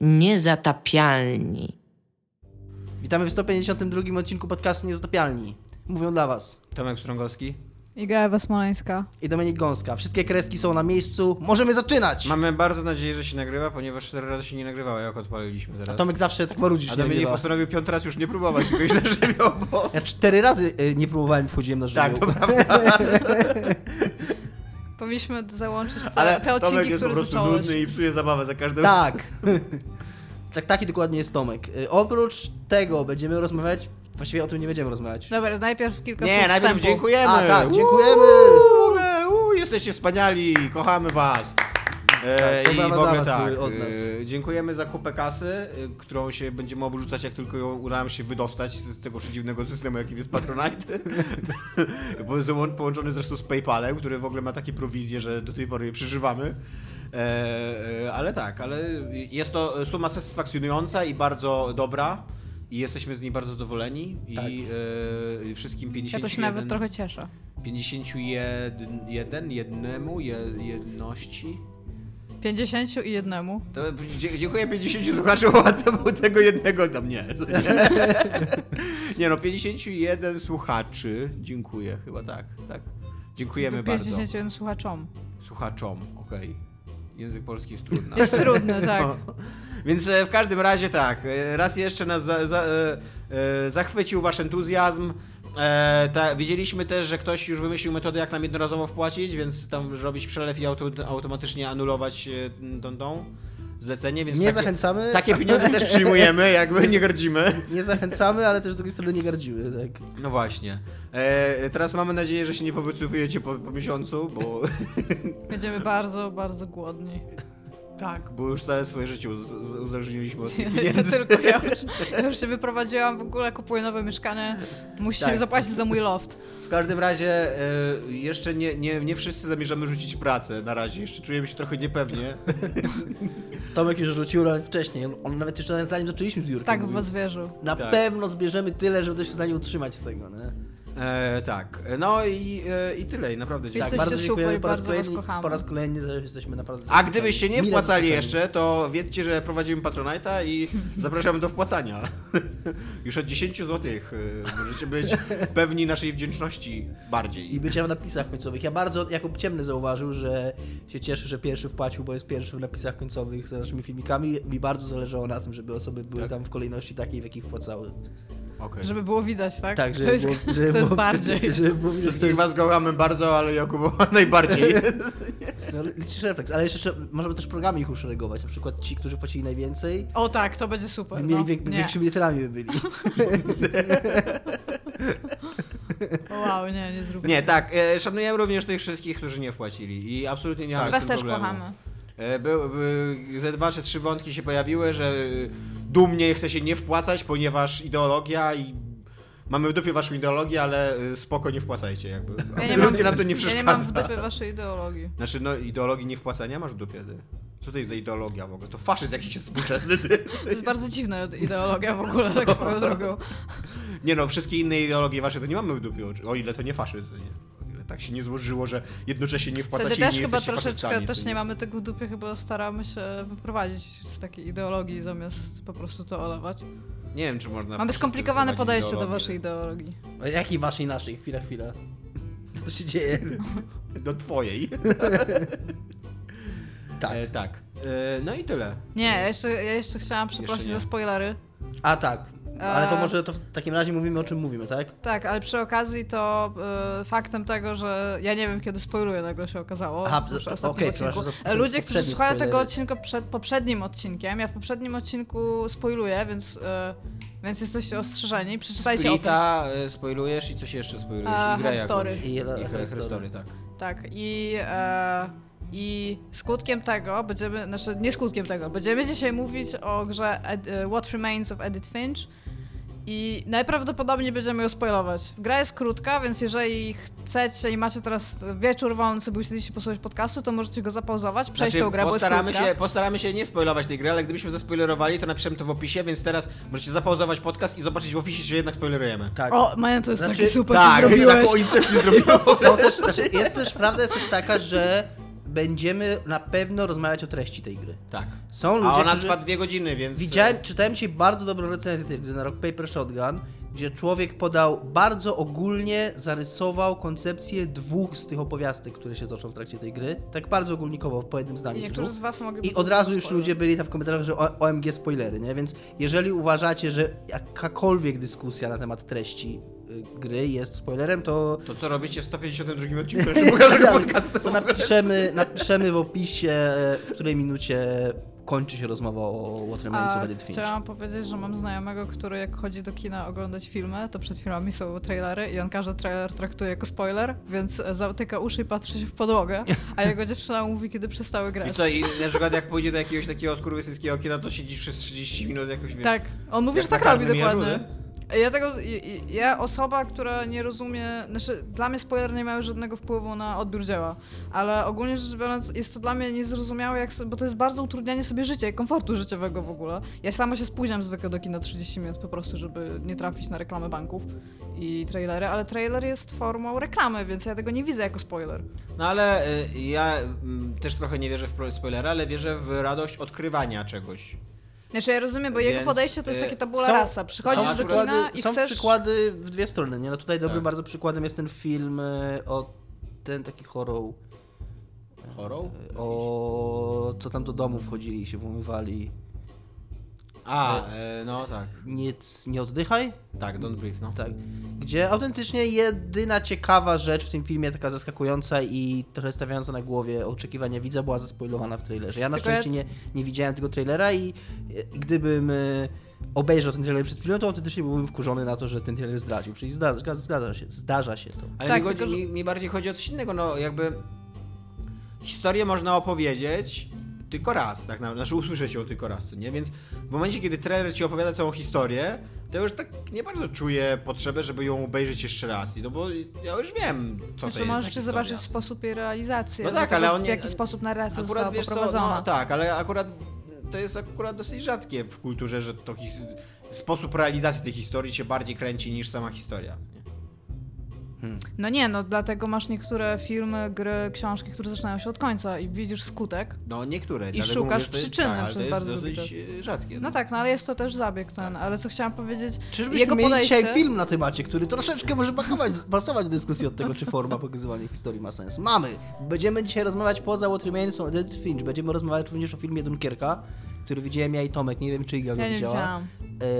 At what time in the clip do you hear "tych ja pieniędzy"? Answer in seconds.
120.56-121.10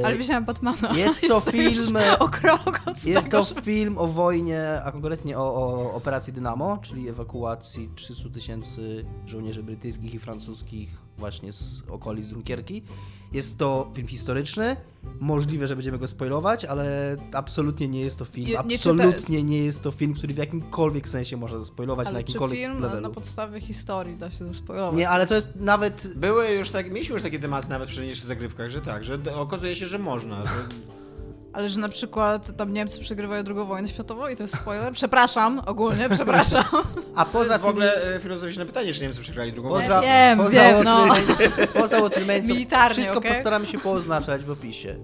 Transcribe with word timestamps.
E, 0.01 0.07
ale 0.07 0.17
widziałam 0.17 0.45
Batmana. 0.45 0.93
jest 0.97 1.21
to 1.29 1.41
film- 1.41 1.99
o 2.19 2.29
krok 2.29 2.81
od 2.87 3.05
Jest 3.05 3.31
tego, 3.31 3.45
to 3.45 3.61
film 3.61 3.99
o 3.99 4.07
wojnie, 4.07 4.63
a 4.85 4.93
konkretnie 4.93 5.39
o, 5.39 5.43
o 5.55 5.93
operacji 5.95 6.33
Dynamo, 6.33 6.79
czyli 6.83 7.09
ewakuacji 7.09 7.91
300 7.95 8.29
tysięcy 8.31 9.05
żołnierzy 9.27 9.63
brytyjskich 9.63 10.15
i 10.15 10.19
francuskich 10.19 10.89
właśnie 11.19 11.53
z 11.53 11.83
okolic 11.91 12.29
Dunkierki. 12.29 12.83
Jest 13.33 13.59
to 13.59 13.91
film 13.95 14.09
historyczny. 14.09 14.77
Możliwe, 15.21 15.67
że 15.67 15.77
będziemy 15.77 15.99
go 15.99 16.09
spoilować, 16.09 16.65
ale 16.65 17.17
absolutnie 17.33 17.89
nie 17.89 18.01
jest 18.01 18.19
to 18.19 18.25
film. 18.25 18.47
Nie- 18.47 18.53
nie 18.53 18.59
absolutnie 18.59 19.43
nie 19.43 19.65
jest 19.65 19.83
to 19.83 19.91
film, 19.91 20.15
który 20.15 20.35
w 20.35 20.37
jakimkolwiek 20.37 21.09
sensie 21.09 21.37
można 21.37 21.59
zaspoilować 21.59 22.05
na 22.05 22.11
Ale 22.11 22.19
czy 22.19 22.27
jakimkolwiek 22.27 22.59
film 22.59 22.75
na, 22.75 22.81
levelu. 22.81 23.03
na 23.03 23.11
podstawie 23.11 23.61
historii 23.61 24.17
da 24.17 24.31
się 24.31 24.45
zaspoilować? 24.45 24.99
Nie, 24.99 25.09
ale 25.09 25.27
to 25.27 25.35
jest 25.35 25.49
nawet 25.57 26.09
Były 26.17 26.51
już 26.51 26.71
tak, 26.71 26.93
mieliśmy 26.93 27.13
już 27.13 27.23
takie 27.23 27.39
tematy 27.39 27.69
nawet 27.69 27.89
przy 27.89 28.07
niższych 28.07 28.27
zagrywkach, 28.27 28.71
że 28.71 28.81
tak, 28.81 29.05
że 29.05 29.19
okazuje 29.35 29.77
się, 29.77 29.87
że 29.87 29.99
można. 29.99 30.47
Że... 30.47 30.51
Ale 31.53 31.69
że 31.69 31.81
na 31.81 31.89
przykład 31.89 32.57
tam 32.57 32.73
Niemcy 32.73 33.01
przegrywają 33.01 33.43
drugą 33.45 33.65
wojnę 33.65 33.89
światową 33.89 34.29
i 34.29 34.37
to 34.37 34.43
jest 34.43 34.55
spoiler? 34.57 34.93
Przepraszam, 34.93 35.63
ogólnie, 35.67 36.09
przepraszam. 36.11 36.65
a 37.17 37.25
poza 37.25 37.59
w 37.59 37.61
tym 37.61 37.71
ogóle 37.71 38.15
e, 38.17 38.21
filozoficzne 38.21 38.67
pytanie, 38.67 38.95
czy 38.95 39.03
Niemcy 39.03 39.21
przegrali 39.21 39.53
drugą 39.53 39.69
wojnę. 39.69 39.87
Poza, 39.89 40.01
Wiem, 40.01 40.39
poza 40.39 40.51
wiem, 40.51 40.85
no. 40.85 41.07
Poza 41.81 41.99
Militarnie, 42.49 42.95
Wszystko 42.95 43.19
okej? 43.19 43.33
postaramy 43.35 43.67
się 43.67 43.79
pooznaczać 43.79 44.45
w 44.45 44.51
opisie. 44.51 44.97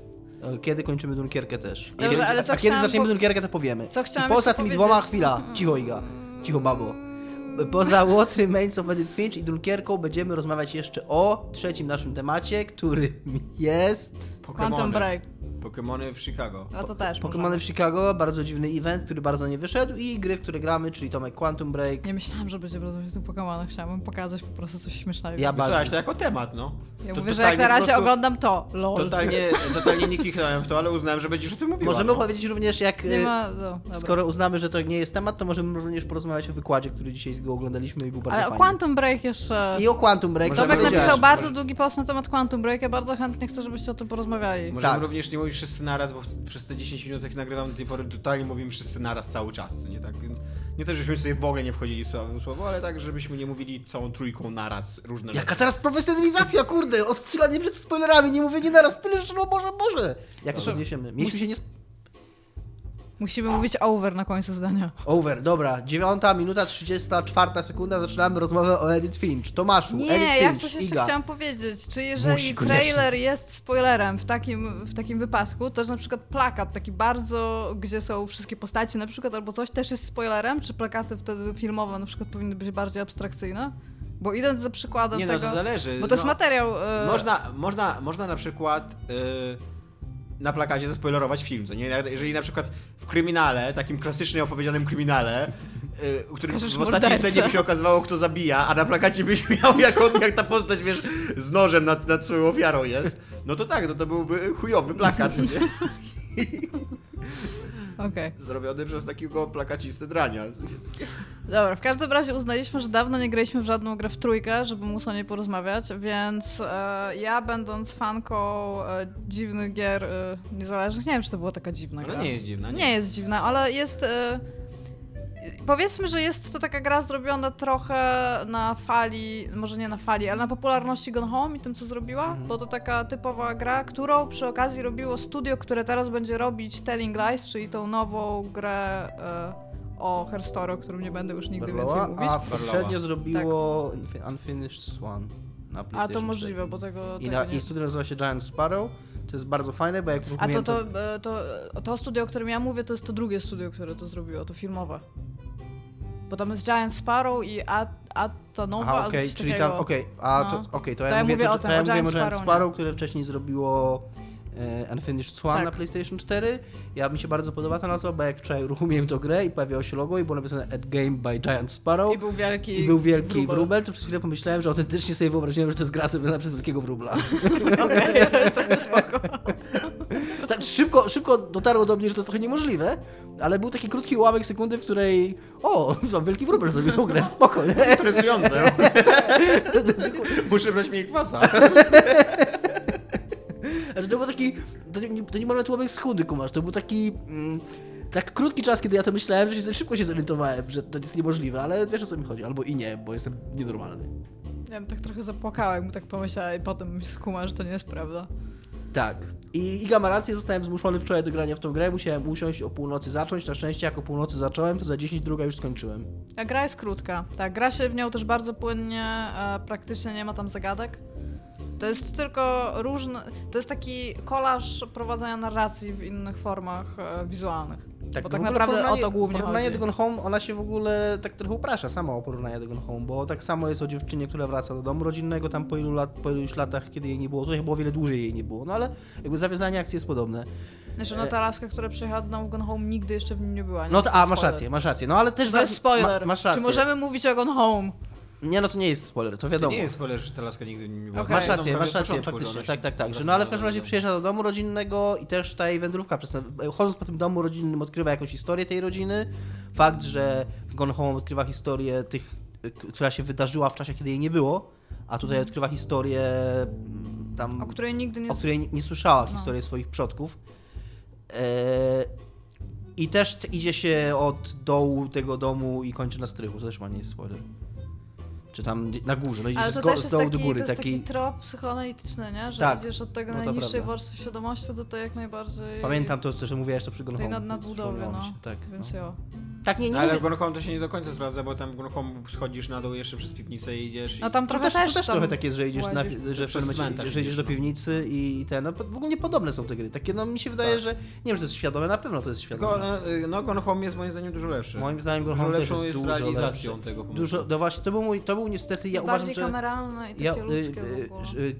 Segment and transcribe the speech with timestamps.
[0.43, 1.91] E, Kiedy kończymy Dunkierkę też.
[1.97, 3.89] Dobrze, kiedy, ale co a kiedy zaczniemy po- Dunkierkę, to powiemy.
[3.91, 6.03] Co chciałam I poza tymi powiedzieć- dwoma, chwila, cicho Iga,
[6.43, 7.06] cicho babo.
[7.65, 12.65] Poza What Remains of Edith Finch i Dunkierką będziemy rozmawiać jeszcze o trzecim naszym temacie,
[12.65, 13.13] który
[13.59, 14.41] jest...
[14.55, 15.23] Quantum Break.
[15.63, 16.67] Pokemony w Chicago.
[16.75, 20.37] A to też Pokémony w Chicago, bardzo dziwny event, który bardzo nie wyszedł i gry,
[20.37, 22.07] w które gramy, czyli Tomek Quantum Break.
[22.07, 23.69] Nie myślałam, że będziemy rozmawiać o tych Pokemonach.
[23.69, 25.39] Chciałabym pokazać po prostu coś śmiesznego.
[25.39, 25.91] Ja bardzo.
[25.91, 26.73] to jako temat, no.
[27.07, 28.97] Ja to mówię, że jak na razie prostu- oglądam to, lol.
[28.97, 31.93] Totalnie, totalnie nie kliknąłem w to, ale uznałem, że będziesz o tym mówiła.
[31.93, 32.19] Możemy no.
[32.19, 33.49] powiedzieć również, jak Nie e, ma...
[33.51, 34.01] No.
[34.01, 37.35] Skoro uznamy, że to nie jest temat, to możemy również porozmawiać o wykładzie, który dzisiaj
[37.35, 38.59] z go oglądaliśmy i był bardzo Ale o fajny.
[38.65, 39.77] Quantum Break jeszcze...
[39.81, 40.49] I o Quantum Break.
[40.51, 42.83] Możemy Tomek napisał bardzo długi post na temat Quantum Break.
[42.83, 44.73] Ja bardzo chętnie chcę, żebyście o tym porozmawiali.
[44.73, 45.03] Możemy Tak.
[45.03, 48.05] również nie mówić wszyscy naraz, bo przez te 10 minut, jak nagrywam do tej pory,
[48.05, 50.19] totalnie mówimy wszyscy naraz cały czas, nie tak?
[50.19, 50.39] Więc
[50.79, 53.85] nie to, żebyśmy sobie w ogóle nie wchodzili słowo, słowo ale tak, żebyśmy nie mówili
[53.85, 55.59] całą trójką naraz różne Jaka rzeczy.
[55.59, 57.07] teraz profesjonalizacja, kurde!
[57.07, 60.15] Odstrzelanie przed spoilerami, nie mówienie naraz tyle rzeczy, no Boże, Boże!
[60.45, 60.71] Jak to Dobrze.
[60.71, 61.13] rozniesiemy?
[61.13, 61.55] Mieliśmy się nie...
[63.19, 64.91] Musimy mówić over na końcu zdania.
[65.07, 65.83] Over, dobra.
[65.83, 69.53] Dziewiąta minuta, 34 sekunda, zaczynamy rozmowę o Edith Finch.
[69.55, 71.05] Tomaszu, Nie, Edith ja Finch, coś jeszcze Iga.
[71.05, 71.89] chciałam powiedzieć.
[71.89, 76.21] Czy jeżeli Musi, trailer jest spoilerem w takim, w takim wypadku, to że na przykład
[76.21, 80.75] plakat taki bardzo, gdzie są wszystkie postaci na przykład albo coś też jest spoilerem, czy
[80.75, 83.73] plakaty wtedy filmowe na przykład powinny być bardziej abstrakcyjne?
[84.21, 85.49] Bo idąc za przykładem Nie no, tego...
[85.49, 86.01] to zależy.
[86.01, 86.77] Bo to jest no, materiał...
[86.85, 89.76] e, Można, można, można na przykład y,
[90.41, 92.03] na plakacie zaspoilerować film, co nie?
[92.11, 95.51] Jeżeli na przykład w kryminale, takim klasycznie opowiedzianym kryminale, y,
[96.31, 99.49] w którym Pokażesz w ostatniej scenie by się okazywało, kto zabija, a na plakacie byś
[99.49, 101.03] miał, jak, on, jak ta postać, wiesz,
[101.37, 105.39] z nożem nad, nad swoją ofiarą jest, no to tak, no to byłby chujowy plakat,
[105.39, 105.47] nie?
[107.99, 108.33] Okej.
[108.39, 110.45] Zrobiony przez takiego plakacistę drania.
[111.49, 114.85] Dobra, w każdym razie uznaliśmy, że dawno nie graliśmy w żadną grę w trójkę, żeby
[114.87, 118.37] móc o niej porozmawiać, więc e, ja będąc fanką
[118.85, 122.15] e, dziwnych gier e, niezależnych, nie wiem, czy to była taka dziwna gra.
[122.15, 122.77] Ona nie jest dziwna, nie?
[122.79, 124.03] Nie jest dziwna, ale jest.
[124.03, 124.41] E,
[125.67, 127.97] powiedzmy, że jest to taka gra zrobiona trochę
[128.47, 132.25] na fali, może nie na fali, ale na popularności Gone Home i tym, co zrobiła,
[132.27, 132.47] Mhm.
[132.47, 137.17] bo to taka typowa gra, którą przy okazji robiło studio, które teraz będzie robić Telling
[137.17, 139.66] Lies, czyli tą nową grę e,
[139.99, 142.47] o Herstory, o którym nie będę już nigdy Barlowa, więcej mówić.
[142.53, 143.93] a poprzednio zrobiło
[144.29, 145.29] Unfinished Swan
[145.73, 146.27] na A to 4.
[146.27, 147.57] możliwe, bo tego, I, tego na, nie...
[147.57, 148.91] I studio nazywa się Giant Sparrow.
[149.31, 150.81] To jest bardzo fajne, bo jak A to, to,
[151.15, 151.41] e, to,
[151.85, 154.55] to studio, o którym ja mówię, to jest to drugie studio, które to zrobiło, to
[154.55, 155.01] filmowe.
[156.31, 159.69] Bo tam jest Giant Sparrow i At- Atanowa, Aha, coś czyli takiego.
[159.69, 160.63] tam, okej, a No.
[160.65, 161.95] to, okej, to, To ja ja mówię, mówię to, o to ja o mówię o
[161.95, 164.03] Giant Giant Sparrow, Sparrow, które wcześniej zrobiło
[164.93, 165.65] Unfinished Swan Tak.
[165.65, 166.59] na PlayStation 4.
[166.97, 169.83] Ja mi się bardzo podoba ta nazwa, bo jak wczoraj uruchomiłem tę grę i pojawiało
[169.83, 172.15] się logo i było napisane At Game by Giant Sparrow.
[172.15, 173.57] I był wielki I był wielki wróbel.
[173.57, 176.55] wróbel, to przez chwilę pomyślałem, że autentycznie sobie wyobraziłem, że to jest gra zrobiona przez
[176.55, 177.13] wielkiego wróbla.
[177.85, 179.21] Okej, to jest trochę spoko.
[180.49, 182.97] tak szybko, szybko dotarło do mnie, że to jest trochę niemożliwe,
[183.41, 187.23] ale był taki krótki ułamek sekundy, w której o, tam wielki wróbel zrobił tą grę,
[187.23, 187.61] spoko?
[187.91, 188.73] Interesujące.
[190.51, 191.41] Muszę brać mniej kwasa.
[193.93, 194.53] Znaczy to był taki,
[194.93, 197.13] to nie, to nie moment schody, kumasz, to był taki...
[197.29, 197.61] Mm,
[198.11, 201.17] tak krótki czas, kiedy ja to myślałem, że się, szybko się zorientowałem, że to jest
[201.17, 204.09] niemożliwe, ale wiesz o co mi chodzi, albo i nie, bo jestem nienormalny.
[204.71, 207.71] Ja bym tak trochę zapłakałem, bo tak pomyślałem i potem mi skuma, że to nie
[207.71, 208.27] jest prawda.
[208.93, 209.17] Tak.
[209.53, 212.71] I Iga ma rację, zostałem zmuszony wczoraj do grania w tą grę, musiałem usiąść o
[212.71, 216.05] północy zacząć, na szczęście jak o północy zacząłem, to za 10 druga już skończyłem.
[216.37, 217.25] A gra jest krótka.
[217.37, 220.99] Tak, gra się w nią też bardzo płynnie, e, praktycznie nie ma tam zagadek.
[221.81, 223.23] To jest tylko różne.
[223.51, 227.79] To jest taki kolaż prowadzenia narracji w innych formach e, wizualnych.
[228.23, 229.79] bo w tak naprawdę o to głównie Porównanie chodzi.
[229.79, 232.81] do Gone Home, ona się w ogóle tak trochę uprasza sama o porównanie do Gone
[232.81, 235.93] Home, bo tak samo jest o dziewczynie, która wraca do domu rodzinnego tam po ilu
[235.93, 237.45] lat, po iluś latach, kiedy jej nie było.
[237.45, 238.89] Tutaj było o wiele dłużej jej nie było, no ale
[239.23, 240.45] jakby zawiązanie akcji jest podobne.
[240.97, 243.55] Znaczy, no ta laska, która przyjechała do domu w Gone Home nigdy jeszcze w nim
[243.55, 243.87] nie była.
[243.87, 244.55] Nie No to, a, jest masz spoiler.
[244.55, 245.51] rację, masz rację, no ale też...
[245.51, 246.21] To jest spoiler.
[246.23, 246.63] Ma, masz rację.
[246.63, 247.93] Czy możemy mówić o Gone Home?
[248.43, 249.73] Nie, no to nie jest spoiler, to To wiadomo.
[249.73, 251.25] nie jest spoiler, że ta laska nigdy nie była.
[251.29, 253.15] Masz No, rację, prawie masz rację, faktycznie, tak, tak, tak.
[253.15, 256.19] Że, no ale w każdym razie przyjeżdża do domu rodzinnego i też ta jej wędrówka,
[256.19, 259.31] przez ten, chodząc po tym domu rodzinnym odkrywa jakąś historię tej rodziny.
[259.75, 262.37] Fakt, że w Gone Home odkrywa historię tych,
[262.93, 264.71] która się wydarzyła w czasie, kiedy jej nie było,
[265.09, 266.21] a tutaj odkrywa historię
[266.63, 268.29] mm, tam, O której nigdy nie...
[268.29, 269.31] o której nie, nie słyszała, No.
[269.37, 270.39] historię swoich przodków.
[271.33, 272.05] E,
[272.97, 276.89] I też idzie się od dołu tego domu i kończy na strychu, to też ma
[276.89, 277.39] nie jest spoiler.
[278.57, 280.61] Czy tam na górze, no idziesz Ale z, go, z jest dołu taki, do góry,
[280.61, 281.05] to jest taki taki...
[281.05, 282.53] trop psychoanalityczny, nie?
[282.53, 282.79] Że Tak.
[282.79, 285.83] idziesz od tego No najniższej warstwy świadomości do tej jak najbardziej...
[285.83, 287.41] Pamiętam to, co że mówiłaś to przy Gone tej Home.
[287.41, 288.33] nad, nadbudowy, no.
[288.43, 288.99] Tak, Więc no.
[288.99, 289.13] ja.
[289.65, 290.19] tak, nie, nie Ale mówię.
[290.19, 292.69] w Gone Home to się nie do końca sprawdza, bo tam w Gone Home schodzisz
[292.69, 294.21] na dół jeszcze przez piwnicę i idziesz.
[294.21, 294.31] No i...
[294.31, 296.49] tam To trochę też, też, to też tam trochę tak jest, że idziesz na, że
[296.49, 297.49] w momencie, cmentarz że idziesz do no.
[297.49, 299.91] piwnicy i, i ten, no w ogóle niepodobne są te gry.
[299.91, 300.81] Takie, no mi się wydaje, Tak.
[300.81, 302.79] że, nie wiem, że to jest świadome, na pewno to jest świadome.
[302.79, 304.79] no, no Gone Home jest moim zdaniem dużo lepszy.
[304.79, 306.85] Moim zdaniem Gone dużo Home też lepszą jest jest dużo realizacją lepszy.
[306.85, 307.17] tego pomysłu.
[307.17, 309.41] Dużo, no właśnie, to był mój, to był niestety, ja uważam, bardziej że...
[309.41, 311.57] kameralne i takie Ja, ludzkie y,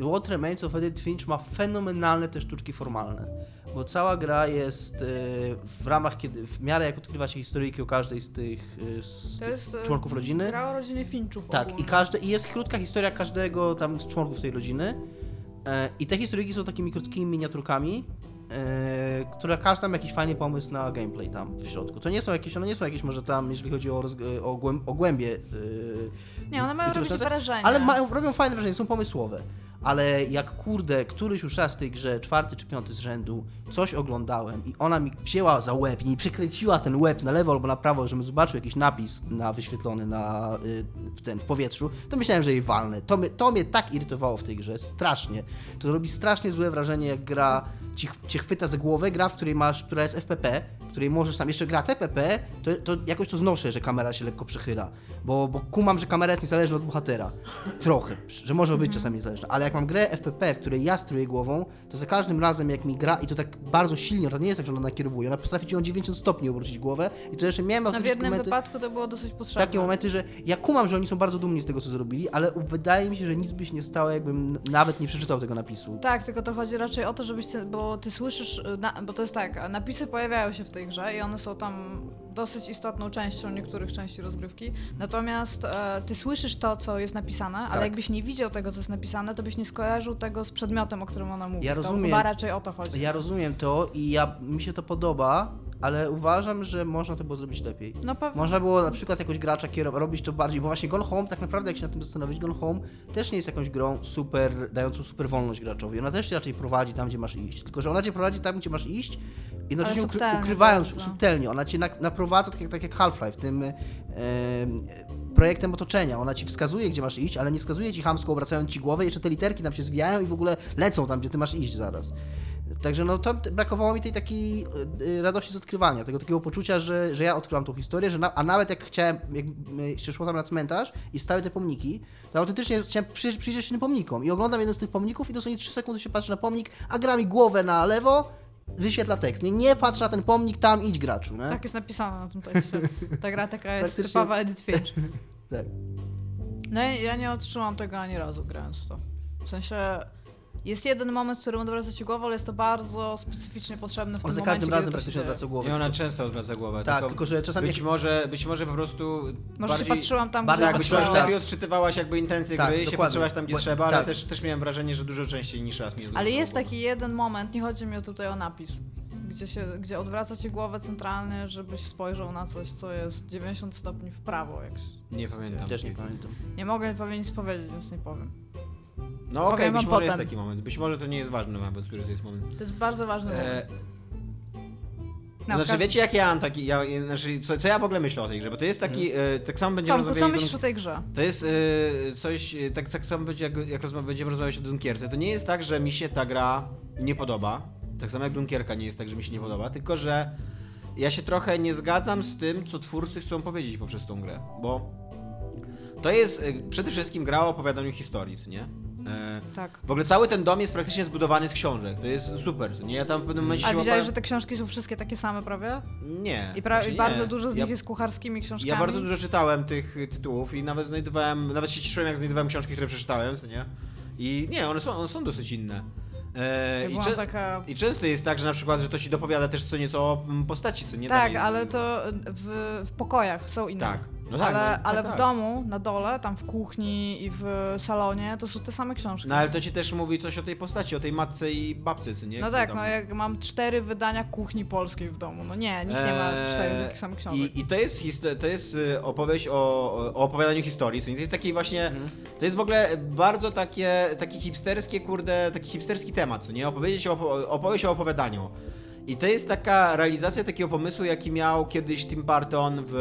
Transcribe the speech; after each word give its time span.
y, 0.00 0.08
What 0.08 0.28
Remains 0.28 0.64
of 0.64 0.74
Edith 0.74 1.02
Finch 1.02 1.26
ma 1.26 1.38
fenomenalne 1.38 2.28
te 2.28 2.40
sztuczki 2.40 2.72
formalne, 2.72 3.26
bo 3.74 3.84
cała 3.84 4.16
gra 4.16 4.46
jest 4.46 4.94
y, 4.94 4.98
w 5.80 5.86
ramach, 5.86 6.16
kiedy, 6.16 6.46
w 6.46 6.60
miarę 6.60 6.84
jak 6.86 6.98
odkrywa 6.98 7.28
się 7.28 7.34
historyjki 7.34 7.82
o 7.82 7.86
każdej 7.86 8.20
z 8.20 8.32
tych, 8.32 8.78
z 9.02 9.38
tych 9.38 9.82
członków 9.82 10.12
rodziny. 10.12 10.48
Gra 10.48 10.70
o 10.70 10.72
rodzinie 10.72 11.04
Finchów 11.04 11.48
Tak, 11.48 11.78
i, 11.80 11.84
każde, 11.84 12.18
i 12.18 12.28
jest 12.28 12.46
krótka 12.46 12.78
historia 12.78 13.10
każdego 13.10 13.74
tam 13.74 14.00
z 14.00 14.06
członków 14.06 14.40
tej 14.40 14.50
rodziny. 14.50 14.94
E, 15.66 15.88
I 15.98 16.06
te 16.06 16.18
historyjki 16.18 16.54
są 16.54 16.64
takimi 16.64 16.92
krótkimi 16.92 17.26
miniaturkami, 17.26 18.04
które 19.38 19.58
każda 19.58 19.88
ma 19.88 19.96
jakiś 19.96 20.12
fajny 20.12 20.34
pomysł 20.34 20.72
na 20.72 20.92
gameplay 20.92 21.30
tam 21.30 21.56
w 21.58 21.68
środku. 21.68 22.00
To 22.00 22.10
nie 22.10 22.22
są 22.22 22.32
jakieś, 22.32 22.56
one 22.56 22.66
nie 22.66 22.74
są 22.74 22.84
jakieś 22.84 23.02
może 23.02 23.22
tam, 23.22 23.50
jeżeli 23.50 23.70
chodzi 23.70 23.90
o, 23.90 24.02
roz, 24.02 24.16
o, 24.42 24.54
głęb, 24.56 24.88
o 24.88 24.94
głębie. 24.94 25.34
e, 25.34 26.50
Nie, 26.50 26.64
one 26.64 26.74
mają 26.74 26.92
robić 26.92 27.12
wrażenie. 27.12 27.66
Ale 27.66 27.80
mają, 27.80 28.08
robią 28.14 28.32
fajne 28.32 28.54
wrażenie, 28.56 28.74
są 28.74 28.86
pomysłowe. 28.86 29.42
Ale 29.82 30.24
jak 30.24 30.56
kurde, 30.56 31.04
któryś 31.04 31.42
już 31.42 31.56
raz 31.56 31.72
w 31.72 31.76
tej 31.76 31.90
grze, 31.90 32.20
czwarty 32.20 32.56
czy 32.56 32.66
piąty 32.66 32.94
z 32.94 32.98
rzędu, 32.98 33.44
coś 33.70 33.94
oglądałem 33.94 34.62
i 34.66 34.74
ona 34.78 35.00
mi 35.00 35.10
wzięła 35.24 35.60
za 35.60 35.72
łeb 35.74 36.02
i 36.02 36.08
mi 36.08 36.16
przekręciła 36.16 36.78
ten 36.78 36.96
łeb 36.96 37.22
na 37.22 37.30
lewo 37.32 37.52
albo 37.52 37.68
na 37.68 37.76
prawo, 37.76 38.08
żebym 38.08 38.22
zobaczył 38.22 38.56
jakiś 38.56 38.76
napis 38.76 39.22
na 39.30 39.52
wyświetlony 39.52 40.06
na, 40.06 40.58
y, 40.64 40.84
w, 41.16 41.22
ten, 41.22 41.38
w 41.40 41.44
powietrzu, 41.44 41.90
to 42.10 42.16
myślałem, 42.16 42.42
że 42.42 42.50
jej 42.52 42.62
walnę. 42.62 43.02
To, 43.02 43.16
mnie- 43.16 43.30
to 43.30 43.50
mnie 43.50 43.64
tak 43.64 43.94
irytowało 43.94 44.36
w 44.36 44.42
tej 44.42 44.56
grze, 44.56 44.78
strasznie. 44.78 45.42
To 45.78 45.92
robi 45.92 46.08
strasznie 46.08 46.52
złe 46.52 46.70
wrażenie, 46.70 47.06
jak 47.06 47.24
gra 47.24 47.64
ci, 47.96 48.08
cię 48.28 48.38
chwyta 48.38 48.66
za 48.66 48.76
głowę, 48.78 49.10
gra, 49.10 49.28
w 49.28 49.34
której 49.36 49.54
masz, 49.54 49.84
która 49.84 50.02
jest 50.02 50.14
FPP, 50.14 50.62
której 50.90 51.10
możesz 51.10 51.36
tam 51.36 51.48
jeszcze 51.48 51.66
gra 51.66 51.82
TPP, 51.82 52.38
to, 52.62 52.70
to 52.84 53.02
jakoś 53.06 53.28
to 53.28 53.36
znoszę, 53.36 53.72
że 53.72 53.80
kamera 53.80 54.12
się 54.12 54.24
lekko 54.24 54.44
przychyla, 54.44 54.90
bo, 55.24 55.48
bo 55.48 55.60
kumam, 55.60 55.98
że 55.98 56.06
kamera 56.06 56.32
jest 56.32 56.42
niezależna 56.42 56.76
od 56.76 56.82
bohatera. 56.84 57.32
Trochę, 57.80 58.16
że 58.28 58.54
może 58.54 58.78
być 58.78 58.92
czasami 58.92 59.16
niezależna, 59.16 59.48
ale 59.48 59.64
jak 59.64 59.71
mam 59.74 59.86
grę 59.86 60.10
FPP, 60.10 60.54
w 60.54 60.58
której 60.58 60.84
ja 60.84 60.98
steruję 60.98 61.26
głową, 61.26 61.64
to 61.88 61.96
za 61.96 62.06
każdym 62.06 62.40
razem 62.40 62.70
jak 62.70 62.84
mi 62.84 62.96
gra 62.96 63.14
i 63.14 63.26
to 63.26 63.34
tak 63.34 63.56
bardzo 63.56 63.96
silnie, 63.96 64.30
to 64.30 64.38
nie 64.38 64.46
jest 64.48 64.58
tak, 64.58 64.66
że 64.66 64.72
ona 64.72 64.80
nakierowuje, 64.80 65.28
ona 65.28 65.36
potrafi 65.36 65.66
ci 65.66 65.76
o 65.76 65.82
90 65.82 66.18
stopni 66.18 66.48
obrócić 66.48 66.78
głowę 66.78 67.10
i 67.32 67.36
to 67.36 67.46
jeszcze 67.46 67.62
miałem 67.62 67.84
No 67.84 67.90
w 68.00 68.04
jednym 68.04 68.24
momenty, 68.30 68.44
wypadku 68.44 68.78
to 68.78 68.90
było 68.90 69.06
dosyć 69.06 69.32
potrzebne. 69.32 69.66
takie 69.66 69.78
momenty, 69.78 70.10
że 70.10 70.24
ja 70.46 70.56
kumam, 70.56 70.88
że 70.88 70.96
oni 70.96 71.06
są 71.06 71.16
bardzo 71.16 71.38
dumni 71.38 71.60
z 71.60 71.64
tego, 71.64 71.80
co 71.80 71.90
zrobili, 71.90 72.28
ale 72.28 72.52
wydaje 72.56 73.10
mi 73.10 73.16
się, 73.16 73.26
że 73.26 73.36
nic 73.36 73.52
by 73.52 73.66
się 73.66 73.74
nie 73.74 73.82
stało, 73.82 74.10
jakbym 74.10 74.58
nawet 74.70 75.00
nie 75.00 75.06
przeczytał 75.06 75.40
tego 75.40 75.54
napisu. 75.54 75.98
Tak, 76.02 76.24
tylko 76.24 76.42
to 76.42 76.54
chodzi 76.54 76.76
raczej 76.76 77.04
o 77.04 77.14
to, 77.14 77.24
żebyś 77.24 77.46
ty, 77.46 77.64
bo 77.64 77.98
ty 77.98 78.10
słyszysz, 78.10 78.58
y, 78.58 78.76
na, 78.78 79.02
bo 79.02 79.12
to 79.12 79.22
jest 79.22 79.34
tak, 79.34 79.70
napisy 79.70 80.06
pojawiają 80.06 80.52
się 80.52 80.64
w 80.64 80.70
tej 80.70 80.86
grze 80.86 81.14
i 81.16 81.20
one 81.20 81.38
są 81.38 81.56
tam 81.56 82.00
dosyć 82.34 82.68
istotną 82.68 83.10
częścią 83.10 83.50
niektórych 83.50 83.92
części 83.92 84.22
rozgrywki, 84.22 84.72
natomiast 84.98 85.64
e, 85.64 86.02
ty 86.06 86.14
słyszysz 86.14 86.56
to, 86.56 86.76
co 86.76 86.98
jest 86.98 87.14
napisane, 87.14 87.58
ale 87.58 87.68
Tak. 87.74 87.82
jakbyś 87.82 88.10
nie 88.10 88.22
widział 88.22 88.50
tego, 88.50 88.72
co 88.72 88.76
jest 88.78 88.88
napisane, 88.90 89.34
to 89.34 89.42
byś 89.42 89.56
nie 89.56 89.64
skojarzył 89.64 90.14
tego 90.14 90.44
z 90.44 90.52
przedmiotem, 90.52 91.02
o 91.02 91.06
którym 91.06 91.30
ona 91.30 91.48
mówi. 91.48 91.66
Ja 91.66 91.74
To 91.74 91.82
rozumiem. 91.82 92.04
chyba 92.04 92.22
raczej 92.22 92.50
o 92.50 92.60
to 92.60 92.72
chodzi. 92.72 93.00
Ja 93.00 93.12
rozumiem 93.12 93.54
to 93.54 93.90
i 93.94 94.10
ja, 94.10 94.36
mi 94.40 94.62
się 94.62 94.72
to 94.72 94.82
podoba, 94.82 95.52
ale 95.80 96.10
uważam, 96.10 96.64
że 96.64 96.84
można 96.84 97.16
to 97.16 97.24
było 97.24 97.36
zrobić 97.36 97.60
lepiej. 97.62 97.94
No 98.04 98.14
pewnie. 98.14 98.40
Można 98.40 98.60
było 98.60 98.82
na 98.82 98.90
przykład 98.90 99.18
jakoś 99.18 99.38
gracza 99.38 99.68
kierować, 99.68 100.00
robić 100.00 100.22
to 100.22 100.32
bardziej, 100.32 100.60
bo 100.60 100.66
właśnie 100.68 100.88
Gone 100.88 101.04
Home, 101.04 101.28
tak 101.28 101.40
naprawdę 101.40 101.70
jak 101.70 101.76
się 101.76 101.82
nad 101.82 101.92
tym 101.92 102.02
zastanowić, 102.02 102.38
Gone 102.38 102.54
Home 102.54 102.80
też 103.14 103.30
nie 103.32 103.36
jest 103.36 103.48
jakąś 103.48 103.70
grą 103.70 103.98
super, 104.02 104.72
dającą 104.72 105.04
super 105.04 105.28
wolność 105.28 105.60
graczowi. 105.60 105.98
Ona 105.98 106.10
też 106.10 106.28
cię 106.28 106.34
raczej 106.34 106.54
prowadzi 106.54 106.92
tam, 106.92 107.08
gdzie 107.08 107.18
masz 107.18 107.36
iść. 107.36 107.62
Tylko, 107.62 107.82
że 107.82 107.90
ona 107.90 108.02
cię 108.02 108.12
prowadzi 108.12 108.40
tam, 108.40 108.58
gdzie 108.58 108.70
masz 108.70 108.86
iść, 108.86 109.18
jednocześnie 109.72 110.02
ukry, 110.02 110.18
subtelnie 110.18 110.40
ukrywając 110.40 110.86
bardzo. 110.86 111.04
subtelnie. 111.04 111.50
Ona 111.50 111.64
cię 111.64 111.78
na, 111.78 111.88
naprowadza 112.00 112.50
tak 112.50 112.60
jak, 112.60 112.70
tak 112.70 112.82
jak 112.82 112.94
Half-Life, 112.94 113.40
tym 113.40 113.62
e, 113.62 113.72
projektem 115.34 115.74
otoczenia. 115.74 116.18
Ona 116.18 116.34
ci 116.34 116.46
wskazuje, 116.46 116.90
gdzie 116.90 117.02
masz 117.02 117.18
iść, 117.18 117.36
ale 117.36 117.52
nie 117.52 117.58
wskazuje 117.58 117.92
ci 117.92 118.02
hamsko, 118.02 118.32
obracając 118.32 118.70
ci 118.70 118.80
głowę, 118.80 119.04
jeszcze 119.04 119.20
te 119.20 119.28
literki 119.28 119.62
tam 119.62 119.72
się 119.72 119.82
zwijają 119.82 120.20
i 120.20 120.26
w 120.26 120.32
ogóle 120.32 120.56
lecą 120.76 121.06
tam, 121.06 121.20
gdzie 121.20 121.30
ty 121.30 121.38
masz 121.38 121.54
iść 121.54 121.74
zaraz. 121.74 122.12
Także 122.82 123.04
no 123.04 123.18
to 123.18 123.34
brakowało 123.34 123.94
mi 123.94 124.00
tej 124.00 124.12
takiej 124.12 124.66
y, 125.00 125.22
radości 125.22 125.52
z 125.52 125.56
odkrywania, 125.56 126.04
tego 126.04 126.18
takiego 126.18 126.40
poczucia, 126.40 126.80
że, 126.80 127.14
że 127.14 127.24
ja 127.24 127.36
odkryłam 127.36 127.64
tą 127.64 127.74
historię, 127.74 128.10
że 128.10 128.18
na, 128.18 128.34
a 128.34 128.42
nawet 128.42 128.70
jak 128.70 128.84
chciałem, 128.84 129.18
jak 129.32 129.46
się 129.98 130.12
szło 130.12 130.26
tam 130.26 130.36
na 130.36 130.42
cmentarz 130.42 130.92
i 131.12 131.18
stały 131.18 131.42
te 131.42 131.50
pomniki, 131.50 132.00
to 132.32 132.38
autentycznie 132.38 132.82
chciałem 132.82 133.10
przy, 133.12 133.38
przyjrzeć 133.38 133.64
się 133.64 133.70
tym 133.70 133.80
pomnikom 133.80 134.24
i 134.24 134.30
oglądam 134.30 134.60
jeden 134.60 134.74
z 134.74 134.78
tych 134.78 134.90
pomników 134.90 135.30
i 135.30 135.32
dosłownie 135.32 135.58
3 135.58 135.70
sekundy 135.70 136.00
się 136.00 136.10
patrzy 136.10 136.30
na 136.30 136.36
pomnik, 136.36 136.70
a 136.88 136.98
gra 136.98 137.16
mi 137.16 137.26
głowę 137.26 137.62
na 137.62 137.86
lewo, 137.86 138.32
wyświetla 138.68 139.16
tekst. 139.16 139.42
Nie, 139.42 139.50
nie 139.50 139.76
patrz 139.76 140.00
na 140.00 140.08
ten 140.08 140.22
pomnik, 140.22 140.56
tam 140.56 140.84
idź 140.84 140.98
graczu, 140.98 141.36
nie? 141.36 141.48
Tak 141.48 141.62
jest 141.64 141.74
napisane 141.74 142.20
na 142.20 142.28
tym 142.28 142.42
tekście. 142.42 142.80
Ta 143.20 143.30
gra 143.30 143.48
taka 143.48 143.74
jest 143.74 143.94
Praktycznie- 143.94 144.20
typowa 144.20 144.36
Edith 144.38 144.62
Finch. 144.64 144.94
tak. 145.50 145.66
No 146.70 146.80
ja, 146.80 146.92
ja 146.94 147.16
nie 147.16 147.30
odczułam 147.32 147.76
tego 147.76 147.98
ani 147.98 148.18
razu 148.18 148.44
grając 148.44 148.78
w 148.78 148.88
to. 148.88 148.98
W 149.44 149.50
sensie 149.50 149.76
jest 150.64 150.84
jeden 150.84 151.12
moment, 151.12 151.38
w 151.38 151.42
którym 151.42 151.60
odwraca 151.60 151.92
ci 151.92 152.04
głowę, 152.04 152.24
ale 152.24 152.32
jest 152.34 152.46
to 152.46 152.52
bardzo 152.52 153.18
specyficznie 153.18 153.76
potrzebne 153.76 154.18
w 154.18 154.24
On 154.24 154.28
tym 154.30 154.34
za 154.34 154.40
momencie, 154.40 154.50
każdym 154.60 154.66
kiedy 154.68 154.76
razem 154.76 154.84
to 154.84 154.90
się 154.90 154.92
praktycznie 154.92 155.12
dzieje. 155.12 155.22
odwraca 155.32 155.46
głowę. 155.46 155.68
I 155.70 155.72
ona 155.72 155.90
często 155.90 156.24
odwraca 156.24 156.54
głowę. 156.54 156.84
Tak, 156.84 157.06
tylko 157.06 157.26
że 157.26 157.42
czasami 157.42 157.66
być, 157.66 157.76
jak- 157.76 157.86
może, 157.86 158.28
być 158.30 158.46
może 158.46 158.66
po 158.66 158.72
prostu 158.72 159.22
Może 159.58 159.68
bardziej... 159.68 159.86
się 159.86 159.94
patrzyłam 159.94 160.30
tam, 160.30 160.46
bardziej 160.46 160.66
Tak, 160.66 160.74
gdzie 160.74 160.78
być 160.78 160.88
patrzyłaś 160.90 161.04
może 161.08 161.18
tak. 161.20 161.28
lepiej 161.28 161.42
odczytywałaś 161.44 161.96
jakby 161.96 162.18
intencje 162.18 162.56
Tak, 162.56 162.68
gry 162.68 162.76
i 162.76 162.78
się 162.80 162.90
dokładnie. 162.90 163.06
patrzyłaś 163.06 163.32
tam, 163.32 163.44
gdzie 163.44 163.54
Bo- 163.54 163.60
trzeba, 163.60 163.84
ale 163.86 163.96
tak. 163.96 164.06
też, 164.06 164.24
też 164.24 164.42
miałem 164.42 164.60
wrażenie, 164.60 164.94
że 164.94 165.04
dużo 165.04 165.26
częściej 165.26 165.62
niż 165.62 165.80
raz 165.80 165.96
mi 165.96 166.02
odwracało 166.06 166.18
Ale 166.18 166.30
jest 166.30 166.52
głowę. 166.52 166.64
taki 166.64 166.80
jeden 166.80 167.12
moment, 167.12 167.54
nie 167.54 167.60
chodzi 167.60 167.86
mi 167.86 168.02
tutaj 168.02 168.26
o 168.28 168.36
napis, 168.36 168.70
gdzie, 169.28 169.46
się, 169.46 169.64
gdzie 169.80 169.98
odwraca 169.98 170.36
ci 170.36 170.50
głowę 170.50 170.80
centralnie, 170.80 171.48
żebyś 171.48 171.80
spojrzał 171.80 172.32
na 172.32 172.46
coś, 172.46 172.72
co 172.72 172.92
jest 172.92 173.26
90 173.26 173.74
stopni 173.76 174.10
w 174.10 174.18
prawo. 174.20 174.62
Jak... 174.62 174.78
się- 174.78 174.84
Nie 175.12 175.28
pamiętam. 175.28 175.68
Też 175.68 175.84
nie 175.84 175.90
pamiętam. 175.94 176.30
Nie 176.56 176.64
mogę 176.64 176.94
pewnie 176.94 177.18
nic 177.18 177.30
powiedzieć, 177.30 177.70
więc 177.72 177.92
nie 177.92 177.98
powiem. 177.98 178.30
No 179.32 179.46
okej, 179.46 179.56
Powiem 179.58 179.72
być 179.72 179.86
może 179.86 180.04
jest 180.04 180.12
potem. 180.12 180.26
taki 180.26 180.36
moment. 180.36 180.60
Być 180.60 180.78
może 180.78 180.98
to 180.98 181.06
nie 181.06 181.18
jest 181.18 181.30
ważne 181.30 181.58
nawet, 181.58 181.84
który 181.86 182.02
to 182.02 182.10
jest 182.10 182.24
moment. 182.24 182.52
To 182.54 182.60
jest 182.60 182.72
bardzo 182.72 183.06
ważny 183.06 183.30
moment. 183.30 183.48
E, 183.48 183.66
No, 185.48 185.54
znaczy, 185.64 185.78
wiecie 185.78 185.98
jak 185.98 186.14
ja 186.14 186.26
mam 186.26 186.40
taki, 186.40 186.66
ja, 186.66 186.80
znaczy, 187.06 187.40
co, 187.40 187.58
co 187.58 187.68
ja 187.68 187.78
w 187.78 187.84
ogóle 187.84 188.00
myślę 188.00 188.22
o 188.22 188.28
tej 188.28 188.40
grze, 188.40 188.50
bo 188.50 188.56
to 188.56 188.64
jest 188.64 188.80
taki, 188.80 189.12
e, 189.12 189.38
tak 189.46 189.58
samo 189.60 189.76
będziemy 189.76 189.98
Tomku, 189.98 190.04
co 190.04 190.14
rozmawiali... 190.14 190.32
myślisz 190.32 190.54
o 190.54 190.58
tej 190.58 190.74
grze? 190.74 191.02
To 191.14 191.22
jest 191.22 191.44
e, 191.44 192.12
coś, 192.16 192.54
e, 192.54 192.70
tak, 192.70 192.88
tak 192.88 193.06
samo 193.06 193.24
będzie, 193.24 193.44
jak, 193.44 193.68
jak 193.68 193.82
rozma- 193.82 194.02
będziemy 194.04 194.30
rozmawiać 194.30 194.58
o 194.58 194.60
Dunkierce. 194.60 195.08
To 195.08 195.16
nie 195.16 195.28
jest 195.30 195.46
tak, 195.46 195.62
że 195.64 195.80
mi 195.80 195.92
się 195.92 196.08
ta 196.08 196.26
gra 196.26 196.68
nie 197.00 197.14
podoba. 197.14 197.62
Tak 198.00 198.10
samo 198.10 198.24
jak 198.24 198.32
Dunkierka 198.32 198.74
nie 198.74 198.86
jest 198.86 198.98
tak, 198.98 199.08
że 199.08 199.16
mi 199.16 199.24
się 199.24 199.32
nie 199.32 199.40
podoba, 199.40 199.70
tylko 199.70 199.96
że 199.96 200.30
ja 200.96 201.10
się 201.10 201.22
trochę 201.22 201.58
nie 201.58 201.74
zgadzam 201.74 202.22
z 202.22 202.38
tym, 202.38 202.66
co 202.66 202.78
twórcy 202.78 203.20
chcą 203.20 203.42
powiedzieć 203.42 203.78
poprzez 203.78 204.06
tą 204.06 204.20
grę, 204.20 204.38
bo 204.62 204.90
to 206.02 206.10
jest 206.10 206.44
przede 206.70 206.90
wszystkim 206.90 207.24
gra 207.24 207.40
o 207.40 207.48
opowiadaniu 207.48 207.92
historii, 207.92 208.36
co 208.36 208.50
nie? 208.50 208.68
E, 209.06 209.40
Tak. 209.56 209.78
w 209.84 209.90
ogóle 209.90 210.04
cały 210.04 210.28
ten 210.28 210.44
dom 210.44 210.60
jest 210.60 210.72
praktycznie 210.74 211.04
zbudowany 211.04 211.48
z 211.48 211.52
książek. 211.52 212.00
To 212.00 212.06
jest 212.06 212.38
super, 212.44 212.84
nie? 212.84 212.94
Ja 212.94 213.04
tam 213.04 213.22
w 213.22 213.26
pewnym 213.26 213.44
momencie 213.44 213.66
A 213.66 213.70
się 213.70 213.76
widziałeś, 213.76 213.88
łapałem- 213.88 214.06
że 214.06 214.12
te 214.12 214.20
książki 214.20 214.56
są 214.56 214.66
wszystkie 214.66 214.96
takie 214.96 215.16
same 215.16 215.42
prawie? 215.42 215.80
Nie. 216.02 216.52
I, 216.56 216.62
pra- 216.62 216.68
właśnie 216.68 216.92
i 216.92 216.96
bardzo 216.96 217.22
nie. 217.22 217.26
dużo 217.26 217.52
z 217.52 217.54
ja, 217.56 217.64
nich 217.64 217.70
jest 217.70 217.84
kucharskimi 217.84 218.40
książkami. 218.42 218.68
Ja 218.68 218.76
bardzo 218.76 219.00
dużo 219.00 219.16
czytałem 219.16 219.64
tych 219.64 219.96
tytułów 220.10 220.54
i 220.54 220.62
nawet 220.62 220.86
znajdowałem, 220.86 221.52
nawet 221.52 221.70
się 221.70 221.80
cieszyłem 221.80 222.06
jak 222.06 222.16
znajdowałem 222.16 222.48
książki, 222.48 222.72
które 222.72 222.86
przeczytałem, 222.86 223.36
co 223.36 223.46
nie? 223.46 223.64
I 224.18 224.48
nie, 224.50 224.68
one 224.68 224.80
są, 224.80 224.90
one 224.96 225.08
są 225.08 225.24
dosyć 225.24 225.52
inne. 225.52 225.82
E, 226.36 226.82
Ja 226.82 226.88
i, 227.00 227.04
cze- 227.04 227.16
taka... 227.16 227.62
I 227.68 227.74
często 227.74 228.06
jest 228.06 228.24
tak, 228.24 228.38
że 228.38 228.46
na 228.46 228.52
przykład, 228.52 228.80
że 228.80 228.88
to 228.88 228.98
ci 228.98 229.10
dopowiada 229.10 229.48
też 229.48 229.64
co 229.64 229.76
nieco 229.76 229.98
o 230.00 230.24
mm, 230.28 230.46
postaci, 230.46 230.84
co 230.86 230.96
nie? 230.96 231.08
Tak, 231.08 231.36
ale 231.36 231.66
to 231.66 232.00
w, 232.26 232.82
w 232.86 232.90
pokojach 232.90 233.50
są 233.50 233.68
inne. 233.68 233.80
Tak. 233.80 234.00
No 234.30 234.38
tak, 234.38 234.54
ale 234.54 234.78
no, 234.78 234.84
ale 234.84 234.96
tak, 234.96 235.06
w 235.06 235.08
tak. 235.08 235.18
domu, 235.18 235.64
na 235.66 235.78
dole, 235.78 236.20
tam 236.20 236.36
w 236.36 236.44
kuchni 236.46 237.22
i 237.24 237.30
w 237.30 237.74
salonie, 237.78 238.36
to 238.40 238.46
są 238.48 238.60
te 238.60 238.72
same 238.72 238.94
książki. 238.94 239.28
No 239.28 239.34
ale 239.34 239.48
to 239.48 239.60
ci 239.60 239.72
też 239.72 239.92
mówi 239.92 240.18
coś 240.18 240.38
o 240.38 240.42
tej 240.42 240.56
postaci, 240.56 240.96
o 240.96 241.00
tej 241.00 241.12
matce 241.12 241.50
i 241.52 241.74
babce, 241.74 242.14
co 242.14 242.26
nie? 242.26 242.40
No 242.40 242.50
tak, 242.50 242.74
no 242.74 242.84
jak 242.84 243.12
mam 243.12 243.38
cztery 243.38 243.82
wydania 243.82 244.24
kuchni 244.24 244.64
polskiej 244.64 245.10
w 245.10 245.18
domu. 245.18 245.44
No 245.44 245.54
nie, 245.54 245.78
nikt 245.84 246.00
nie 246.06 246.12
ma 246.12 246.32
Eee, 246.32 246.50
czterech 246.50 246.82
takich 246.82 246.98
samych 246.98 247.18
książek. 247.18 247.56
I, 247.56 247.60
I 247.60 247.66
to 247.66 247.74
jest, 247.74 248.02
to 248.40 248.46
jest 248.46 248.74
y, 248.74 249.02
opowieść 249.02 249.48
o, 249.48 249.52
o 249.52 250.14
opowiadaniu 250.14 250.62
historii. 250.62 251.02
co 251.02 251.08
nie? 251.10 251.16
To 251.16 251.20
jest 251.20 251.32
taki 251.32 251.52
właśnie. 251.52 251.86
Mhm. 251.86 252.10
To 252.38 252.44
jest 252.44 252.56
w 252.56 252.60
ogóle 252.60 252.88
bardzo 252.96 253.50
takie, 253.50 254.08
takie 254.18 254.40
hipsterskie, 254.40 255.00
kurde, 255.00 255.50
taki 255.52 255.70
hipsterski 255.70 256.12
temat, 256.12 256.46
co 256.46 256.52
nie? 256.52 256.68
Opowiedzieć 256.68 257.06
o, 257.06 257.12
opo- 257.16 257.44
opowieść 257.48 257.84
o 257.84 257.90
opowiadaniu. 257.90 258.50
I 259.06 259.16
to 259.16 259.26
jest 259.26 259.48
taka 259.48 259.96
realizacja 259.96 260.44
takiego 260.44 260.68
pomysłu, 260.68 261.04
jaki 261.04 261.32
miał 261.32 261.66
kiedyś 261.66 262.06
Tim 262.06 262.22
Burton 262.22 262.84
w 262.86 262.94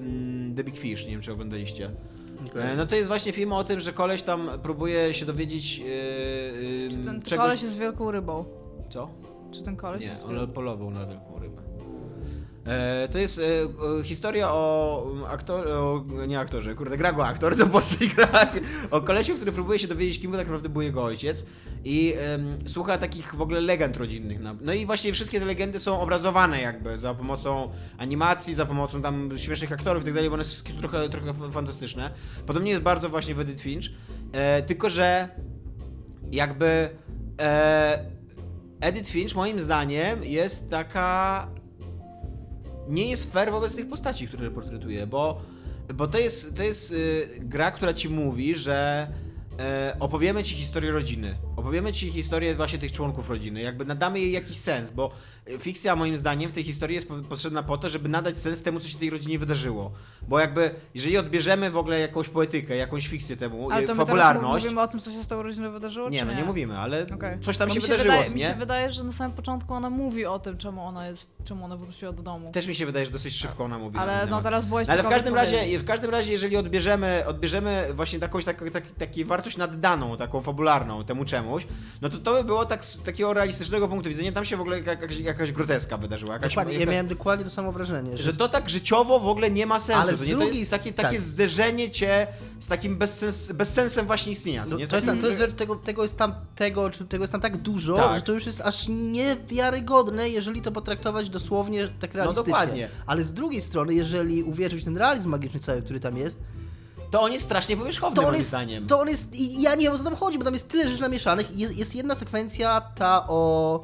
mm, 0.00 0.54
The 0.54 0.64
Big 0.64 0.78
Fish. 0.78 1.06
Nie 1.06 1.12
wiem, 1.12 1.20
czy 1.20 1.32
oglądaliście. 1.32 1.90
E, 2.54 2.76
No 2.76 2.86
to 2.86 2.96
jest 2.96 3.08
właśnie 3.08 3.32
film 3.32 3.52
o 3.52 3.64
tym, 3.64 3.80
że 3.80 3.92
koleś 3.92 4.22
tam 4.22 4.50
próbuje 4.62 5.14
się 5.14 5.26
dowiedzieć 5.26 5.78
yy, 5.78 5.84
Czy 6.90 6.98
ten 7.04 7.22
czegoś... 7.22 7.44
koleś 7.44 7.62
jest 7.62 7.78
wielką 7.78 8.10
rybą? 8.10 8.44
Co? 8.90 9.08
Czy 9.50 9.62
ten 9.62 9.76
koleś 9.76 10.00
Nie, 10.00 10.06
jest 10.06 10.24
on 10.24 10.52
polował 10.52 10.90
na 10.90 11.06
wielką 11.06 11.38
rybę. 11.38 11.62
E, 12.66 13.08
to 13.08 13.18
jest 13.18 13.38
e, 13.38 13.42
e, 13.42 14.04
historia 14.04 14.50
o 14.50 15.06
aktor, 15.28 15.68
o, 15.68 16.04
nie 16.28 16.40
aktorze, 16.40 16.74
kurde, 16.74 16.96
gra 16.96 17.12
go 17.12 17.26
aktor, 17.26 17.56
to 17.58 17.64
po 17.64 17.70
prostu 17.70 17.96
gra 18.16 18.28
o 18.90 19.00
kolesiu, 19.00 19.34
który 19.34 19.52
próbuje 19.52 19.78
się 19.78 19.88
dowiedzieć, 19.88 20.20
kim 20.20 20.32
tak 20.32 20.40
naprawdę 20.40 20.68
był 20.68 20.82
jego 20.82 21.04
ojciec 21.04 21.46
i 21.84 22.14
em, 22.18 22.68
słucha 22.68 22.98
takich 22.98 23.34
w 23.34 23.40
ogóle 23.40 23.60
legend 23.60 23.96
rodzinnych. 23.96 24.38
No 24.60 24.72
i 24.72 24.86
właśnie 24.86 25.12
wszystkie 25.12 25.40
te 25.40 25.46
legendy 25.46 25.80
są 25.80 26.00
obrazowane 26.00 26.60
jakby 26.60 26.98
za 26.98 27.14
pomocą 27.14 27.70
animacji, 27.98 28.54
za 28.54 28.66
pomocą 28.66 29.02
tam 29.02 29.38
śmiesznych 29.38 29.72
aktorów 29.72 30.02
i 30.02 30.04
tak 30.04 30.14
dalej, 30.14 30.30
bo 30.30 30.34
one 30.34 30.44
są 30.44 30.64
trochę, 30.80 31.08
trochę 31.08 31.32
fantastyczne. 31.52 32.10
Podobnie 32.46 32.70
jest 32.70 32.82
bardzo 32.82 33.08
właśnie 33.08 33.34
w 33.34 33.40
Edith 33.40 33.62
Finch, 33.62 33.84
e, 34.32 34.62
tylko 34.62 34.90
że 34.90 35.28
jakby 36.32 36.88
e, 37.40 38.04
Edith 38.80 39.10
Finch 39.10 39.34
moim 39.34 39.60
zdaniem 39.60 40.24
jest 40.24 40.70
taka 40.70 41.48
nie 42.88 43.10
jest 43.10 43.32
fair 43.32 43.50
wobec 43.50 43.74
tych 43.74 43.88
postaci, 43.88 44.28
które 44.28 44.50
portretuje, 44.50 45.06
bo, 45.06 45.40
bo 45.94 46.06
to 46.06 46.18
jest, 46.18 46.54
to 46.56 46.62
jest 46.62 46.92
y, 46.92 47.28
gra, 47.40 47.70
która 47.70 47.94
ci 47.94 48.08
mówi, 48.08 48.54
że 48.54 49.06
e, 49.58 49.96
opowiemy 50.00 50.44
ci 50.44 50.54
historię 50.54 50.90
rodziny. 50.90 51.34
Opowiemy 51.56 51.92
ci 51.92 52.10
historię 52.10 52.54
właśnie 52.54 52.78
tych 52.78 52.92
członków 52.92 53.30
rodziny. 53.30 53.60
Jakby 53.60 53.84
nadamy 53.84 54.20
jej 54.20 54.32
jakiś 54.32 54.56
sens, 54.56 54.90
bo 54.90 55.10
fikcja 55.58 55.96
moim 55.96 56.16
zdaniem 56.16 56.50
w 56.50 56.52
tej 56.52 56.64
historii 56.64 56.94
jest 56.94 57.08
po- 57.08 57.14
potrzebna 57.14 57.62
po 57.62 57.78
to, 57.78 57.88
żeby 57.88 58.08
nadać 58.08 58.38
sens 58.38 58.62
temu, 58.62 58.80
co 58.80 58.88
się 58.88 58.98
tej 58.98 59.10
rodzinie 59.10 59.38
wydarzyło. 59.38 59.92
Bo 60.28 60.38
jakby, 60.38 60.70
jeżeli 60.94 61.18
odbierzemy 61.18 61.70
w 61.70 61.76
ogóle 61.76 62.00
jakąś 62.00 62.28
poetykę, 62.28 62.76
jakąś 62.76 63.08
fikcję 63.08 63.36
temu, 63.36 63.70
Ale 63.70 63.86
to 63.86 63.94
fabularność... 63.94 64.64
mówimy 64.64 64.80
o 64.80 64.88
tym, 64.88 65.00
co 65.00 65.10
się 65.10 65.22
z 65.22 65.26
tą 65.26 65.42
rodziną 65.42 65.72
wydarzyło, 65.72 66.08
Nie, 66.10 66.24
no 66.24 66.32
nie 66.34 66.44
mówimy, 66.44 66.78
ale 66.78 67.06
Okej. 67.14 67.40
coś 67.40 67.56
tam 67.58 67.70
się 67.70 67.74
mi 67.74 67.80
wydarzyło, 67.80 68.14
wydaje, 68.14 68.30
Mi 68.30 68.36
nie? 68.40 68.46
się 68.46 68.54
wydaje, 68.54 68.90
że 68.90 69.04
na 69.04 69.12
samym 69.12 69.36
początku 69.36 69.74
ona 69.74 69.90
mówi 69.90 70.26
o 70.26 70.38
tym, 70.38 70.58
czemu 70.58 70.84
ona 70.84 71.08
jest, 71.08 71.30
czemu 71.44 71.64
ona 71.64 71.76
wróciła 71.76 72.12
do 72.12 72.22
domu. 72.22 72.52
Też 72.52 72.66
mi 72.66 72.74
się 72.74 72.86
wydaje, 72.86 73.06
że 73.06 73.12
dosyć 73.12 73.34
szybko 73.34 73.64
ona 73.64 73.78
mówi. 73.78 73.98
Ale 73.98 74.26
no 74.30 74.42
teraz 74.42 74.66
było 74.66 74.80
jeszcze 74.80 74.92
Ale 74.92 75.02
w 75.02 75.08
każdym 75.08 75.34
razie, 75.34 75.78
w 75.78 75.84
każdym 75.84 76.10
razie, 76.10 76.32
jeżeli 76.32 76.56
odbierzemy, 76.56 77.24
odbierzemy 77.26 77.86
właśnie 77.94 78.18
taką 78.18 78.40
tak, 78.40 78.70
tak, 78.72 78.86
taki 78.98 79.24
wartość 79.24 79.56
naddaną, 79.56 80.16
taką 80.16 80.42
fabularną 80.42 81.04
temu 81.04 81.24
czemu, 81.24 81.42
czemuś, 81.42 81.66
no 82.00 82.08
to 82.10 82.18
to 82.18 82.32
by 82.34 82.44
było 82.44 82.64
tak 82.64 82.84
z 82.84 83.02
takiego 83.02 83.32
realistycznego 83.34 83.88
punktu 83.88 84.08
widzenia, 84.08 84.32
tam 84.32 84.44
się 84.44 84.56
w 84.56 84.60
ogóle 84.60 84.80
jakaś, 84.80 85.18
jakaś 85.32 85.52
groteska 85.52 85.96
wydarzyła. 85.98 86.32
Jakaś, 86.32 86.52
Dokładnie, 86.52 86.74
ja 86.74 86.80
jaka- 86.80 86.92
miałem 86.92 87.06
dokładnie 87.06 87.44
to 87.44 87.50
samo 87.50 87.72
wrażenie. 87.72 88.18
że 88.18 88.34
to 88.34 88.48
tak 88.48 88.70
życiowo 88.70 89.20
w 89.20 89.26
ogóle 89.28 89.50
nie 89.50 89.66
ma 89.66 89.80
sensu. 89.80 90.02
Ale 90.02 90.16
z 90.16 90.26
nie? 90.26 90.32
to 90.32 90.38
drugiej 90.40 90.58
jest 90.58 90.70
takie, 90.70 90.92
takie 90.92 91.08
tak. 91.16 91.20
zderzenie 91.20 91.90
cię 91.90 92.26
z 92.60 92.66
takim 92.66 92.96
bezsens, 92.96 93.52
bezsensem 93.52 94.06
właśnie 94.06 94.32
istnienia. 94.32 94.64
No, 94.68 94.76
nie? 94.76 94.86
to, 94.88 94.96
jest, 94.96 95.06
to 95.08 95.14
jest, 95.26 95.38
że- 95.38 95.46
że 95.50 95.56
tego, 95.56 95.76
tego 95.76 96.02
jest 96.02 96.18
tam 96.18 96.34
tego, 96.56 96.90
tego 97.08 97.24
jest 97.24 97.32
tam 97.32 97.40
tak 97.40 97.56
dużo, 97.56 97.96
Tak. 97.96 98.14
że 98.14 98.22
to 98.22 98.32
już 98.32 98.46
jest 98.46 98.60
aż 98.60 98.86
niewiarygodne, 98.88 100.28
jeżeli 100.28 100.62
to 100.62 100.72
potraktować 100.72 101.30
dosłownie 101.30 101.88
tak 102.00 102.14
realistycznie. 102.14 102.52
No 102.52 102.58
dokładnie. 102.60 102.88
Ale 103.06 103.24
z 103.24 103.34
drugiej 103.34 103.60
strony, 103.60 103.94
jeżeli 103.94 104.42
uwierzyć 104.42 104.80
w 104.82 104.84
ten 104.84 104.96
realizm 104.96 105.28
magiczny 105.30 105.60
cały, 105.60 105.82
który 105.82 106.00
tam 106.00 106.16
jest, 106.16 106.38
To 107.10 107.20
on 107.22 107.32
jest 107.32 107.44
strasznie 107.44 107.76
powierzchowny 107.76 108.16
to 108.16 108.22
on 108.22 108.26
moim 108.26 108.38
jest, 108.38 108.48
zdaniem. 108.48 108.86
to 108.86 109.00
on 109.00 109.08
jest, 109.08 109.34
i 109.34 109.62
ja 109.62 109.74
nie 109.74 109.82
wiem 109.84 109.92
o 109.92 109.98
co 109.98 110.04
tam 110.04 110.16
chodzi, 110.16 110.38
bo 110.38 110.44
tam 110.44 110.52
jest 110.52 110.68
tyle 110.68 110.88
rzeczy 110.88 111.00
namieszanych 111.00 111.50
i 111.56 111.58
jest, 111.58 111.76
jest 111.76 111.94
jedna 111.94 112.14
sekwencja 112.14 112.80
ta 112.80 113.24
o 113.28 113.82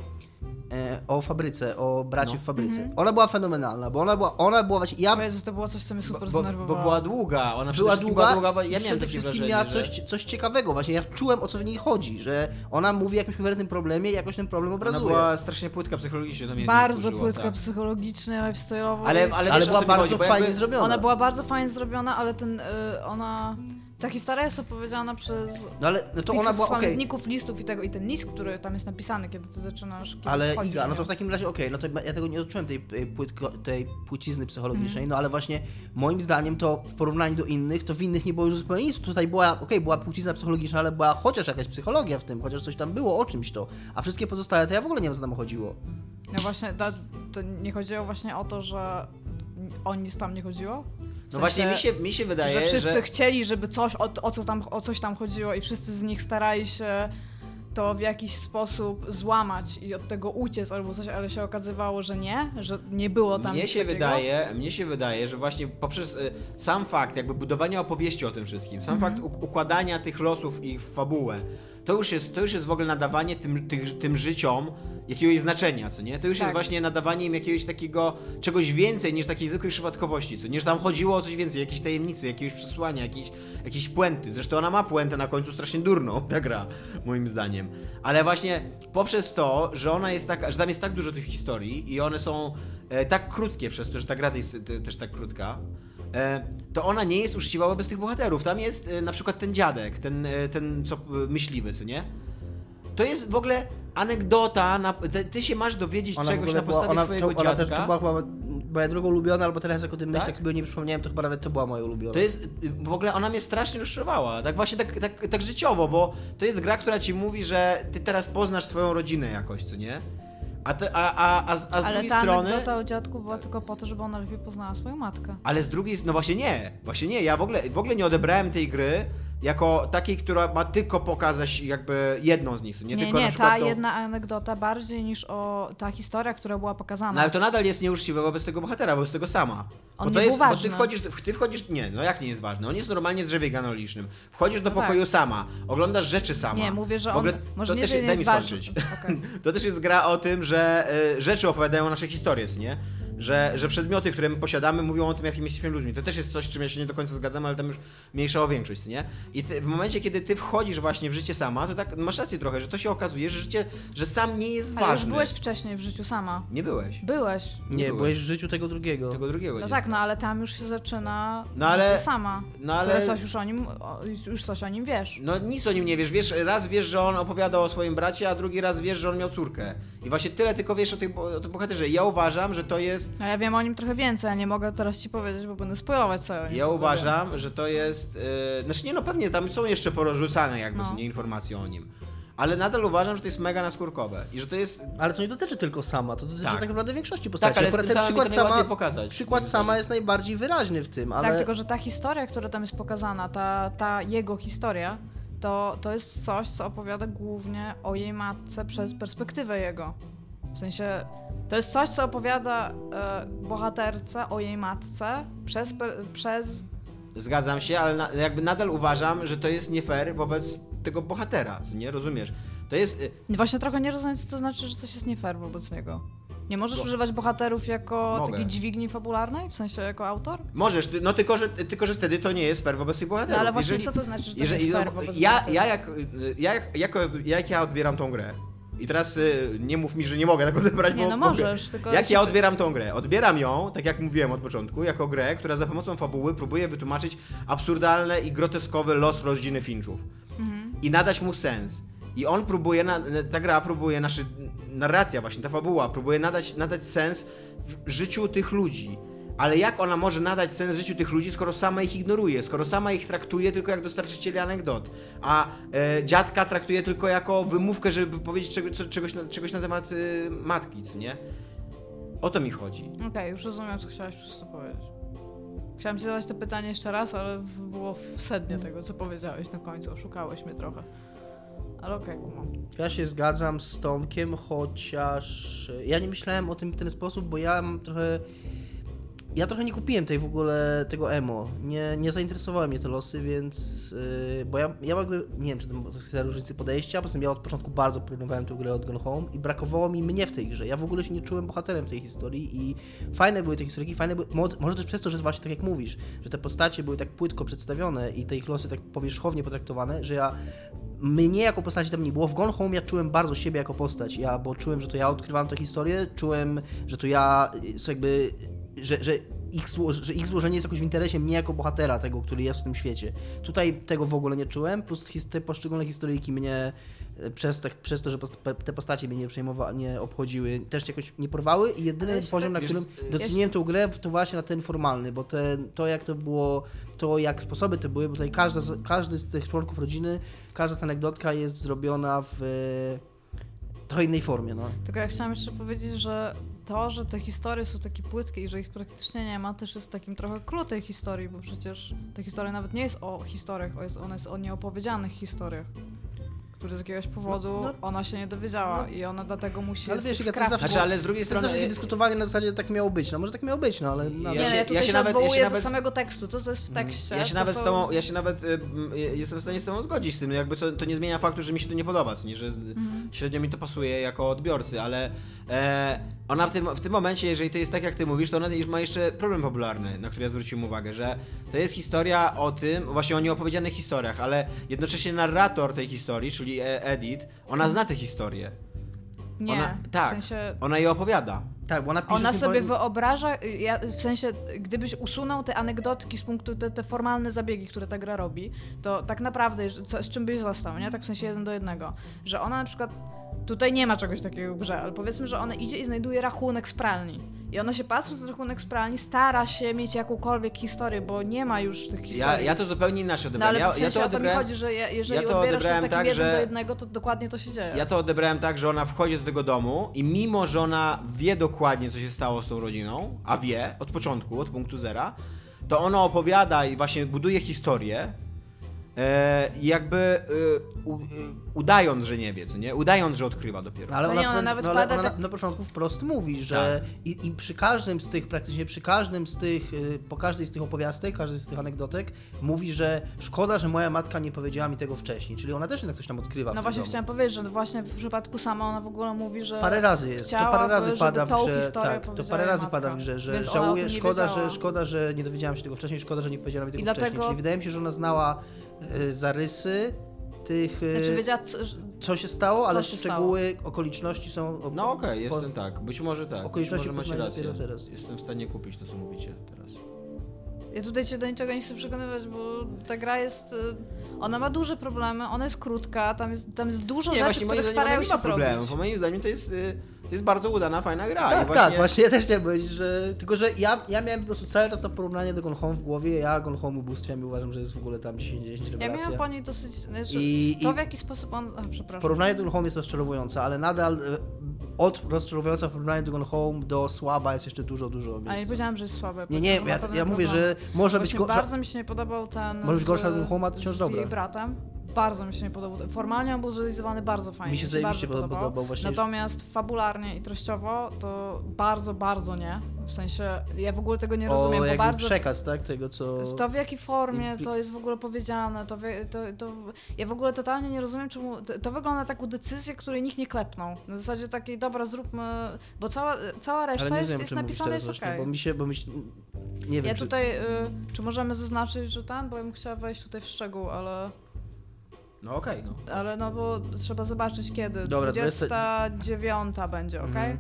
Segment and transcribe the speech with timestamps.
[1.09, 2.39] o fabryce, o bracie No.
[2.41, 2.79] w fabryce.
[2.81, 2.93] Mhm.
[2.99, 5.83] Ona była fenomenalna, bo ona była, ona była właśnie, ja O Jezu, to było coś,
[5.85, 6.77] co mnie super Bo, bo, zdenerwowało.
[6.79, 9.51] bo była długa, ona była długa, była długa, bo ja miałem przede takie wszystkim wrażenie,
[9.51, 9.71] miała że...
[9.85, 13.19] coś, coś ciekawego właśnie, ja czułem o co w niej chodzi, że ona mówi o
[13.19, 15.07] jakimś konkretnym problemie i jakoś ten problem Ona obrazuje.
[15.07, 17.55] była strasznie płytka psychologicznie, to mnie Bardzo płytka tak.
[17.55, 19.03] psychologicznie, lifestyle'owo.
[19.07, 20.85] Ale, ale, Ale o była bardzo chodzi, fajnie jakby- zrobiona.
[20.85, 22.65] Ona była bardzo fajnie zrobiona, ale ten, y,
[23.07, 23.57] ona...
[23.99, 26.81] Ta historia jest opowiedziana przez No ale no to ona była okej.
[26.81, 30.29] pamiętników, listów i tego, i ten list, który tam jest napisany, kiedy ty zaczynasz, kiedy
[30.31, 32.67] Ale wchodzisz Iga, no to w takim razie okej, no to ja tego nie odczułem
[32.67, 32.81] tej,
[33.17, 35.09] płytko, tej płcizny psychologicznej, Mhm.
[35.09, 35.63] no ale właśnie
[35.95, 38.99] moim zdaniem to w porównaniu do innych, to w innych nie było już zupełnie nic.
[38.99, 42.77] Tutaj była, okej, była płcizna psychologiczna, ale była chociaż jakaś psychologia w tym, chociaż coś
[42.77, 43.67] tam było o czymś to.
[43.95, 45.75] A wszystkie pozostałe to ja w ogóle nie wiem, co tam chodziło.
[46.33, 46.85] No właśnie, to,
[47.33, 49.07] to nie chodziło właśnie o to, że
[49.85, 50.85] o nic tam nie chodziło?
[51.29, 53.03] W No właśnie, mi się, mi się wydaje, że wszyscy że...
[53.03, 56.23] chcieli, żeby coś, o, o, co tam, o coś tam chodziło i wszyscy z nich
[56.23, 57.09] starali się
[57.75, 62.17] to w jakiś sposób złamać i od tego uciec albo coś, ale się okazywało, że
[62.17, 63.93] nie, że nie było tam Mnie się takiego.
[63.95, 68.47] wydaje, mnie się wydaje, że właśnie poprzez y, sam fakt jakby budowania opowieści o tym
[68.47, 69.13] wszystkim, sam Mhm.
[69.15, 71.41] fakt układania tych losów i w fabułę,
[71.89, 74.71] to już jest, to już jest w ogóle nadawanie tym, tych, tym życiom
[75.09, 76.19] jakiegoś znaczenia, co nie?
[76.19, 76.47] To już Tak.
[76.47, 80.61] jest właśnie nadawanie im jakiegoś takiego, czegoś więcej niż takiej zwykłej przypadkowości, co nie?
[80.61, 83.31] Że tam chodziło o coś więcej, jakiejś tajemnicy, jakiegoś przesłania, jakiejś,
[83.65, 84.33] jakiejś puenty.
[84.33, 86.67] Zresztą ona ma puentę na końcu strasznie durną, ta gra,
[87.05, 87.69] moim zdaniem.
[88.03, 91.93] Ale właśnie poprzez to, że ona jest tak, że tam jest tak dużo tych historii
[91.93, 92.55] i one są
[92.89, 95.88] e, tak krótkie przez to, że ta gra jest te, też tak krótka, e,
[96.73, 98.43] to ona nie jest uczciwa wobec tych bohaterów.
[98.43, 102.03] Tam jest e, na przykład ten dziadek, ten, e, ten co e, myśliwy, co nie?
[102.97, 106.63] To jest w ogóle anegdota, na, ty, ty się masz dowiedzieć Ona czegoś na była,
[106.65, 107.65] podstawie ona, swojego to, ona dziadka.
[107.65, 108.39] też to była chyba
[108.73, 110.29] moja druga ulubiona, albo teraz jak o tym myślę, Tak?
[110.29, 112.13] jak sobie o niej przypomniałem, to chyba nawet to była moja ulubiona.
[112.13, 115.89] To jest, y, w ogóle ona mnie strasznie rozczarowała, tak właśnie tak, tak, tak życiowo,
[115.89, 119.77] bo to jest gra, która ci mówi, że ty teraz poznasz swoją rodzinę jakoś, co
[119.77, 120.01] nie?
[120.69, 122.49] A, to, a, a, a, z- a z Ale drugiej ta strony...
[122.49, 125.37] anegdota o dziadku była tylko po to, żeby ona lepiej poznała swoją matkę.
[125.45, 128.51] Ale z drugiej no właśnie nie, właśnie nie, ja w ogóle, w ogóle nie odebrałem
[128.51, 129.05] tej gry
[129.43, 133.29] jako takiej, która ma tylko pokazać jakby jedną z nich, nie, Nie, tylko na nie,
[133.31, 137.13] przykład ta tą- jedna anegdota bardziej niż o ta historia, która była pokazana.
[137.13, 139.65] No ale to nadal jest nieuczciwe wobec tego bohatera, wobec tego sama.
[139.99, 142.29] On bo nie to był jest, bo ty wchodzisz, ty wchodzisz, nie, no jak nie
[142.29, 144.09] jest ważny, on jest normalnie z drzewie ganolicznym.
[144.33, 144.85] Wchodzisz do No tak.
[144.85, 146.65] pokoju sama, oglądasz rzeczy sama.
[146.65, 147.17] Nie, mówię, że on.
[147.17, 148.69] ogóle Może to nie, też, że nie daj jest mi skończyć.
[149.05, 149.21] Okej.
[149.43, 152.77] To też jest gra o tym, że y, rzeczy opowiadają nasze historie, nie?
[153.19, 155.95] Że, że przedmioty, które my posiadamy, mówią o tym, jakim jesteśmy ludźmi.
[155.95, 157.77] To też jest coś, z czym ja się nie do końca zgadzam, ale tam już
[158.15, 159.05] mniejsza o większość, nie?
[159.35, 162.39] I ty, w momencie, kiedy ty wchodzisz właśnie w życie sama, to tak masz rację
[162.39, 165.11] trochę, że to się okazuje, że życie, że sam nie jest Ale już ważny.
[165.13, 166.43] byłeś wcześniej w życiu sama.
[166.51, 166.99] Nie byłeś.
[167.03, 167.45] Byłeś.
[167.71, 167.97] nie, byłeś.
[167.97, 169.13] byłeś w życiu tego drugiego.
[169.13, 169.77] Tego drugiego No dziecka.
[169.77, 172.43] tak, no ale tam już się zaczyna No ale- życie sama.
[172.61, 173.07] No Ale ale...
[173.07, 173.67] coś już o nim,
[174.27, 175.19] już coś o nim wiesz.
[175.23, 176.11] No nic o nim nie wiesz.
[176.13, 176.35] wiesz.
[176.45, 179.31] Raz wiesz, że on opowiadał o swoim bracie, a drugi raz wiesz, że on miał
[179.31, 179.75] córkę.
[180.03, 181.89] I właśnie tyle tylko wiesz o, tych, o tym bohaterze.
[181.89, 183.11] Ja uważam, że to jest...
[183.21, 185.77] No ja wiem o nim trochę więcej, a nie mogę teraz ci powiedzieć, bo będę
[185.77, 186.59] spoilować nim.
[186.59, 188.15] Ja uważam, że to jest...
[188.15, 190.95] Yy, znaczy nie, no pewnie tam są jeszcze porozrzucane jakby No.
[190.95, 191.89] nie informacje o nim.
[192.37, 194.25] Ale nadal uważam, że to jest mega naskórkowe.
[194.33, 194.83] I że to jest...
[194.99, 196.61] Ale to nie dotyczy tylko sama, to dotyczy Tak.
[196.61, 197.59] tak, naprawdę większości postaci.
[197.59, 199.11] ale z Akurat tym ten przykład sama, pokazać.
[199.11, 201.29] przykład sama jest najbardziej wyraźny w tym, ale...
[201.29, 204.99] Tak, tylko że ta historia, która tam jest pokazana, ta, ta jego historia,
[205.41, 209.95] to, to jest coś, co opowiada głównie o jej matce przez perspektywę jego.
[210.55, 211.07] W sensie,
[211.49, 216.65] to jest coś, co opowiada e, bohaterce o jej matce przez, per, przez
[217.17, 220.45] Zgadzam się, ale na, jakby nadal uważam, że to jest nie fair wobec
[220.83, 221.61] tego bohatera.
[221.75, 222.33] Nie rozumiesz?
[222.69, 223.01] To jest...
[223.01, 226.01] y, Właśnie trochę nie rozumiem, co to znaczy, że coś jest nie fair wobec niego.
[226.51, 228.33] Nie możesz Bo- używać bohaterów jako Mogę.
[228.33, 230.39] takiej dźwigni fabularnej, w sensie jako autor?
[230.55, 233.35] Możesz, no tylko że, tylko, że wtedy to nie jest fair wobec tych bohaterów.
[233.37, 235.31] No ale właśnie Jeżeli- co to znaczy, że to Jeżeli, jest fair no, wobec ja,
[235.31, 235.55] bohaterów?
[235.55, 235.91] ja, jak,
[236.39, 238.31] ja, jak, jako, jak ja odbieram tą grę
[238.81, 241.31] i teraz y, nie mów mi, że nie mogę tak odebrać, Nie, bo no mogę.
[241.31, 241.93] możesz, tylko...
[241.93, 242.95] Jak ja odbieram tą grę?
[242.95, 247.19] Odbieram ją, tak jak mówiłem od początku, jako grę, która za pomocą fabuły próbuje wytłumaczyć
[247.47, 250.01] absurdalny i groteskowy los rodziny Finchów
[250.39, 250.73] Mhm.
[250.83, 251.83] i nadać mu sens.
[252.19, 253.01] I on próbuje, na,
[253.31, 254.25] ta gra próbuje, naszy,
[254.71, 257.27] narracja właśnie, ta fabuła próbuje nadać, nadać sens
[257.87, 258.99] życiu tych ludzi.
[259.37, 262.93] Ale jak ona może nadać sens życiu tych ludzi, skoro sama ich ignoruje, skoro sama
[262.93, 264.91] ich traktuje tylko jak dostarczycieli anegdot,
[265.23, 269.61] a e, dziadka traktuje tylko jako wymówkę, żeby powiedzieć czego, co, czegoś, na, czegoś na
[269.61, 271.17] temat y, matki, co nie?
[272.23, 272.91] O to mi chodzi.
[273.09, 274.83] Okej, już rozumiem, co chciałaś przez to powiedzieć.
[275.79, 279.59] Chciałam ci zadać to pytanie jeszcze raz, ale było w sednie tego, co powiedziałeś na
[279.59, 279.93] końcu.
[279.93, 280.83] Oszukałeś mnie trochę.
[281.83, 282.47] Ale okej, kumam.
[282.79, 287.29] Ja się zgadzam z Tomkiem, chociaż e, ja nie myślałem o tym w ten sposób,
[287.29, 288.21] bo ja mam trochę.
[289.39, 291.49] Ja trochę nie kupiłem tej w ogóle tego emo.
[291.63, 293.91] Nie, nie zainteresowały mnie te losy, więc.
[294.39, 295.27] Yy, bo ja, ja jakby.
[295.39, 297.03] Nie wiem, czy to jest kwestia różnicy podejścia.
[297.03, 300.03] Poza tym ja od początku bardzo porównywałem tę grę od Gone Home i brakowało mi
[300.03, 300.67] mnie w tej grze.
[300.67, 302.75] Ja w ogóle się nie czułem bohaterem tej historii i
[303.15, 304.27] fajne były te historie, fajne były.
[304.33, 307.09] mo- Może też przez to, że właśnie tak jak mówisz, że te postacie były tak
[307.09, 310.35] płytko przedstawione i te ich losy tak powierzchownie potraktowane, że ja
[311.01, 312.29] mnie jako postaci tam nie było.
[312.29, 315.11] W Gone Home ja czułem bardzo siebie jako postać, ja, bo czułem, że to ja
[315.11, 318.31] odkrywam tę historię, czułem, że to ja y, jakby,
[318.83, 319.13] że, że,
[319.53, 322.61] ich zło, że ich złożenie jest jakoś w interesie mnie jako bohatera tego, który jest
[322.61, 323.13] w tym świecie.
[323.43, 326.73] Tutaj tego w ogóle nie czułem, plus te poszczególne historyjki mnie
[327.27, 328.19] y, przez, tak, przez to, że
[328.65, 332.61] te postacie mnie nie przejmowały, nie obchodziły, też jakoś nie porwały i jedyny poziom, na
[332.61, 336.05] tak- którym Wiesz, doceniłem tę grę, to właśnie na ten formalny, bo ten, to jak
[336.05, 336.63] to było,
[336.99, 340.21] to jak sposoby te były, bo tutaj każda, każdy z tych członków rodziny,
[340.55, 343.19] każda ta anegdotka jest zrobiona w e,
[343.89, 344.63] trochę innej formie, no.
[344.85, 346.35] Tylko ja chciałam jeszcze powiedzieć, że
[346.69, 349.93] to, że te historie są takie płytkie i że ich praktycznie nie ma, też jest
[349.93, 353.73] takim trochę clue tej historii, bo przecież ta historia nawet nie jest o historiach,
[354.05, 355.67] ona jest o nieopowiedzianych historiach.
[356.59, 357.75] Które z jakiegoś powodu No, no.
[357.83, 358.89] ona się nie dowiedziała No.
[358.89, 361.43] i ona dlatego musi Ale z wiesz, to zawsze- Znaczy, ale z drugiej To strony...
[361.43, 363.89] zawsze takie dyskutowanie na zasadzie, że tak miało być, no może tak miało być, no
[363.93, 364.11] ale...
[364.11, 366.41] No, Ja Nie, się- ja tutaj się nawet- ja się nawet- do samego tekstu, to
[366.41, 367.17] co jest w tekście.
[367.17, 367.61] Ja się, to nawet są...
[367.61, 368.61] z tobą, ja się nawet y,
[368.95, 371.43] y, jestem w stanie z tobą zgodzić z tym, jakby co, to nie zmienia faktu,
[371.43, 373.09] że mi się to nie podoba, nie, że Mhm.
[373.13, 375.11] średnio mi to pasuje jako odbiorcy, ale
[375.51, 378.37] e, ona w tym, w tym momencie, jeżeli to jest tak jak ty mówisz, to
[378.37, 381.17] ona już ma jeszcze problem popularny, na który ja zwróciłem uwagę, że
[381.53, 386.48] to jest historia o tym, właśnie o nieopowiedzianych historiach, ale jednocześnie narrator tej historii, czyli
[386.57, 388.51] e- Edith, ona zna tę historię.
[389.41, 390.57] Nie, ona, tak, w sensie...
[390.61, 391.43] ona je opowiada.
[391.67, 392.15] Tak, bo ona pisze...
[392.15, 397.31] Ona sobie wyobraża, ja, w sensie, gdybyś usunął te anegdotki z punktu, te, te formalne
[397.31, 398.51] zabiegi, które ta gra robi,
[398.83, 400.91] to tak naprawdę, co, z czym byś został, nie?
[400.91, 401.93] Tak w sensie jeden do jednego.
[402.25, 402.91] Że ona na przykład,
[403.47, 406.69] tutaj nie ma czegoś takiego w grze, ale powiedzmy, że ona idzie i znajduje rachunek
[406.69, 407.21] z pralni.
[407.53, 411.45] I ona się patrzy na rachunek z pralni, stara się mieć jakąkolwiek historię, bo nie
[411.45, 412.47] ma już tych Ja, historii.
[412.47, 413.57] ja to zupełnie inaczej no odebrałem.
[413.57, 414.39] ale ja, w sensie ja to o to mi odebrałem...
[414.47, 416.77] chodzi, że je, jeżeli ja to odbierasz to odebrałem takim tak, jeden że- do jednego,
[416.77, 417.73] to dokładnie to się dzieje.
[417.77, 421.37] Ja to odebrałem tak, że ona wchodzi do tego domu i mimo, że ona wie
[421.37, 425.15] dokładnie, co się stało z tą rodziną, a wie od początku, od punktu zera,
[425.69, 428.13] to ona opowiada i właśnie buduje historię,
[428.99, 430.23] e, jakby e,
[430.85, 430.99] u, e,
[431.55, 432.75] udając, że nie wie, co nie?
[432.75, 433.91] Udając, że odkrywa dopiero.
[433.91, 435.65] No, ale No ona, nie, ona nawet no, ale pada ona tak- na, na początku
[435.65, 439.99] wprost mówi, że i, i przy każdym z tych, praktycznie przy każdym z tych, y,
[440.09, 444.19] po każdej z tych opowiastek, każdej z tych anegdotek, mówi, że szkoda, że moja matka
[444.19, 446.63] nie powiedziała mi tego wcześniej, czyli ona też jednak coś tam odkrywa w No tym
[446.63, 446.89] właśnie domu.
[446.89, 450.25] chciałam powiedzieć, że właśnie w przypadku sama ona w ogóle mówi, że Parę razy jest,
[450.31, 452.51] to parę chciałaby, razy żeby pada w tą grze, historię tak, to powiedziała parę jej
[452.51, 452.81] razy matka.
[452.81, 454.49] pada w grze, że Więc ona o żałuje, tym nie szkoda, wiedziała.
[454.51, 456.85] że, szkoda, że nie dowiedziałam się tego wcześniej, szkoda, że nie powiedziała mi tego I
[456.85, 458.39] wcześniej, dlatego- czyli wydaje mi się, że ona znała
[459.11, 459.95] zarysy
[460.45, 461.59] tych, y, Znaczy wiedziała, co,
[462.01, 464.61] co się stało, ale się szczegóły, okoliczności są...
[464.75, 465.81] No okej, po- jestem tak.
[465.81, 466.39] Być może tak.
[466.39, 467.55] Być Okoliczności może macie rację.
[467.59, 467.89] teraz.
[467.89, 469.73] Jestem w stanie kupić to, co mówicie teraz.
[470.75, 472.39] ja tutaj cię do niczego nie chcę przekonywać, bo
[472.87, 473.57] ta gra jest, y,
[474.21, 477.47] ona ma duże problemy, ona jest krótka, tam jest, tam jest dużo Nie, rzeczy, właśnie
[477.47, 478.71] których starają się nie ma problemu, zrobić.
[478.71, 479.77] bo moim zdaniem to jest, y,
[480.09, 481.31] to jest bardzo udana, fajna gra.
[481.31, 481.63] Tak, I właśnie...
[481.65, 484.71] tak, właśnie ja też chciałem powiedzieć, że tylko, że ja, ja miałem po prostu cały
[484.71, 487.61] czas to porównanie do Gone Home w głowie, ja Gone Home ubóstwiam i uważam, że
[487.61, 490.75] jest w ogóle tam 10 10 Ja miałam po niej dosyć, znaczy, I, to i
[490.75, 492.01] w jaki sposób on, a, w przepraszam.
[492.03, 493.99] porównaniu do Gone Home jest rozczarowujące, ale nadal e,
[494.79, 498.25] od rozczarowująca w porównaniu do Gone Home do słaba jest jeszcze dużo, dużo A nie
[498.25, 498.47] miejsca.
[498.47, 499.27] powiedziałam, że jest słabe.
[499.31, 501.35] Nie, nie, ma ja, ja mówię, że może być gorsza.
[501.35, 503.75] bardzo mi się nie podobał ten Może być z- gorsza od Gone Home'a, to wciąż
[503.75, 503.97] z dobra.
[504.01, 504.57] jej bratem.
[504.95, 505.89] Bardzo mi się nie podobał.
[505.89, 507.53] Formalnie on był zrealizowany bardzo fajnie.
[507.53, 508.91] Mi się bardzo zajebiście podobał, podobał właśnie.
[508.91, 512.61] Natomiast fabularnie i treściowo to bardzo, bardzo nie.
[512.87, 515.07] W sensie, ja w ogóle tego nie o rozumiem, bo bardzo...
[515.07, 516.23] przekaz, tak, tego co...
[516.37, 518.79] To w jakiej formie to jest w ogóle powiedziane, to,
[519.11, 519.53] to, to
[519.99, 523.27] ja w ogóle totalnie nie rozumiem, czemu to, wygląda na taką decyzję, której nikt nie
[523.27, 523.77] klepnął.
[523.89, 528.19] Na zasadzie takiej, dobra, zróbmy, bo cała, cała reszta jest, jest napisana, jest okej.
[528.19, 528.91] bo mi się, bo mi się...
[529.69, 530.01] Nie wiem, Ja czy...
[530.01, 530.43] tutaj, y,
[530.93, 534.11] czy możemy zaznaczyć, że ten, bo ja bym chciała wejść tutaj w szczegół, ale,
[535.23, 535.93] No okej, no.
[535.95, 537.89] ale no bo trzeba zobaczyć kiedy.
[537.89, 540.07] Dobra, 29 będzie, ok?
[540.07, 540.39] Mhm.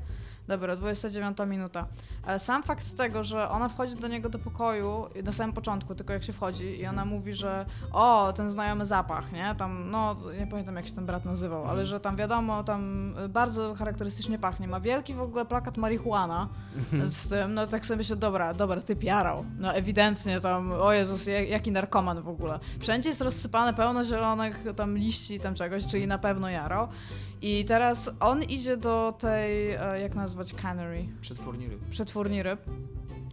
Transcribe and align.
Dobra, 0.48 0.76
29 0.76 1.38
minuta. 1.46 1.86
E, 2.26 2.38
Sam 2.38 2.62
fakt 2.62 2.96
tego, 2.96 3.24
że 3.24 3.48
ona 3.48 3.68
wchodzi 3.68 3.96
do 3.96 4.08
niego 4.08 4.28
do 4.28 4.38
pokoju 4.38 5.06
na 5.24 5.32
samym 5.32 5.52
początku, 5.54 5.94
tylko 5.94 6.12
jak 6.12 6.24
się 6.24 6.32
wchodzi 6.32 6.80
i 6.80 6.86
ona 6.86 7.04
mówi, 7.04 7.34
że 7.34 7.66
o, 7.92 8.32
ten 8.32 8.50
znajomy 8.50 8.86
zapach, 8.86 9.32
nie? 9.32 9.54
Tam, 9.58 9.90
no, 9.90 10.16
nie 10.40 10.46
pamiętam 10.46 10.76
jak 10.76 10.86
się 10.86 10.92
ten 10.94 11.06
brat 11.06 11.24
nazywał, 11.24 11.64
ale 11.66 11.86
że 11.86 12.00
tam 12.00 12.16
wiadomo, 12.16 12.64
tam 12.64 13.14
bardzo 13.28 13.74
charakterystycznie 13.74 14.38
pachnie. 14.38 14.68
Ma 14.68 14.80
wielki 14.80 15.14
w 15.14 15.20
ogóle 15.20 15.44
plakat 15.46 15.76
marihuana 15.76 16.48
z 17.08 17.28
tym, 17.28 17.54
no 17.54 17.66
tak 17.66 17.86
sobie 17.86 17.98
myślę, 17.98 18.16
dobra, 18.16 18.54
dobra, 18.54 18.82
ty 18.82 18.96
piarał. 18.96 19.44
No 19.58 19.74
ewidentnie 19.74 20.40
tam, 20.40 20.72
o 20.72 20.92
Jezus, 20.92 21.26
jak- 21.26 21.48
jaki 21.48 21.72
narkoman 21.72 22.22
w 22.22 22.28
ogóle. 22.28 22.58
Wszędzie 22.80 23.08
jest 23.08 23.20
rozsypane 23.20 23.74
pełno 23.74 24.04
zielonych 24.04 24.64
tam 24.76 24.96
liści 24.98 25.40
tam 25.40 25.54
czegoś, 25.54 25.86
czyli 25.86 26.06
na 26.06 26.18
pewno 26.18 26.48
jarał. 26.48 26.88
I 27.42 27.64
teraz 27.64 28.10
on 28.20 28.42
idzie 28.42 28.76
do 28.76 29.14
tej, 29.18 29.70
e, 29.70 30.00
jak 30.00 30.14
nazwać, 30.14 30.54
cannery, 30.54 31.08
Przetwórni 31.20 31.68
ryb. 31.68 31.88
Przetwórni 32.08 32.42
ryb, 32.42 32.60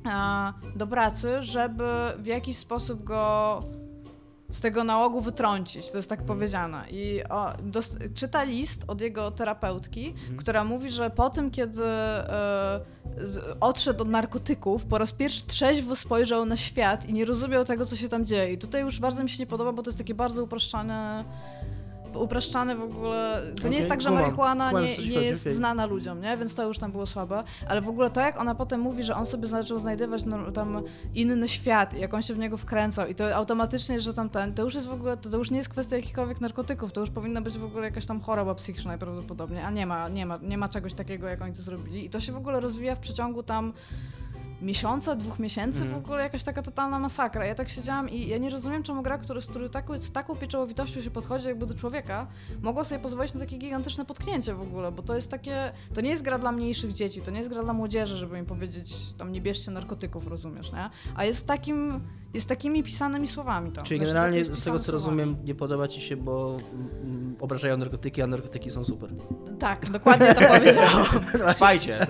a, 0.05 0.53
do 0.75 0.87
pracy, 0.87 1.43
żeby 1.43 1.83
w 2.17 2.25
jakiś 2.25 2.57
sposób 2.57 3.03
go 3.03 3.63
z 4.51 4.61
tego 4.61 4.83
nałogu 4.83 5.21
wytrącić, 5.21 5.91
to 5.91 5.97
jest 5.97 6.09
tak 6.09 6.23
powiedziane. 6.23 6.85
I 6.91 7.23
o, 7.29 7.53
dost, 7.63 7.97
czyta 8.15 8.43
list 8.43 8.83
od 8.87 9.01
jego 9.01 9.31
terapeutki, 9.31 10.13
która 10.37 10.63
mówi, 10.63 10.89
że 10.91 11.09
po 11.09 11.29
tym, 11.29 11.51
kiedy 11.51 11.83
e, 11.85 12.79
z- 13.23 13.57
odszedł 13.61 14.01
od 14.03 14.09
narkotyków, 14.09 14.85
po 14.85 14.97
raz 14.97 15.11
pierwszy 15.11 15.43
trzeźwo 15.47 15.95
spojrzał 15.95 16.45
na 16.45 16.55
świat 16.57 17.05
i 17.09 17.13
nie 17.13 17.25
rozumiał 17.25 17.65
tego, 17.65 17.85
co 17.85 17.95
się 17.95 18.09
tam 18.09 18.25
dzieje. 18.25 18.53
I 18.53 18.57
tutaj 18.57 18.81
już 18.81 18.99
bardzo 18.99 19.23
mi 19.23 19.29
się 19.29 19.39
nie 19.43 19.47
podoba, 19.47 19.71
bo 19.71 19.83
to 19.83 19.89
jest 19.89 19.97
takie 19.97 20.15
bardzo 20.15 20.43
uproszczone 20.43 21.23
upraszczane 22.17 22.75
w 22.75 22.81
ogóle. 22.81 23.41
To 23.45 23.59
Okej, 23.59 23.71
nie 23.71 23.77
jest 23.77 23.89
tak, 23.89 24.01
że 24.01 24.11
marihuana 24.11 24.71
nie, 24.71 24.97
nie 24.97 25.21
jest 25.21 25.43
okej. 25.43 25.53
znana 25.53 25.85
ludziom, 25.85 26.21
nie? 26.21 26.37
Więc 26.37 26.55
to 26.55 26.67
już 26.67 26.77
tam 26.77 26.91
było 26.91 27.05
słabe. 27.05 27.43
Ale 27.67 27.81
w 27.81 27.89
ogóle 27.89 28.09
to, 28.09 28.21
jak 28.21 28.39
ona 28.39 28.55
potem 28.55 28.79
mówi, 28.79 29.03
że 29.03 29.15
on 29.15 29.25
sobie 29.25 29.47
zaczął 29.47 29.79
znajdywać 29.79 30.25
no, 30.25 30.51
tam 30.51 30.81
inny 31.15 31.47
świat 31.47 31.85
jak 31.93 32.13
on 32.13 32.21
się 32.21 32.33
w 32.33 32.39
niego 32.39 32.57
wkręcał 32.57 33.07
i 33.07 33.15
to 33.15 33.35
automatycznie, 33.35 34.01
że 34.01 34.13
tam 34.13 34.29
ten, 34.29 34.53
to 34.53 34.63
już 34.63 34.75
jest 34.75 34.87
w 34.87 34.93
ogóle, 34.93 35.17
to, 35.17 35.29
to 35.29 35.37
już 35.37 35.51
nie 35.51 35.57
jest 35.57 35.69
kwestia 35.69 35.95
jakichkolwiek 35.95 36.41
narkotyków, 36.41 36.91
to 36.91 37.01
już 37.01 37.09
powinna 37.09 37.41
być 37.41 37.57
w 37.57 37.65
ogóle 37.65 37.85
jakaś 37.85 38.05
tam 38.05 38.21
choroba 38.21 38.55
psychiczna 38.55 38.87
najprawdopodobniej, 38.87 39.63
a 39.63 39.71
nie 39.71 39.85
ma, 39.85 40.09
nie 40.09 40.25
ma, 40.25 40.39
nie 40.41 40.57
ma 40.57 40.69
czegoś 40.69 40.93
takiego, 40.93 41.27
jak 41.27 41.41
oni 41.41 41.53
to 41.53 41.61
zrobili. 41.61 42.05
I 42.05 42.09
to 42.09 42.19
się 42.19 42.31
w 42.31 42.37
ogóle 42.37 42.59
rozwija 42.59 42.95
w 42.95 42.99
przeciągu 42.99 43.43
tam 43.43 43.73
miesiąca, 44.65 45.15
dwóch 45.15 45.39
miesięcy 45.39 45.81
Mhm. 45.83 46.01
w 46.01 46.05
ogóle 46.05 46.23
jakaś 46.23 46.43
taka 46.43 46.61
totalna 46.61 46.99
masakra. 46.99 47.45
Ja 47.45 47.55
tak 47.55 47.69
siedziałam 47.69 48.09
i 48.09 48.27
ja 48.27 48.37
nie 48.37 48.49
rozumiem, 48.49 48.83
czemu 48.83 49.01
gra, 49.03 49.17
który, 49.17 49.41
z 49.41 49.45
której 49.45 49.69
taką, 49.69 49.99
z 49.99 50.11
taką 50.11 50.35
pieczołowitością 50.35 51.01
się 51.01 51.11
podchodzi 51.11 51.47
jakby 51.47 51.65
do 51.65 51.73
człowieka, 51.73 52.27
mogła 52.61 52.83
sobie 52.83 53.01
pozwolić 53.01 53.33
na 53.33 53.39
takie 53.39 53.57
gigantyczne 53.57 54.05
potknięcie 54.05 54.53
w 54.53 54.61
ogóle, 54.61 54.91
bo 54.91 55.03
to 55.03 55.15
jest 55.15 55.31
takie, 55.31 55.71
to 55.93 56.01
nie 56.01 56.09
jest 56.09 56.23
gra 56.23 56.39
dla 56.39 56.51
mniejszych 56.51 56.93
dzieci, 56.93 57.21
to 57.21 57.31
nie 57.31 57.37
jest 57.39 57.49
gra 57.49 57.63
dla 57.63 57.73
młodzieży, 57.73 58.15
żeby 58.17 58.39
im 58.39 58.45
powiedzieć, 58.45 58.95
tam 59.17 59.31
nie 59.31 59.41
bierzcie 59.41 59.71
narkotyków, 59.71 60.27
rozumiesz, 60.27 60.71
nie? 60.73 60.89
A 61.15 61.25
jest 61.25 61.47
takim, 61.47 61.99
jest 62.33 62.47
takimi 62.49 62.83
pisanymi 62.83 63.27
słowami 63.27 63.71
tam. 63.71 63.85
Czyli 63.85 63.99
Znaczy, 63.99 64.13
generalnie 64.13 64.43
z 64.45 64.47
tego 64.47 64.57
co 64.57 64.63
słowami. 64.83 64.91
rozumiem 64.91 65.35
nie 65.45 65.55
podoba 65.55 65.87
ci 65.87 66.01
się, 66.01 66.17
bo 66.17 66.57
mm, 67.03 67.35
obrażają 67.39 67.77
narkotyki, 67.77 68.21
a 68.21 68.27
narkotyki 68.27 68.69
są 68.71 68.85
super. 68.85 69.09
Tak, 69.59 69.89
dokładnie 69.89 70.33
to 70.35 70.41
powiedziałam. 70.57 71.05
Spajcie. 71.55 72.07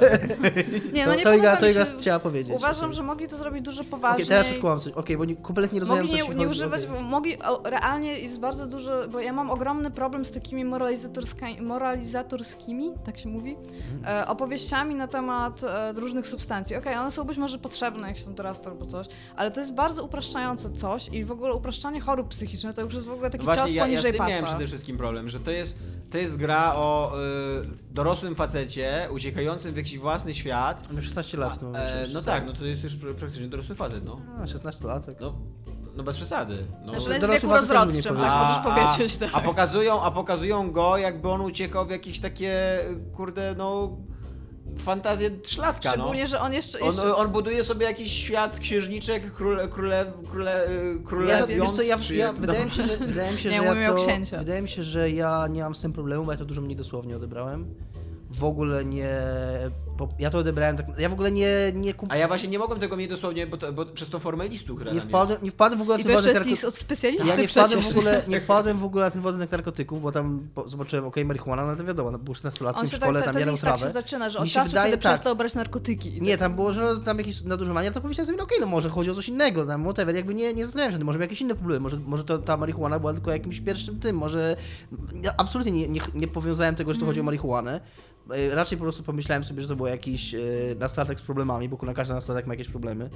Nie, 0.93 1.03
to, 1.05 1.09
no 1.09 1.15
nie 1.15 1.23
to 1.23 1.33
Iga, 1.33 1.53
mi 1.53 1.59
to 1.59 1.69
Iga 1.69 1.85
się- 1.85 1.97
chciała 1.99 2.19
powiedzieć. 2.47 2.63
Uważam, 2.63 2.93
że 2.93 3.03
mogli 3.03 3.27
to 3.27 3.37
zrobić 3.37 3.61
dużo 3.61 3.83
poważniej. 3.83 4.27
teraz 4.27 4.47
już 4.49 4.59
kłam 4.59 4.79
coś. 4.79 4.93
Okej, 4.93 5.17
bo 5.17 5.25
nie, 5.25 5.35
kompletnie 5.35 5.75
nie 5.75 5.79
rozumiem, 5.79 6.03
Mogli 6.05 6.17
co 6.21 6.27
nie, 6.27 6.33
ci 6.33 6.39
nie 6.39 6.47
używać, 6.47 6.85
Okej. 6.85 7.03
mogli, 7.03 7.39
o, 7.43 7.61
realnie 7.69 8.19
jest 8.19 8.39
bardzo 8.39 8.67
dużo, 8.67 9.07
bo 9.11 9.19
ja 9.19 9.33
mam 9.33 9.49
ogromny 9.49 9.91
problem 9.91 10.25
z 10.25 10.31
takimi 10.31 10.65
moralizatorska- 10.65 11.61
moralizatorskimi, 11.61 12.91
tak 13.05 13.17
się 13.19 13.29
mówi, 13.29 13.55
Mhm. 13.95 14.19
e, 14.23 14.27
opowieściami 14.27 14.95
na 14.95 15.07
temat 15.07 15.63
e, 15.63 15.91
różnych 15.93 16.27
substancji. 16.27 16.75
Okej, 16.75 16.95
one 16.97 17.11
są 17.11 17.23
być 17.23 17.37
może 17.37 17.57
potrzebne, 17.59 18.07
jak 18.07 18.17
się 18.17 18.23
tam 18.25 18.35
dorasta 18.35 18.69
albo 18.69 18.85
coś, 18.85 19.07
ale 19.35 19.51
to 19.51 19.59
jest 19.59 19.73
bardzo 19.73 20.03
upraszczające 20.03 20.71
coś 20.71 21.07
i 21.09 21.25
w 21.25 21.31
ogóle 21.31 21.53
upraszczanie 21.53 22.01
chorób 22.01 22.27
psychicznych 22.29 22.75
to 22.75 22.81
już 22.81 22.93
jest 22.93 23.05
w 23.05 23.11
ogóle 23.11 23.29
taki 23.29 23.45
No 23.45 23.51
cios 23.51 23.61
właśnie, 23.61 23.75
ja, 23.77 23.81
ja 23.83 23.87
z 23.87 23.89
poniżej 23.91 24.11
tym 24.11 24.17
pasa. 24.17 24.29
miałem 24.29 24.45
przede 24.45 24.67
wszystkim 24.67 24.97
problem, 24.97 25.29
że 25.29 25.39
to 25.39 25.51
jest, 25.51 25.77
to 26.11 26.17
jest 26.17 26.37
gra 26.37 26.73
o 26.75 27.11
y, 27.61 27.67
dorosłym 27.91 28.35
facecie 28.35 29.07
uciekającym 29.11 29.73
w 29.73 29.77
jakiś 29.77 29.99
własny 29.99 30.33
świat. 30.33 30.91
Mam 30.93 31.01
16 31.01 31.37
lat 31.37 31.55
w 31.55 31.57
tym 31.59 31.67
momencie. 31.67 31.93
E, 31.95 32.07
no. 32.13 32.21
Tak, 32.25 32.45
no 32.45 32.53
to 32.53 32.65
jest 32.65 32.83
już 32.83 32.93
pr- 32.95 33.15
praktycznie 33.15 33.47
dorosły 33.47 33.75
facet, 33.75 34.05
no. 34.05 34.21
A, 34.43 34.47
16 34.47 34.87
lat, 34.87 35.05
tak. 35.05 35.19
No, 35.19 35.33
no 35.95 36.03
bez 36.03 36.15
przesady. 36.15 36.57
No. 36.85 36.99
Znaczy, 36.99 37.05
to 37.05 37.05
on 37.05 37.13
jest 37.13 37.25
w 37.25 37.27
dorosły 37.27 37.49
wieku 37.49 37.53
rozrodczym, 37.53 38.15
tak 38.15 38.47
możesz 38.47 38.75
powiedzieć. 38.75 39.17
Tak. 39.17 39.29
a, 39.33 39.41
pokazują, 39.41 40.01
a 40.01 40.11
pokazują 40.11 40.71
go, 40.71 40.97
jakby 40.97 41.29
on 41.29 41.41
uciekał 41.41 41.85
w 41.85 41.89
jakieś 41.89 42.19
takie, 42.19 42.79
kurde, 43.13 43.55
no, 43.57 43.97
fantazje 44.77 45.31
trzylatka, 45.31 45.89
no. 45.89 45.95
Szczególnie, 45.95 46.27
że 46.27 46.39
on 46.39 46.53
jeszcze... 46.53 46.79
On, 46.79 46.85
jeszcze... 46.85 47.15
on 47.15 47.27
buduje 47.29 47.63
sobie 47.63 47.85
jakiś 47.85 48.11
świat 48.11 48.59
księżniczek, 48.59 49.33
króle, 49.33 49.67
króle, 49.67 50.05
króle, 50.31 50.67
króle, 51.05 51.31
Ja, 51.31 51.47
wiesz 51.47 51.71
co, 51.71 51.81
ja, 51.81 51.97
ja, 52.13 52.33
wydaje 52.33 52.65
mi 52.65 52.71
się, 52.71 52.83
że, 52.83 52.97
wydaje 52.97 53.31
mi 53.33 53.39
się, 53.39 53.49
Nie, 53.55 53.57
że 53.57 53.81
ja 53.81 53.91
o 53.91 53.95
to, 53.95 54.05
księcia. 54.05 54.39
wydaje 54.39 54.61
mi 54.61 54.69
się, 54.69 54.83
że 54.83 55.11
ja 55.11 55.47
nie 55.47 55.61
mam 55.61 55.75
z 55.75 55.81
tym 55.81 55.93
problemu, 55.93 56.25
bo 56.25 56.31
ja 56.31 56.37
to 56.37 56.45
dużo 56.45 56.61
mniej 56.61 56.75
dosłownie 56.75 57.15
odebrałem. 57.15 57.75
W 58.29 58.43
ogóle 58.43 58.85
nie, 58.85 59.09
po, 59.97 60.09
ja 60.19 60.29
to 60.29 60.37
odebrałem 60.37 60.77
tak, 60.77 60.85
ja 60.97 61.09
w 61.09 61.13
ogóle 61.13 61.31
nie, 61.31 61.71
nie 61.73 61.93
kup, 61.93 62.11
A 62.11 62.17
ja 62.17 62.27
właśnie 62.27 62.49
nie 62.49 62.59
mogłem 62.59 62.79
tego 62.79 62.97
mieć 62.97 63.09
dosłownie, 63.09 63.47
bo, 63.47 63.57
to, 63.57 63.73
bo 63.73 63.85
przez 63.85 64.09
tą 64.09 64.19
formę 64.19 64.47
listu, 64.47 64.75
która 64.75 64.91
nie 64.91 65.01
wpadłem, 65.01 65.39
nie 65.43 65.51
wpadłem 65.51 65.79
w 65.79 65.81
ogóle 65.81 65.97
na 65.97 66.03
ten 66.03 66.13
to 66.13 66.29
jest 66.29 66.41
narko- 66.41 66.45
list 66.45 66.63
od 66.65 66.77
specjalisty 66.77 67.27
ja 67.27 67.35
nie 67.35 67.47
wpadłem, 67.47 67.79
przecież. 67.79 67.93
w 67.95 67.97
ogóle, 67.97 68.23
nie 68.27 68.41
wpadłem 68.41 68.77
w 68.77 68.83
ogóle 68.83 69.05
na 69.05 69.11
ten 69.11 69.47
narkotyków, 69.51 70.01
bo 70.01 70.11
tam 70.11 70.47
po, 70.55 70.69
zobaczyłem, 70.69 71.05
okej, 71.05 71.25
marihuana, 71.25 71.65
no 71.65 71.75
to 71.75 71.83
wiadomo, 71.83 72.11
no, 72.11 72.19
był 72.19 72.33
16-latkiem 72.33 72.79
On 72.79 72.87
w 72.87 72.95
szkole, 72.95 73.21
tak, 73.21 73.31
tam 73.33 73.39
jarał 73.39 73.51
list 73.51 73.63
tak 73.63 73.73
się 73.73 73.79
trawę. 73.79 73.93
zaczyna, 73.93 74.29
że 74.29 74.39
od 74.39 74.49
czasu, 74.49 74.69
wydaje, 74.69 74.91
kiedy 74.91 75.03
tak. 75.03 75.13
przestał 75.13 75.35
brać 75.35 75.55
narkotyki. 75.55 76.21
Nie, 76.21 76.31
tak- 76.31 76.39
tam 76.39 76.55
było, 76.55 76.73
że 76.73 76.81
no, 76.81 76.99
tam 76.99 77.17
jakieś 77.17 77.41
nadużywanie, 77.41 77.91
to 77.91 78.01
pomyślałem 78.01 78.25
sobie, 78.25 78.37
no 78.37 78.43
okej, 78.43 78.57
no 78.61 78.67
może 78.67 78.89
chodzi 78.89 79.11
o 79.11 79.15
coś 79.15 79.29
innego, 79.29 79.65
tam 79.65 79.83
whatever, 79.83 80.15
jakby 80.15 80.33
nie, 80.33 80.53
nie 80.53 80.65
zastanawiam 80.65 80.91
się, 80.91 80.97
tym, 80.97 81.05
może 81.05 81.19
jakieś 81.19 81.41
inne 81.41 81.55
problemy, 81.55 81.79
może, 81.79 81.97
może 81.97 82.23
to, 82.23 82.37
ta 82.37 82.57
marihuana 82.57 82.99
była 82.99 83.13
tylko 83.13 83.31
jakimś 83.31 83.61
pierwszym 83.61 83.99
tym, 83.99 84.17
może 84.17 84.55
ja 85.23 85.33
absolutnie 85.37 85.71
nie, 85.71 85.87
nie, 85.87 86.01
nie 86.13 86.27
powiązałem 86.27 86.75
tego, 86.75 86.93
że 86.93 86.99
to 86.99 87.05
chodzi 87.05 87.19
o 87.19 87.23
marihuanę, 87.23 87.81
E, 88.31 88.55
raczej 88.55 88.77
po 88.77 88.83
prostu 88.83 89.03
pomyślałem 89.03 89.43
sobie, 89.43 89.61
że 89.61 89.67
to 89.67 89.75
jakiś 89.87 90.33
e, 90.33 90.39
nastolatek 90.79 91.19
z 91.19 91.21
problemami, 91.21 91.69
bo 91.69 91.77
na 91.85 91.93
każdy 91.93 92.13
nastolatek 92.13 92.47
ma 92.47 92.53
jakieś 92.53 92.69
problemy. 92.69 93.09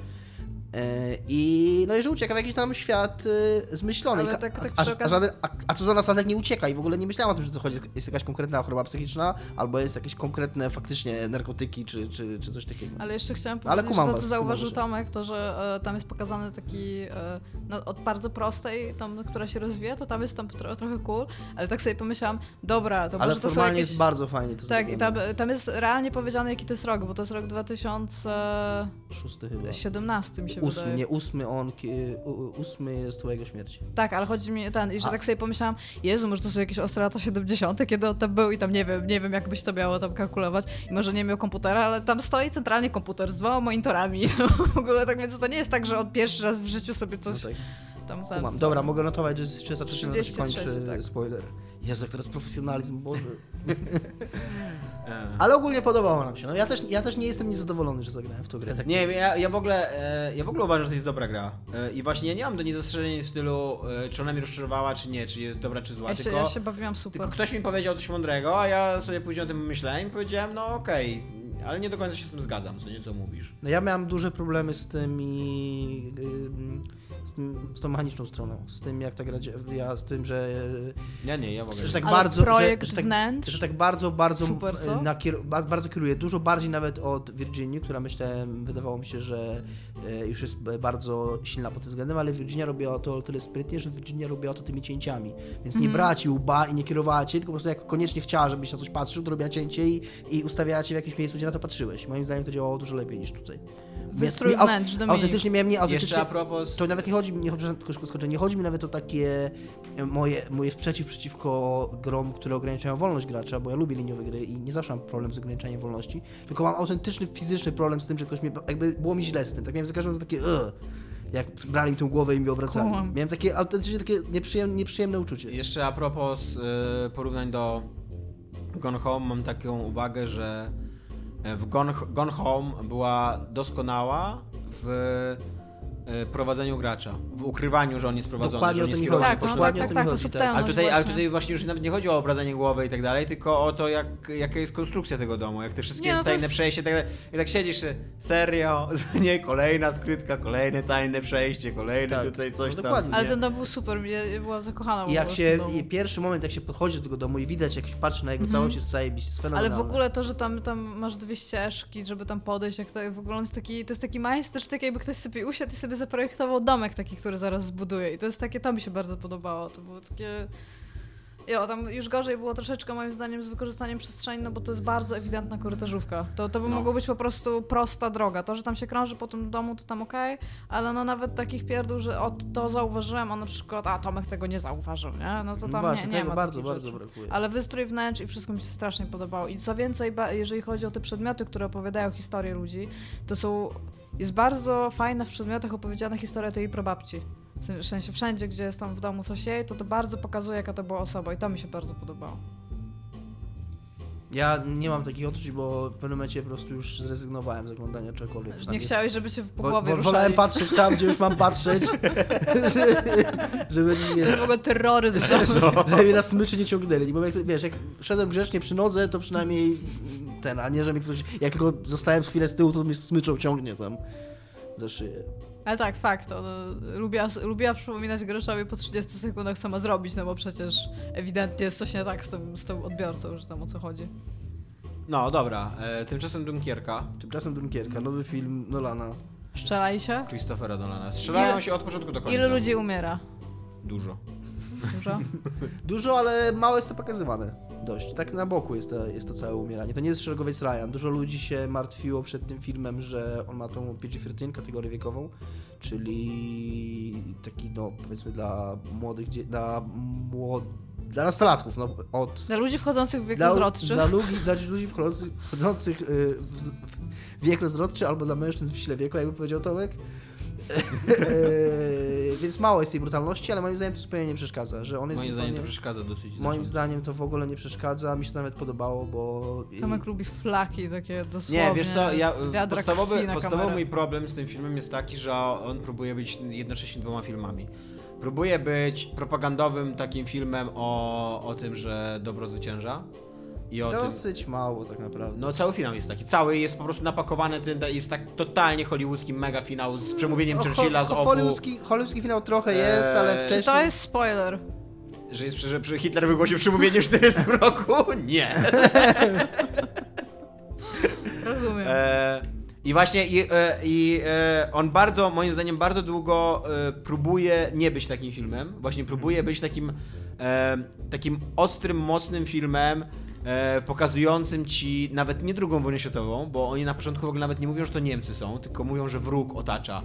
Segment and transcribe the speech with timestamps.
[0.73, 3.23] E, I no i że ucieka w jakiś tam świat
[3.71, 4.21] e, zmyślony.
[4.21, 6.79] Ale tak- tak a, a, żaden, a, a co za nastolatek nie ucieka i w
[6.79, 9.95] ogóle nie myślałem o tym, że to chodzi, jest jakaś konkretna choroba psychiczna, albo jest
[9.95, 12.95] jakieś konkretne faktycznie narkotyki, czy, czy, czy coś takiego.
[12.99, 14.75] Ale jeszcze chciałam Ale powiedzieć, kumam że to, was, co kumam zauważył was.
[14.75, 19.47] Tomek, to, że e, tam jest pokazany taki, e, no, od bardzo prostej, tam, która
[19.47, 23.21] się rozwija, to tam jest tam tro, trochę cool, ale tak sobie pomyślałam, dobra, to
[23.21, 23.89] Ale może to są formalnie jakieś...
[23.89, 27.05] jest bardzo fajnie to Tak, i tam, tam jest realnie powiedziane, jaki to jest rok,
[27.05, 29.67] bo to jest rok 2017 Szósty chyba.
[30.41, 30.97] mi się Ósmy, wydaje.
[30.97, 31.71] nie ósmy on,
[32.25, 33.79] u- ósmy jest twojego śmierci.
[33.95, 35.11] Tak, ale chodzi mi ten, i że A.
[35.11, 38.51] tak sobie pomyślałam, Jezu, może to są jakieś ostre lata 70., kiedy on tam był
[38.51, 40.65] i tam nie wiem, nie wiem, jak byś to miało tam kalkulować.
[40.89, 44.27] I może nie miał komputera, ale tam stoi centralnie komputer z dwoma monitorami.
[44.73, 47.17] w ogóle tak, więc to nie jest tak, że on pierwszy raz w życiu sobie
[47.25, 47.51] No coś tak,
[48.07, 48.25] tam...
[48.25, 48.57] tam kumam.
[48.57, 51.03] Dobra, mogę notować, że jest 33 na to się 33, kończy tak.
[51.03, 51.41] spoiler.
[51.81, 53.21] Jezu, jak teraz profesjonalizm, Boże.
[55.39, 56.47] Ale ogólnie podobało nam się.
[56.47, 58.75] No ja też, ja też nie jestem niezadowolony, że zagrałem w tą grę.
[58.75, 61.27] Tak Nie, ja, ja w ogóle e, ja w ogóle uważam, że to jest dobra
[61.27, 61.51] gra.
[61.73, 64.41] E, I właśnie ja nie mam do niej zastrzeżeń w stylu, e, czy ona mnie
[64.41, 66.09] rozczarowała, czy nie, czy jest dobra, czy zła.
[66.09, 67.21] Ja się, tylko, ja się bawiłam super.
[67.21, 70.53] tylko ktoś mi powiedział coś mądrego, a ja sobie później o tym myślałem i powiedziałem,
[70.53, 71.23] no okej,
[71.65, 73.53] ale nie do końca się z tym zgadzam, co nieco mówisz.
[73.63, 76.83] No ja miałem duże problemy z tymi ym,
[77.29, 79.37] z, tym, z tą mechaniczną stroną, z tym jak ta gra
[79.71, 80.49] ja, z tym, że,
[81.25, 81.87] Ja nie, ja mogę.
[81.87, 83.49] że tak Ale bardzo, projekt że, że tak, wnętrz?
[83.51, 84.99] że tak bardzo, bardzo Super, co?
[85.01, 85.03] e,
[85.43, 89.63] ba- bardzo kieruje, dużo bardziej nawet od Virginii, która myślę, wydawało mi się, że
[90.27, 93.89] już jest bardzo silna pod tym względem, ale Virginia robiła to o tyle sprytnie, że
[93.89, 95.33] Virginia robiła to tymi cięciami,
[95.63, 95.91] więc nie Mhm.
[95.93, 98.77] brała ci łba i nie kierowała cię, tylko po prostu jak koniecznie chciała, żebyś na
[98.77, 101.59] coś patrzył, to robiła cięcie i, i ustawiała cię w jakimś miejscu, gdzie na to
[101.59, 102.07] patrzyłeś.
[102.07, 103.59] Moim zdaniem to działało dużo lepiej niż tutaj.
[104.13, 105.15] Wystrój wnętrz, Dominik.
[105.15, 106.05] Autentycznie miałem nie autentycznie.
[106.05, 106.75] Jeszcze a propos...
[106.75, 107.65] To nawet nie chodzi mi, nie chodzi,
[108.29, 109.51] nie chodzi mi nawet o takie
[109.97, 114.43] e, moje, moje sprzeciw przeciwko grom, które ograniczają wolność gracza, bo ja lubię liniowe gry
[114.43, 118.17] i nie zawsze mam problem z ograniczeniem wolności, tylko mam autentyczny, fizyczny problem z tym,
[118.19, 120.41] że ktoś mnie, jakby było mi źle z tym, tak miałem za każdym razem takie
[120.41, 120.73] Ugh!
[121.33, 122.89] jak brali mi tą głowę i mi obracali.
[122.89, 125.51] Miałem takie autentycznie takie nieprzyjemne, nieprzyjemne uczucie.
[125.51, 127.81] Jeszcze a propos y, porównań do
[128.75, 130.71] Gone Home mam taką uwagę, że
[131.43, 135.35] e, w Gone, Gone Home była doskonała w
[136.31, 139.41] prowadzeniu gracza, w ukrywaniu, że on jest prowadzony, Dokładnie że o on jest kierowany chodzi.
[139.41, 140.41] Tak, no, tak, Dokładnie o tak, tak, to chodzi, tak.
[140.41, 141.11] ale tutaj, ale właśnie.
[141.11, 143.87] tutaj właśnie już nawet nie chodzi o obradzanie głowy i tak dalej, tylko o to,
[143.87, 146.83] jak, jaka jest konstrukcja tego domu, jak te wszystkie Nie, no tajne jest- przejście i
[146.83, 147.09] tak dalej.
[147.33, 147.77] I tak siedzisz,
[148.19, 148.89] serio,
[149.21, 152.93] nie, kolejna skrytka, kolejne tajne przejście, kolejne Tak, tutaj coś no tam.
[153.11, 156.43] Ale ten dom był super, ja, ja byłam zakochana I jak się, i pierwszy moment,
[156.43, 158.89] jak się podchodzi do tego domu i widać, jak się patrzy na jego całość, jest
[158.89, 159.75] zajebiście, jest Ale fenomenalne.
[159.83, 163.19] w ogóle to, że tam, tam masz dwie ścieżki, żeby tam podejść, jak to w
[163.19, 165.95] ogóle on jest taki, to jest taki majstersztyk, tak jakby ktoś sobie usiadł i sobie
[165.99, 168.13] zaprojektował domek taki, który zaraz zbuduje.
[168.13, 169.69] I to jest takie, to mi się bardzo podobało.
[169.69, 170.47] To było takie...
[171.47, 174.83] Jo, tam już gorzej było troszeczkę moim zdaniem z wykorzystaniem przestrzeni, no bo to jest
[174.83, 176.25] bardzo ewidentna korytarzówka.
[176.35, 176.75] To, to by No.
[176.75, 178.43] mogło być po prostu prosta droga.
[178.43, 180.37] To, że tam się krąży po tym domu, to tam okej,
[180.69, 184.47] ale no nawet takich pierdół, że o, to zauważyłem, a na przykład, a Tomek tego
[184.47, 185.41] nie zauważył, nie?
[185.45, 186.99] No to No tam właśnie, nie, nie ma bardzo, bardzo rzeczy.
[186.99, 187.33] brakuje.
[187.33, 189.47] Ale wystrój wnętrz i wszystko mi się strasznie podobało.
[189.47, 192.87] I co więcej, jeżeli chodzi o te przedmioty, które opowiadają historię ludzi,
[193.27, 193.69] to są.
[194.19, 196.69] Jest bardzo fajna w przedmiotach opowiedziana historia tej
[197.59, 200.57] sen- w sensie wszędzie, gdzie jest tam w domu coś jej, to to bardzo pokazuje,
[200.57, 202.37] jaka to była osoba i to mi się bardzo podobało.
[204.31, 208.13] Ja nie mam takich odczuć, bo w pewnym momencie po prostu już zrezygnowałem z oglądania
[208.13, 208.55] czegokolwiek.
[208.59, 208.89] tam Nie jest.
[208.89, 210.03] chciałeś, żeby cię po głowie ruszali.
[210.03, 211.83] Wolałem patrzeć tam, gdzie już mam patrzeć,
[212.73, 213.03] że-
[213.69, 215.19] żeby To jest w ogóle terroryzm.
[215.89, 217.13] żeby mnie na smyczy nie ciągnęli.
[217.13, 219.77] Bo jak, wiesz, jak szedłem grzecznie przy nodze, to przynajmniej
[220.41, 222.95] ten, a nie, że mi ktoś, jak tylko zostałem z chwilę z tyłu, to mnie
[222.95, 223.97] smyczą ciągnie tam
[224.77, 225.23] za szyję.
[225.69, 226.31] Ale tak, fakt.
[226.31, 231.65] Ona lubiła, lubiła przypominać Greszowi po 30 sekundach, co ma zrobić, no bo przecież ewidentnie
[231.65, 234.07] jest coś nie tak z tym, z tym odbiorcą, że tam o co chodzi.
[235.07, 239.05] No dobra, e, tymczasem Dunkierka Tymczasem Dunkierka, nowy film Nolana.
[239.53, 240.25] Szczelaj się.
[240.29, 241.11] Christophera Nolana.
[241.11, 242.35] Strzelają Ile- się od początku do końca.
[242.35, 243.19] Ile ludzi umiera?
[243.83, 244.17] Dużo.
[244.95, 245.19] Dużo?
[245.85, 247.55] Dużo, ale mało jest to pokazywane.
[247.85, 248.13] Dość.
[248.13, 249.93] Tak na boku jest to, jest to całe umieranie.
[249.93, 250.91] To nie jest szeregowiec Ryan.
[250.91, 255.29] Dużo ludzi się martwiło przed tym filmem, że on ma tą PG-13 kategorię wiekową,
[255.79, 259.85] czyli taki, no powiedzmy dla młodych, dla
[260.31, 260.63] młod...
[261.07, 262.43] dla nastolatków, no od...
[262.47, 263.93] Dla ludzi wchodzących w wiek Dla, rozrodczy.
[263.93, 266.05] dla, ludzi, dla ludzi wchodzących, wchodzących y,
[266.39, 266.71] w,
[267.41, 269.91] wiek rozrodczy albo dla mężczyzn w sile wieku, jakby powiedział Tomek.
[272.35, 275.21] Więc mało jest tej brutalności, ale moim zdaniem to zupełnie nie przeszkadza, że on jest
[275.21, 278.39] Moim zdaniem to przeszkadza dosyć Moim zdaniem to w ogóle nie przeszkadza, mi się to
[278.39, 279.63] nawet podobało, bo...
[279.81, 281.69] Tomek lubi flaki takie dosłownie.
[281.69, 282.33] Nie, wiesz co, ja,
[282.69, 285.33] podstawowy, podstawowy mój problem z tym filmem jest taki, że
[285.65, 287.67] on próbuje być jednocześnie dwoma filmami.
[288.21, 293.03] Próbuje być propagandowym takim filmem o, o tym, że dobro zwycięża.
[293.71, 295.37] I o tym, Dosyć mało tak naprawdę.
[295.37, 299.33] no cały finał jest taki, cały jest po prostu napakowany tym, jest tak totalnie hollywoodzki
[299.33, 303.39] mega finał z przemówieniem No, Churchilla z ofu, hollywoodzki, hollywoodzki finał trochę jest, ale Eee,
[303.39, 303.75] Czy wcześniej...
[303.75, 304.59] to jest spoiler?
[305.31, 307.93] że, jest, że, że Hitler wygłosił przemówienie w 40 roku?
[308.25, 308.47] Nie.
[311.45, 311.87] Rozumiem.
[311.87, 312.41] E,
[312.83, 317.91] I właśnie i, e, i e, on bardzo, moim zdaniem, bardzo długo e, próbuje nie
[317.91, 318.73] być takim filmem.
[318.79, 319.93] Właśnie próbuje być takim,
[321.11, 323.05] takim ostrym, mocnym filmem,
[323.43, 327.59] e, pokazującym ci nawet nie drugą wojnę światową, bo oni na początku w ogóle nawet
[327.59, 330.01] nie mówią, że to Niemcy są, tylko mówią, że wróg otacza.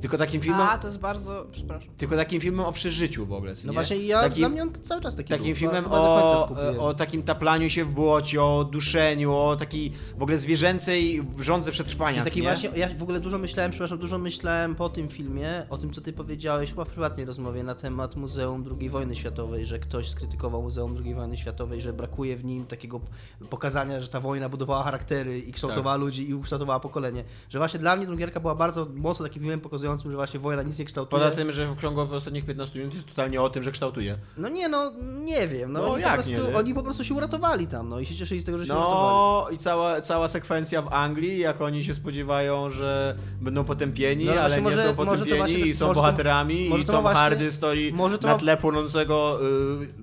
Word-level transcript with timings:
Tylko 0.00 0.18
takim 0.18 0.40
filmem, 0.40 0.60
A, 0.60 0.78
to 0.78 0.86
jest 0.88 0.98
bardzo... 1.00 1.46
Przepraszam. 1.52 1.88
tylko 1.98 2.16
takim 2.16 2.40
filmem 2.40 2.66
o 2.66 2.72
przeżyciu 2.72 3.26
w 3.26 3.32
ogóle. 3.32 3.54
co 3.56 3.66
No 3.66 3.70
nie? 3.72 3.74
właśnie 3.74 3.96
ja, 3.96 4.20
Takim- 4.20 4.38
dla 4.38 4.48
mnie 4.48 4.62
on 4.62 4.72
cały 4.82 5.00
czas 5.00 5.16
taki 5.16 5.28
Takim 5.28 5.46
był. 5.46 5.56
filmem 5.56 5.84
o, 5.90 6.78
o 6.78 6.94
takim 6.94 7.22
taplaniu 7.22 7.70
się 7.70 7.84
w 7.84 7.94
błocie, 7.94 8.42
o 8.42 8.64
duszeniu, 8.64 9.34
o 9.34 9.56
takiej 9.56 9.92
w 10.18 10.22
ogóle 10.22 10.38
zwierzęcej 10.38 11.22
rządze 11.40 11.70
przetrwania. 11.72 12.20
I 12.20 12.24
taki 12.24 12.40
nie? 12.40 12.46
właśnie, 12.48 12.70
ja 12.76 12.88
w 12.98 13.02
ogóle 13.02 13.20
dużo 13.20 13.38
myślałem, 13.38 13.70
przepraszam, 13.70 13.98
dużo 13.98 14.18
myślałem 14.18 14.74
po 14.74 14.88
tym 14.88 15.08
filmie, 15.08 15.66
o 15.70 15.78
tym 15.78 15.92
co 15.92 16.00
ty 16.00 16.12
powiedziałeś 16.12 16.70
chyba 16.70 16.84
w 16.84 16.88
prywatnej 16.88 17.26
rozmowie 17.26 17.62
na 17.62 17.74
temat 17.74 18.16
Muzeum 18.16 18.64
II 18.80 18.88
wojny 18.90 19.16
światowej, 19.16 19.66
że 19.66 19.78
ktoś 19.78 20.08
skrytykował 20.10 20.62
Muzeum 20.62 20.96
II 21.04 21.14
wojny 21.14 21.36
światowej, 21.36 21.80
że 21.80 21.92
brakuje 21.92 22.36
w 22.36 22.44
nim 22.44 22.66
takiego 22.66 23.00
pokazania, 23.50 24.00
że 24.00 24.08
ta 24.08 24.20
wojna 24.20 24.48
budowała 24.48 24.82
charaktery 24.82 25.38
i 25.38 25.52
kształtowała 25.52 25.94
Tak. 25.96 26.00
ludzi 26.00 26.28
i 26.30 26.34
ukształtowała 26.34 26.80
pokolenie. 26.80 27.24
Że 27.48 27.58
właśnie 27.58 27.80
dla 27.80 27.96
mnie 27.96 28.06
Drugierka 28.06 28.40
była 28.40 28.54
bardzo 28.54 28.86
mocno 28.94 29.26
takim 29.26 29.42
filmem 29.42 29.60
pokazującym 29.60 29.93
pokazującym, 29.94 30.10
że 30.10 30.16
właśnie 30.16 30.40
wojna 30.40 30.62
nic 30.62 30.78
nie 30.78 30.84
kształtuje. 30.84 31.22
Poza 31.22 31.36
tym, 31.36 31.52
że 31.52 31.66
w 31.66 31.80
ciągu 31.80 32.00
ostatnich 32.00 32.44
15 32.44 32.78
minut 32.78 32.94
jest 32.94 33.06
totalnie 33.06 33.42
o 33.42 33.50
tym, 33.50 33.62
że 33.62 33.72
kształtuje. 33.72 34.16
No 34.36 34.48
nie, 34.48 34.68
no 34.68 34.92
nie 35.24 35.48
wiem. 35.48 35.72
No, 35.72 35.80
No 35.80 35.92
oni, 35.92 36.02
jak 36.02 36.10
po 36.10 36.14
prostu, 36.14 36.32
nie, 36.50 36.56
oni 36.56 36.74
po 36.74 36.82
prostu 36.82 37.04
się 37.04 37.14
uratowali 37.14 37.66
tam, 37.66 37.88
no 37.88 38.00
i 38.00 38.06
się 38.06 38.14
cieszyli 38.14 38.40
z 38.40 38.44
tego, 38.44 38.58
że 38.58 38.66
się 38.66 38.72
uratowali. 38.72 39.44
No 39.44 39.50
i 39.50 39.58
cała, 39.58 40.00
cała 40.00 40.28
sekwencja 40.28 40.82
w 40.82 40.92
Anglii, 40.92 41.38
jak 41.38 41.60
oni 41.60 41.84
się 41.84 41.94
spodziewają, 41.94 42.70
że 42.70 43.16
będą 43.40 43.64
potępieni, 43.64 44.24
No, 44.24 44.30
ale 44.32 44.40
właśnie 44.40 44.56
nie 44.56 44.62
może- 44.62 44.82
są 44.88 44.94
potępieni 44.94 45.68
i 45.68 45.74
są 45.74 45.86
może 45.86 46.00
bohaterami 46.00 46.66
i 46.80 46.84
to 46.84 46.92
Tom 46.92 47.02
właśnie- 47.02 47.20
Hardy 47.20 47.52
stoi 47.52 47.92
może 47.92 48.18
to 48.18 48.28
na 48.28 48.38
tle 48.38 48.56
płonącego 48.56 49.38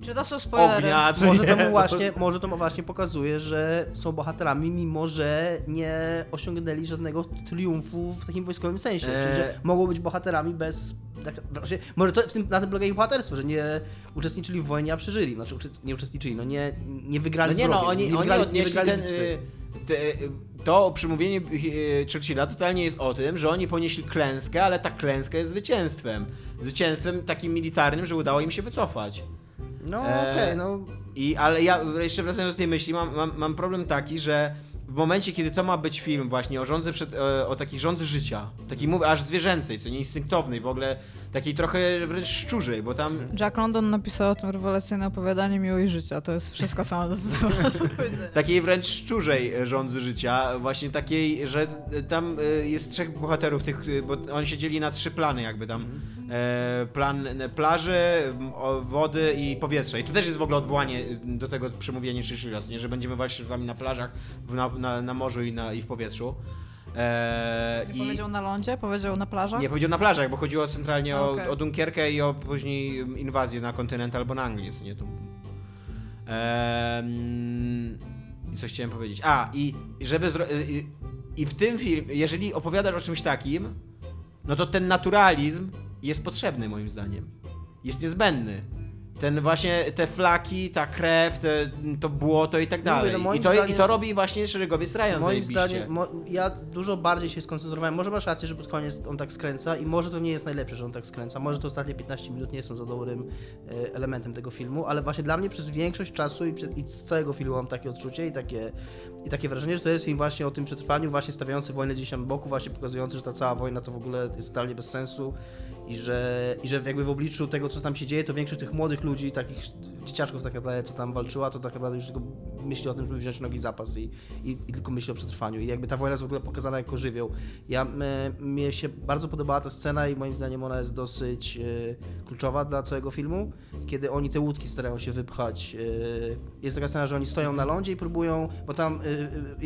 Czy 0.02 0.14
to 0.14 0.24
są 0.24 0.38
spoilery? 0.38 0.76
ognia, 0.76 1.12
co 1.12 1.24
Może 1.24 1.42
nie? 1.42 1.56
to, 1.56 1.64
mu 1.64 1.70
właśnie, 1.70 2.12
może 2.16 2.40
to 2.40 2.48
mu 2.48 2.56
właśnie 2.56 2.82
pokazuje, 2.82 3.40
że 3.40 3.86
są 3.94 4.12
bohaterami, 4.12 4.70
mimo 4.70 5.06
że 5.06 5.58
nie 5.68 6.24
osiągnęli 6.32 6.86
żadnego 6.86 7.24
triumfu 7.48 8.12
w 8.12 8.26
takim 8.26 8.44
wojskowym 8.44 8.78
sensie. 8.78 9.06
Eee. 9.08 9.22
Czyli, 9.22 9.34
że 9.36 9.54
mogą 9.72 9.86
być 9.86 10.00
bohaterami 10.00 10.54
bez. 10.54 10.94
Tak, 11.24 11.34
może 11.96 12.12
to 12.12 12.20
w 12.20 12.32
tym, 12.32 12.48
na 12.50 12.60
tym 12.60 12.70
polega 12.70 12.86
ich 12.86 12.94
bohaterstwo, 12.94 13.36
że 13.36 13.44
nie 13.44 13.64
uczestniczyli 14.14 14.60
w 14.60 14.66
wojnie, 14.66 14.92
a 14.92 14.96
przeżyli. 14.96 15.34
Znaczy, 15.34 15.54
nie 15.84 15.94
uczestniczyli, 15.94 16.34
no 16.34 16.44
nie, 16.44 16.72
nie 16.86 17.20
wygrali 17.20 17.52
No 17.52 17.58
nie 17.58 17.68
no, 17.68 17.86
oni, 17.86 18.08
nie 18.08 18.08
oni 18.08 18.18
wygrali, 18.18 18.42
nie 18.42 18.48
odnieśli 18.48 18.70
wygrali 18.70 18.90
ten... 18.90 19.00
y, 19.00 19.38
Te, 19.86 19.94
y, 19.94 20.30
to 20.64 20.90
przemówienie 20.90 21.40
y, 21.52 22.06
Churchilla 22.12 22.46
totalnie 22.46 22.84
jest 22.84 22.98
o 23.00 23.14
tym, 23.14 23.38
że 23.38 23.48
oni 23.48 23.68
ponieśli 23.68 24.04
klęskę, 24.04 24.64
ale 24.64 24.78
ta 24.78 24.90
klęska 24.90 25.38
jest 25.38 25.50
zwycięstwem. 25.50 26.26
Zwycięstwem 26.60 27.22
takim 27.22 27.54
militarnym, 27.54 28.06
że 28.06 28.16
udało 28.16 28.40
im 28.40 28.50
się 28.50 28.62
wycofać. 28.62 29.22
No 29.86 30.08
Eee, 30.08 30.32
okej, 30.32 30.56
no. 30.56 30.78
I, 31.16 31.36
ale 31.36 31.62
ja 31.62 31.80
jeszcze 32.00 32.22
wracając 32.22 32.54
do 32.54 32.58
tej 32.58 32.66
myśli, 32.68 32.92
mam, 32.92 33.14
mam, 33.16 33.32
mam 33.36 33.54
problem 33.54 33.84
taki, 33.84 34.18
że 34.18 34.54
w 34.88 34.94
momencie, 34.94 35.32
kiedy 35.32 35.50
to 35.50 35.62
ma 35.62 35.78
być 35.78 36.00
film 36.00 36.28
właśnie 36.28 36.60
o 36.60 36.64
rządze 36.64 36.92
przed, 36.92 37.14
o, 37.14 37.48
o 37.48 37.56
takiej 37.56 37.78
rządzy 37.78 38.04
życia, 38.04 38.50
takiej 38.68 38.88
mówię, 38.88 39.06
aż 39.06 39.22
zwierzęcej, 39.22 39.78
co 39.78 39.88
nie 39.88 39.98
instynktownej, 39.98 40.60
w 40.60 40.66
ogóle 40.66 40.96
takiej 41.32 41.54
trochę 41.54 42.06
wręcz 42.06 42.26
szczurzej, 42.26 42.82
bo 42.82 42.94
tam 42.94 43.18
Jack 43.40 43.56
London 43.56 43.90
napisał 43.90 44.30
o 44.30 44.34
tym 44.34 44.50
rewelacyjne 44.50 45.06
opowiadanie 45.06 45.58
Miłość 45.58 45.92
Życia. 45.92 46.20
To 46.20 46.32
jest 46.32 46.54
wszystko 46.54 46.84
samo 46.84 47.08
do 47.08 47.16
takiej 48.34 48.60
wręcz 48.60 48.86
szczurzej 48.86 49.54
e, 49.54 49.66
rządzy 49.66 50.00
życia, 50.00 50.58
właśnie 50.58 50.90
takiej, 50.90 51.46
że 51.46 51.66
e, 51.92 52.02
tam 52.02 52.36
e, 52.38 52.68
jest 52.68 52.90
trzech 52.90 53.18
bohaterów, 53.18 53.62
tych, 53.62 53.80
e, 53.88 54.02
bo 54.02 54.16
oni 54.32 54.46
się 54.46 54.58
dzieli 54.58 54.80
na 54.80 54.90
trzy 54.90 55.10
plany 55.10 55.42
jakby 55.42 55.66
tam. 55.66 55.86
E, 56.32 56.86
plan 56.92 57.26
e, 57.26 57.48
plaży, 57.48 57.94
wody 58.82 59.34
i 59.38 59.56
powietrza. 59.56 59.98
I 59.98 60.04
tu 60.04 60.12
też 60.12 60.26
jest 60.26 60.38
w 60.38 60.42
ogóle 60.42 60.58
odwołanie 60.58 60.98
e, 61.00 61.04
do 61.24 61.48
tego 61.48 61.70
przemówienia 61.70 62.22
Churchilla, 62.22 62.60
nie, 62.68 62.78
że 62.78 62.88
będziemy 62.88 63.16
walczyć 63.16 63.46
z 63.46 63.48
wami 63.48 63.66
na 63.66 63.74
plażach, 63.74 64.10
w, 64.48 64.54
na, 64.54 64.70
na, 64.78 65.02
na 65.02 65.14
morzu 65.14 65.42
i, 65.42 65.52
na, 65.52 65.72
i 65.72 65.82
w 65.82 65.86
powietrzu. 65.86 66.34
E, 66.96 67.86
Nie 67.88 67.94
i- 67.96 67.98
powiedział 67.98 68.28
na 68.28 68.40
lądzie, 68.40 68.76
powiedział 68.76 69.16
na 69.16 69.26
plażach? 69.26 69.60
nie 69.60 69.68
powiedział 69.68 69.90
na 69.90 69.98
plażach, 69.98 70.30
bo 70.30 70.36
chodziło 70.36 70.66
centralnie 70.68 71.16
o, 71.16 71.30
Okej. 71.32 71.48
o 71.48 71.56
Dunkierkę 71.56 72.12
i 72.12 72.20
o 72.20 72.34
później 72.34 72.96
inwazję 73.20 73.60
na 73.60 73.72
kontynent 73.72 74.14
albo 74.16 74.34
na 74.34 74.42
Anglię, 74.42 74.72
co 74.78 74.84
nie 74.84 74.96
tu. 74.96 75.06
Ehm, 76.26 77.98
I 78.52 78.56
coś 78.56 78.72
chciałem 78.72 78.90
powiedzieć. 78.90 79.20
A, 79.24 79.50
i 79.54 79.74
żeby 80.00 80.30
zro... 80.30 80.44
I 81.36 81.46
w 81.46 81.54
tym 81.54 81.78
filmie, 81.78 82.14
jeżeli 82.14 82.54
opowiadasz 82.54 82.94
o 82.94 83.00
czymś 83.00 83.22
takim, 83.22 83.74
no 84.44 84.56
to 84.56 84.66
ten 84.66 84.86
naturalizm 84.88 85.70
jest 86.02 86.24
potrzebny 86.24 86.68
moim 86.68 86.88
zdaniem. 86.88 87.30
Jest 87.84 88.02
niezbędny. 88.02 88.62
Ten 89.22 89.40
właśnie, 89.40 89.84
te 89.94 90.06
flaki, 90.06 90.70
ta 90.70 90.86
krew, 90.86 91.38
te, 91.38 91.70
to 92.00 92.08
błoto 92.08 92.58
i 92.58 92.66
tak 92.66 92.80
Mówię, 92.80 92.90
dalej. 92.90 93.12
no 93.24 93.34
I, 93.34 93.40
to, 93.40 93.52
I 93.52 93.56
zdaniem- 93.56 93.76
to 93.76 93.86
robi 93.86 94.14
właśnie 94.14 94.48
szeregowiec 94.48 94.94
Ryan 94.94 95.20
Moim 95.20 95.42
zdaniem, 95.44 95.90
mo, 95.90 96.06
ja 96.28 96.50
dużo 96.50 96.96
bardziej 96.96 97.30
się 97.30 97.40
skoncentrowałem. 97.40 97.94
Może 97.94 98.10
masz 98.10 98.26
rację, 98.26 98.48
że 98.48 98.54
pod 98.54 98.68
koniec 98.68 99.06
on 99.06 99.16
tak 99.16 99.32
skręca 99.32 99.76
i 99.76 99.86
może 99.86 100.10
to 100.10 100.18
nie 100.18 100.30
jest 100.30 100.44
najlepsze, 100.44 100.76
że 100.76 100.84
on 100.84 100.92
tak 100.92 101.06
skręca. 101.06 101.38
Może 101.38 101.58
to 101.58 101.66
ostatnie 101.66 101.94
15 101.94 102.30
minut 102.30 102.52
nie 102.52 102.62
są 102.62 102.76
za 102.76 102.86
dobrym 102.86 103.28
e, 103.68 103.94
elementem 103.94 104.34
tego 104.34 104.50
filmu, 104.50 104.86
ale 104.86 105.02
właśnie 105.02 105.24
dla 105.24 105.36
mnie 105.36 105.48
przez 105.48 105.70
większość 105.70 106.12
czasu 106.12 106.46
i, 106.46 106.52
przez, 106.54 106.70
i 106.76 106.88
z 106.88 107.04
całego 107.04 107.32
filmu 107.32 107.54
mam 107.54 107.66
takie 107.66 107.90
odczucie 107.90 108.26
i 108.26 108.32
takie, 108.32 108.72
i 109.24 109.30
takie 109.30 109.48
wrażenie, 109.48 109.76
że 109.76 109.82
to 109.82 109.88
jest 109.88 110.04
film 110.04 110.16
właśnie 110.16 110.46
o 110.46 110.50
tym 110.50 110.64
przetrwaniu, 110.64 111.10
właśnie 111.10 111.32
stawiający 111.32 111.72
wojnę 111.72 111.94
gdzieś 111.94 112.10
tam 112.10 112.26
boku, 112.26 112.48
właśnie 112.48 112.70
pokazujący, 112.70 113.16
że 113.16 113.22
ta 113.22 113.32
cała 113.32 113.54
wojna 113.54 113.80
to 113.80 113.92
w 113.92 113.96
ogóle 113.96 114.30
jest 114.36 114.48
totalnie 114.48 114.74
bez 114.74 114.90
sensu 114.90 115.34
i 115.88 115.96
że, 115.96 116.56
i 116.62 116.68
że 116.68 116.82
jakby 116.86 117.04
w 117.04 117.10
obliczu 117.10 117.46
tego, 117.46 117.68
co 117.68 117.80
tam 117.80 117.96
się 117.96 118.06
dzieje, 118.06 118.24
to 118.24 118.34
większość 118.34 118.60
tych 118.60 118.72
młodych 118.72 119.02
ludzi, 119.02 119.32
takich 119.32 119.58
dzieciaczków 120.04 120.42
tak 120.42 120.54
naprawdę, 120.54 120.82
co 120.82 120.94
tam 120.94 121.12
walczyła, 121.12 121.50
to 121.50 121.58
tak 121.58 121.74
naprawdę 121.74 121.96
już 121.96 122.06
tylko 122.06 122.20
myśli 122.64 122.88
o 122.88 122.94
tym, 122.94 123.06
żeby 123.06 123.18
wziąć 123.18 123.40
nogi 123.40 123.58
zapas 123.58 123.96
i, 123.96 124.10
i, 124.44 124.58
i 124.68 124.72
tylko 124.72 124.90
myśli 124.90 125.12
o 125.12 125.14
przetrwaniu. 125.14 125.60
I 125.60 125.66
jakby 125.66 125.86
ta 125.86 125.96
wojna 125.96 126.12
jest 126.12 126.22
w 126.22 126.26
ogóle 126.26 126.40
pokazana 126.40 126.76
jako 126.76 126.96
żywioł. 126.96 127.30
Ja, 127.68 127.82
m, 127.82 128.02
mnie 128.40 128.72
się 128.72 128.88
bardzo 128.88 129.28
podobała 129.28 129.60
ta 129.60 129.70
scena 129.70 130.08
i 130.08 130.16
moim 130.16 130.34
zdaniem 130.34 130.64
ona 130.64 130.78
jest 130.78 130.94
dosyć 130.94 131.56
e, 131.56 132.24
kluczowa 132.26 132.64
dla 132.64 132.82
całego 132.82 133.10
filmu, 133.10 133.52
kiedy 133.86 134.10
oni 134.10 134.30
te 134.30 134.40
łódki 134.40 134.68
starają 134.68 134.98
się 134.98 135.12
wypchać. 135.12 135.76
E, 135.78 135.78
jest 136.62 136.76
taka 136.76 136.88
scena, 136.88 137.06
że 137.06 137.16
oni 137.16 137.26
stoją 137.26 137.52
na 137.52 137.64
lądzie 137.64 137.92
i 137.92 137.96
próbują, 137.96 138.48
bo 138.66 138.74
tam 138.74 139.00
e, 139.04 139.11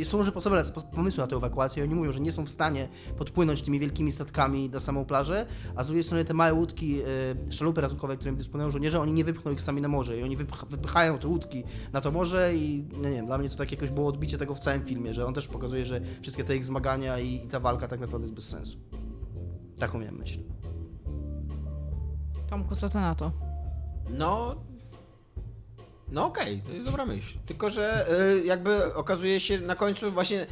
są 0.05 0.19
różne 0.19 0.33
sposoby, 0.33 0.57
spo- 0.57 0.83
pomysły 0.83 1.21
na 1.21 1.27
tę 1.27 1.37
ewakuację. 1.37 1.83
Oni 1.83 1.95
mówią, 1.95 2.13
że 2.13 2.21
nie 2.21 2.33
są 2.33 2.45
w 2.45 2.51
stanie 2.51 2.89
podpłynąć 3.19 3.63
tymi 3.63 3.81
wielkimi 3.81 4.13
statkami 4.13 4.71
na 4.71 4.81
samą 4.81 5.05
plażę, 5.05 5.47
a 5.77 5.85
z 5.85 5.87
drugiej 5.87 6.05
strony 6.05 6.25
te 6.25 6.35
małe 6.35 6.55
łódki, 6.55 7.01
e, 7.49 7.53
szalupy 7.53 7.81
ratunkowe, 7.81 8.17
którymi 8.17 8.39
dysponują 8.39 8.71
żołnierze, 8.71 9.01
oni 9.01 9.13
nie 9.13 9.25
wypchną 9.25 9.53
ich 9.53 9.63
sami 9.63 9.81
na 9.81 9.89
morze 9.89 10.19
i 10.19 10.23
oni 10.23 10.37
wypcha, 10.37 10.67
wypychają 10.67 11.19
te 11.19 11.29
łódki 11.29 11.65
na 11.93 12.01
to 12.01 12.11
morze 12.11 12.57
i 12.57 12.89
no 12.93 13.09
nie 13.09 13.17
wiem, 13.17 13.27
dla 13.27 13.39
mnie 13.39 13.51
to 13.51 13.57
tak 13.57 13.73
jakoś 13.73 13.91
było 13.91 14.09
odbicie 14.09 14.39
tego 14.39 14.55
w 14.55 14.61
całym 14.61 14.85
filmie, 14.85 15.15
że 15.15 15.27
on 15.27 15.35
też 15.35 15.49
pokazuje, 15.49 15.87
że 15.87 16.01
wszystkie 16.23 16.45
te 16.45 16.57
ich 16.57 16.65
zmagania 16.65 17.19
i, 17.19 17.35
i 17.35 17.49
ta 17.49 17.61
walka 17.61 17.89
tak 17.89 18.01
naprawdę 18.01 18.25
jest 18.25 18.35
bez 18.35 18.49
sensu. 18.49 18.79
Taką 19.79 19.99
miałem 19.99 20.17
myśl. 20.17 20.39
Tomku, 22.51 22.77
co 22.77 22.89
ty 22.89 22.99
na 22.99 23.15
to? 23.15 23.33
No. 24.11 24.55
No 26.09 26.27
okej, 26.27 26.63
to 26.67 26.73
jest 26.73 26.85
dobra 26.85 27.07
myśl. 27.07 27.39
Tylko, 27.47 27.71
że 27.71 28.07
y, 28.41 28.47
jakby 28.47 28.95
okazuje 28.95 29.41
się 29.41 29.61
na 29.61 29.75
końcu 29.75 30.13
właśnie. 30.13 30.47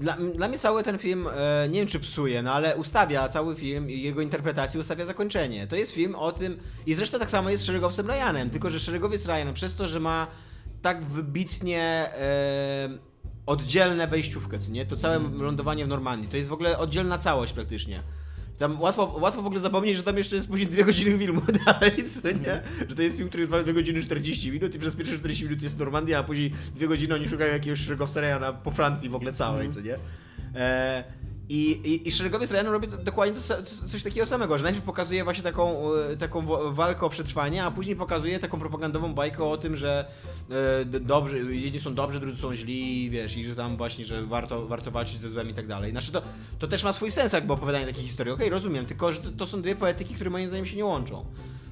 Dla, 0.00 0.16
dla 0.34 0.48
mnie 0.48 0.58
cały 0.58 0.82
ten 0.82 0.98
film, 0.98 1.28
e, 1.36 1.68
nie 1.68 1.78
wiem 1.78 1.88
czy 1.88 2.00
psuje, 2.00 2.42
no 2.42 2.52
ale 2.52 2.76
ustawia 2.76 3.28
cały 3.28 3.56
film 3.56 3.90
i 3.90 4.02
jego 4.02 4.20
interpretację 4.20 4.80
ustawia 4.80 5.04
zakończenie. 5.04 5.66
To 5.66 5.76
jest 5.76 5.92
film 5.92 6.14
o 6.14 6.32
tym, 6.32 6.58
i 6.86 6.94
zresztą 6.94 7.18
tak 7.18 7.30
samo 7.30 7.50
jest 7.50 7.62
z 7.62 7.66
szeregowcem 7.66 8.06
Ryanem, 8.06 8.50
tylko 8.50 8.70
że 8.70 8.80
szeregowiec 8.80 9.26
Ryan 9.26 9.54
przez 9.54 9.74
to, 9.74 9.86
że 9.88 10.00
ma 10.00 10.26
tak 10.82 11.04
wybitnie 11.04 11.82
e, 11.82 12.88
oddzielne 13.46 14.08
wejściówkę, 14.08 14.58
co 14.58 14.70
nie? 14.70 14.86
To 14.86 14.96
całe 14.96 15.18
lądowanie 15.18 15.84
w 15.84 15.88
Normandii, 15.88 16.28
to 16.28 16.36
jest 16.36 16.48
w 16.48 16.52
ogóle 16.52 16.78
oddzielna 16.78 17.18
całość 17.18 17.52
praktycznie. 17.52 18.02
Tam 18.58 18.80
łatwo, 18.80 19.18
łatwo 19.20 19.42
w 19.42 19.46
ogóle 19.46 19.60
zapomnieć, 19.60 19.96
że 19.96 20.02
tam 20.02 20.16
jeszcze 20.18 20.36
jest 20.36 20.48
później 20.48 20.68
dwie 20.68 20.84
godziny 20.84 21.18
filmu 21.18 21.42
dalej, 21.66 21.92
co 22.10 22.30
nie? 22.30 22.62
Że 22.88 22.96
to 22.96 23.02
jest 23.02 23.16
film, 23.16 23.28
który 23.28 23.44
trwa 23.44 23.62
2 23.62 23.72
godziny 23.72 24.02
40 24.02 24.52
minut 24.52 24.74
i 24.74 24.78
przez 24.78 24.96
pierwsze 24.96 25.18
40 25.18 25.44
minut 25.44 25.62
jest 25.62 25.78
Normandia, 25.78 26.18
a 26.18 26.22
później 26.22 26.52
dwie 26.74 26.88
godziny 26.88 27.14
oni 27.14 27.28
szukają 27.28 27.52
jakiegoś 27.52 27.80
szeregowca 27.80 28.20
Ryana 28.20 28.52
po 28.52 28.70
Francji 28.70 29.08
w 29.08 29.14
ogóle 29.14 29.32
całej, 29.32 29.72
co 29.72 29.80
nie? 29.80 29.96
E, 30.54 31.04
i, 31.48 31.70
i, 31.70 32.08
I 32.08 32.12
szeregowiec 32.12 32.50
Ryan 32.50 32.66
robi 32.66 32.88
dokładnie 32.88 33.40
to, 33.40 33.62
coś 33.88 34.02
takiego 34.02 34.26
samego, 34.26 34.58
że 34.58 34.64
najpierw 34.64 34.84
pokazuje 34.84 35.24
właśnie 35.24 35.42
taką, 35.42 35.94
e, 35.94 36.16
taką 36.16 36.46
walkę 36.72 37.06
o 37.06 37.08
przetrwanie, 37.08 37.64
a 37.64 37.70
później 37.70 37.96
pokazuje 37.96 38.38
taką 38.38 38.58
propagandową 38.58 39.14
bajkę 39.14 39.44
o 39.44 39.56
tym, 39.56 39.76
że 39.76 40.04
e, 40.50 40.84
dobrzy, 40.84 41.56
jedni 41.56 41.80
są 41.80 41.94
dobrzy, 41.94 42.20
drudzy 42.20 42.40
są 42.40 42.54
źli, 42.54 43.10
wiesz, 43.10 43.36
i 43.36 43.44
że 43.44 43.56
tam 43.56 43.76
właśnie, 43.76 44.04
że 44.04 44.26
warto, 44.26 44.66
warto 44.66 44.90
walczyć 44.90 45.18
ze 45.18 45.28
złem 45.28 45.50
i 45.50 45.54
tak 45.54 45.66
dalej. 45.66 45.90
Znaczy 45.90 46.12
to, 46.12 46.22
to 46.58 46.66
też 46.66 46.84
ma 46.84 46.92
swój 46.92 47.10
sens 47.10 47.32
jakby 47.32 47.52
opowiadanie 47.52 47.86
takiej 47.86 48.04
historii. 48.04 48.32
Okej, 48.32 48.50
rozumiem, 48.50 48.86
tylko 48.86 49.12
że 49.12 49.20
to, 49.20 49.46
są 49.46 49.62
dwie 49.62 49.76
poetyki, 49.76 50.14
które 50.14 50.30
moim 50.30 50.48
zdaniem 50.48 50.66
się 50.66 50.76
nie 50.76 50.84
łączą. 50.84 51.24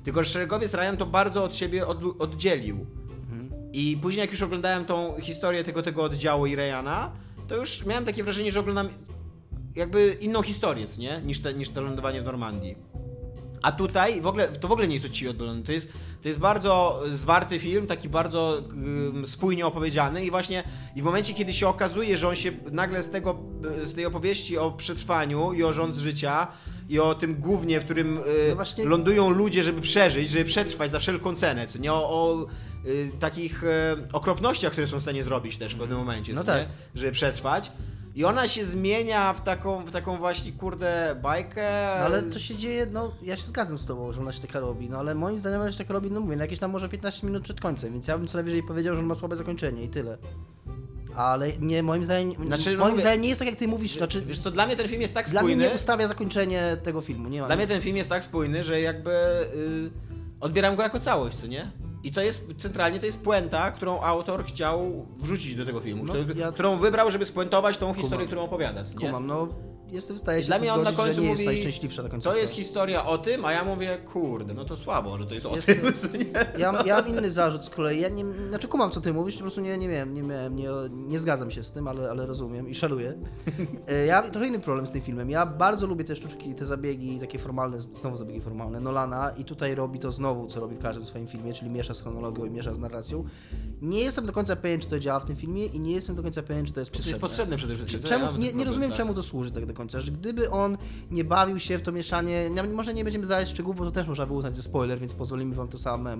Tylko, 0.04 0.24
że 0.24 0.30
szeregowiec 0.30 0.74
Ryan 0.74 0.96
to 0.96 1.06
bardzo 1.06 1.44
od 1.44 1.56
siebie 1.56 1.86
od, 1.86 1.98
oddzielił. 2.18 2.86
I 3.72 3.98
później 4.02 4.20
jak 4.20 4.30
już 4.30 4.42
oglądałem 4.42 4.84
tą 4.84 5.20
historię 5.20 5.64
tego, 5.64 5.82
tego 5.82 6.02
oddziału 6.02 6.46
i 6.46 6.56
Ryana, 6.56 7.12
to 7.48 7.56
już 7.56 7.86
miałem 7.86 8.04
takie 8.04 8.24
wrażenie, 8.24 8.52
że 8.52 8.60
oglądam 8.60 8.88
jakby 9.76 10.16
inną 10.20 10.42
historię, 10.42 10.86
nie? 10.98 11.20
Niż, 11.26 11.40
te, 11.40 11.54
niż 11.54 11.68
to 11.68 11.80
lądowanie 11.80 12.20
w 12.20 12.24
Normandii. 12.24 12.76
A 13.62 13.72
tutaj 13.72 14.20
w 14.20 14.26
ogóle, 14.26 14.48
to 14.48 14.68
w 14.68 14.72
ogóle 14.72 14.88
nie 14.88 14.94
jest 14.94 15.06
odciwie 15.06 15.30
oddolony. 15.30 15.62
To 15.62 15.72
jest, 15.72 15.88
to 16.22 16.28
jest 16.28 16.40
bardzo 16.40 17.02
zwarty 17.12 17.58
film, 17.58 17.86
taki 17.86 18.08
bardzo 18.08 18.62
spójnie 19.26 19.66
opowiedziany 19.66 20.24
i 20.24 20.30
właśnie 20.30 20.62
i 20.96 21.02
w 21.02 21.04
momencie, 21.04 21.34
kiedy 21.34 21.52
się 21.52 21.68
okazuje, 21.68 22.18
że 22.18 22.28
on 22.28 22.36
się 22.36 22.52
nagle 22.72 23.02
z 23.02 23.10
tego, 23.10 23.36
z 23.84 23.94
tej 23.94 24.06
opowieści 24.06 24.58
o 24.58 24.70
przetrwaniu 24.72 25.52
i 25.52 25.62
o 25.62 25.72
rząd 25.72 25.96
życia 25.96 26.46
i 26.88 26.98
o 26.98 27.14
tym 27.14 27.34
głównie, 27.40 27.80
w 27.80 27.84
którym 27.84 28.18
y, 28.18 28.22
No 28.48 28.54
właśnie- 28.56 28.84
lądują 28.84 29.30
ludzie, 29.30 29.62
żeby 29.62 29.80
przeżyć, 29.80 30.30
żeby 30.30 30.44
przetrwać 30.44 30.90
za 30.90 30.98
wszelką 30.98 31.34
cenę, 31.36 31.66
co 31.66 31.78
nie 31.78 31.92
o, 31.92 31.96
o 32.10 32.46
y, 32.86 33.10
takich 33.20 33.64
y, 33.64 33.68
okropnościach, 34.12 34.72
które 34.72 34.86
są 34.86 34.98
w 34.98 35.02
stanie 35.02 35.24
zrobić 35.24 35.56
też 35.58 35.74
w 35.74 35.78
pewnym 35.78 35.98
momencie, 35.98 36.32
No 36.32 36.44
tak. 36.44 36.66
żeby 36.94 37.12
przetrwać. 37.12 37.72
I 38.14 38.24
ona 38.24 38.48
się 38.48 38.64
zmienia 38.64 39.32
w 39.32 39.40
taką, 39.40 39.84
w 39.84 39.90
taką 39.90 40.16
właśnie, 40.18 40.52
kurde, 40.52 41.16
bajkę. 41.22 41.94
No 41.98 42.04
ale 42.04 42.22
to 42.22 42.38
się 42.38 42.54
dzieje, 42.54 42.86
no 42.92 43.12
ja 43.22 43.36
się 43.36 43.42
zgadzam 43.46 43.78
z 43.78 43.86
tobą, 43.86 44.12
że 44.12 44.20
ona 44.20 44.32
się 44.32 44.40
taka 44.40 44.60
robi, 44.60 44.90
no 44.90 44.98
ale 44.98 45.14
moim 45.14 45.38
zdaniem 45.38 45.60
ona 45.60 45.72
się 45.72 45.78
taka 45.78 45.92
robi, 45.92 46.10
no 46.10 46.20
mówię, 46.20 46.36
no 46.36 46.42
jakieś 46.42 46.58
tam 46.58 46.70
może 46.70 46.88
15 46.88 47.26
minut 47.26 47.42
przed 47.42 47.60
końcem, 47.60 47.92
więc 47.92 48.08
ja 48.08 48.18
bym 48.18 48.26
co 48.26 48.38
najwyżej 48.38 48.62
powiedział, 48.62 48.94
że 48.94 49.00
on 49.00 49.06
ma 49.06 49.14
słabe 49.14 49.36
zakończenie 49.36 49.82
i 49.84 49.88
tyle. 49.88 50.18
ale 51.16 51.52
nie, 51.58 51.82
moim 51.82 52.04
zdaniem, 52.04 52.46
Znaczy, 52.46 52.72
no 52.72 52.78
moim 52.78 52.90
mówię- 52.90 53.00
zdaniem 53.00 53.20
nie 53.22 53.28
jest 53.28 53.38
tak, 53.38 53.48
jak 53.48 53.56
ty 53.58 53.68
mówisz, 53.68 53.96
znaczy, 53.98 54.20
Wiesz 54.26 54.38
co, 54.38 54.50
dla 54.50 54.66
mnie 54.66 54.76
ten 54.76 54.88
film 54.88 55.02
jest 55.02 55.14
tak 55.14 55.28
dla 55.30 55.42
mnie 55.42 55.52
spójny. 55.52 55.68
nie 55.68 55.74
ustawia 55.74 56.06
zakończenie 56.06 56.76
tego 56.82 57.00
filmu, 57.00 57.28
nie 57.28 57.40
ma. 57.40 57.46
Dla 57.46 57.56
mnie 57.56 57.66
ten 57.66 57.80
film 57.82 57.96
jest 57.96 58.08
tak 58.08 58.24
spójny, 58.24 58.62
że 58.62 58.80
jakby 58.80 59.10
y, 59.10 59.90
odbieram 60.40 60.76
go 60.76 60.82
jako 60.82 61.00
całość, 61.00 61.36
co 61.36 61.46
nie? 61.46 61.70
I 62.04 62.12
to 62.12 62.20
jest, 62.20 62.46
centralnie 62.58 62.98
to 63.00 63.06
jest 63.06 63.22
puenta, 63.22 63.70
którą 63.70 64.00
autor 64.00 64.44
chciał 64.46 65.06
wrzucić 65.16 65.54
do 65.54 65.64
tego 65.66 65.80
filmu, 65.80 66.04
No, 66.04 66.14
który, 66.14 66.40
ja- 66.40 66.52
którą 66.52 66.76
wybrał, 66.78 67.10
żeby 67.10 67.26
spuentować 67.26 67.78
tą 67.78 67.94
historię, 67.94 68.26
którą 68.26 68.42
opowiada, 68.42 68.84
co 68.84 68.98
nie? 68.98 69.06
Kumam, 69.06 69.26
no 69.26 69.48
jestem 69.94 70.16
w 70.16 70.18
stanie 70.18 70.42
się 70.42 70.46
Dla 70.46 70.58
mnie 70.58 70.74
on 70.74 70.82
na 70.82 70.92
zgodzić, 70.92 70.96
końcu 71.04 71.14
że 71.14 71.22
nie 71.22 71.28
mówi, 71.28 71.42
jest 71.44 71.54
najszczęśliwsza 71.54 72.02
ta 72.02 72.08
końcówka. 72.08 72.34
To 72.34 72.40
jest 72.40 72.52
historia 72.52 73.06
o 73.06 73.18
tym, 73.18 73.44
a 73.44 73.52
ja 73.52 73.64
mówię, 73.64 73.98
kurde, 74.12 74.54
no 74.54 74.64
to 74.64 74.76
słabo, 74.76 75.18
że 75.18 75.26
to 75.26 75.34
jest 75.34 75.46
o 75.46 75.56
tym? 75.56 75.76
Ja, 76.58 76.82
ja 76.86 76.96
mam 76.96 77.08
inny 77.08 77.30
zarzut 77.30 77.64
z 77.64 77.70
kolei. 77.70 78.00
Ja 78.00 78.08
nie, 78.08 78.24
znaczy 78.48 78.68
kumam, 78.68 78.90
co 78.90 79.00
ty 79.00 79.12
mówisz, 79.12 79.34
po 79.34 79.40
prostu 79.40 79.60
nie, 79.60 79.78
nie 79.78 79.88
wiem, 79.88 80.14
nie 80.14 80.22
miałem, 80.22 80.56
nie, 80.56 80.68
nie 80.92 81.18
zgadzam 81.18 81.50
się 81.50 81.62
z 81.62 81.72
tym, 81.72 81.88
ale, 81.88 82.10
ale 82.10 82.26
rozumiem 82.26 82.68
i 82.68 82.74
szaluję. 82.74 83.14
E, 83.88 84.06
Ja 84.06 84.22
mam 84.22 84.30
trochę 84.30 84.48
inny 84.48 84.60
problem 84.60 84.86
z 84.86 84.90
tym 84.90 85.00
filmem. 85.00 85.30
Ja 85.30 85.46
bardzo 85.46 85.86
lubię 85.86 86.04
te 86.04 86.16
sztuczki, 86.16 86.54
te 86.54 86.66
zabiegi 86.66 87.20
takie 87.20 87.38
formalne, 87.38 87.80
znowu 87.80 88.16
zabiegi 88.16 88.40
formalne 88.40 88.80
Nolana 88.80 89.30
i 89.30 89.44
tutaj 89.44 89.74
robi 89.74 89.98
to 89.98 90.12
znowu, 90.12 90.46
co 90.46 90.60
robi 90.60 90.76
w 90.76 90.82
każdym 90.82 91.06
swoim 91.06 91.26
filmie, 91.26 91.54
czyli 91.54 91.70
miesza 91.70 91.94
z 91.94 92.00
chronologią 92.02 92.44
i 92.44 92.50
miesza 92.50 92.74
z 92.74 92.78
narracją. 92.78 93.24
Nie 93.82 94.00
jestem 94.00 94.26
do 94.26 94.32
końca 94.32 94.56
pewien, 94.56 94.80
czy 94.80 94.88
to 94.88 94.98
działa 94.98 95.20
w 95.20 95.24
tym 95.24 95.36
filmie 95.36 95.66
i 95.66 95.80
nie 95.80 95.92
jestem 95.92 96.16
do 96.16 96.22
końca 96.22 96.42
pewien, 96.42 96.66
czy 96.66 96.72
to 96.72 96.80
jest 96.80 96.90
Czy 96.92 96.98
to 96.98 97.02
potrzebne. 97.02 97.10
jest 97.10 97.20
potrzebne 97.20 97.56
przede 97.56 97.76
wszystkim? 97.76 98.02
Czemu, 98.02 98.36
nie, 98.38 98.52
nie 98.52 98.64
rozumiem, 98.64 98.90
tak. 98.90 98.96
czemu 98.96 99.14
to 99.14 99.22
służy 99.22 99.50
tak 99.50 99.66
do 99.66 99.74
końca, 99.74 99.83
że 99.92 100.12
gdyby 100.12 100.50
on 100.50 100.78
nie 101.10 101.24
bawił 101.24 101.60
się 101.60 101.78
w 101.78 101.82
to 101.82 101.92
mieszanie, 101.92 102.50
może 102.72 102.94
nie 102.94 103.04
będziemy 103.04 103.24
zdawać 103.24 103.48
szczegółów, 103.48 103.78
bo 103.78 103.84
to 103.84 103.90
też 103.90 104.06
można 104.08 104.24
uznać 104.24 104.56
za 104.56 104.62
spoiler, 104.62 104.98
więc 104.98 105.14
pozwolimy 105.14 105.54
wam 105.54 105.68
to 105.68 105.78
same, 105.78 106.16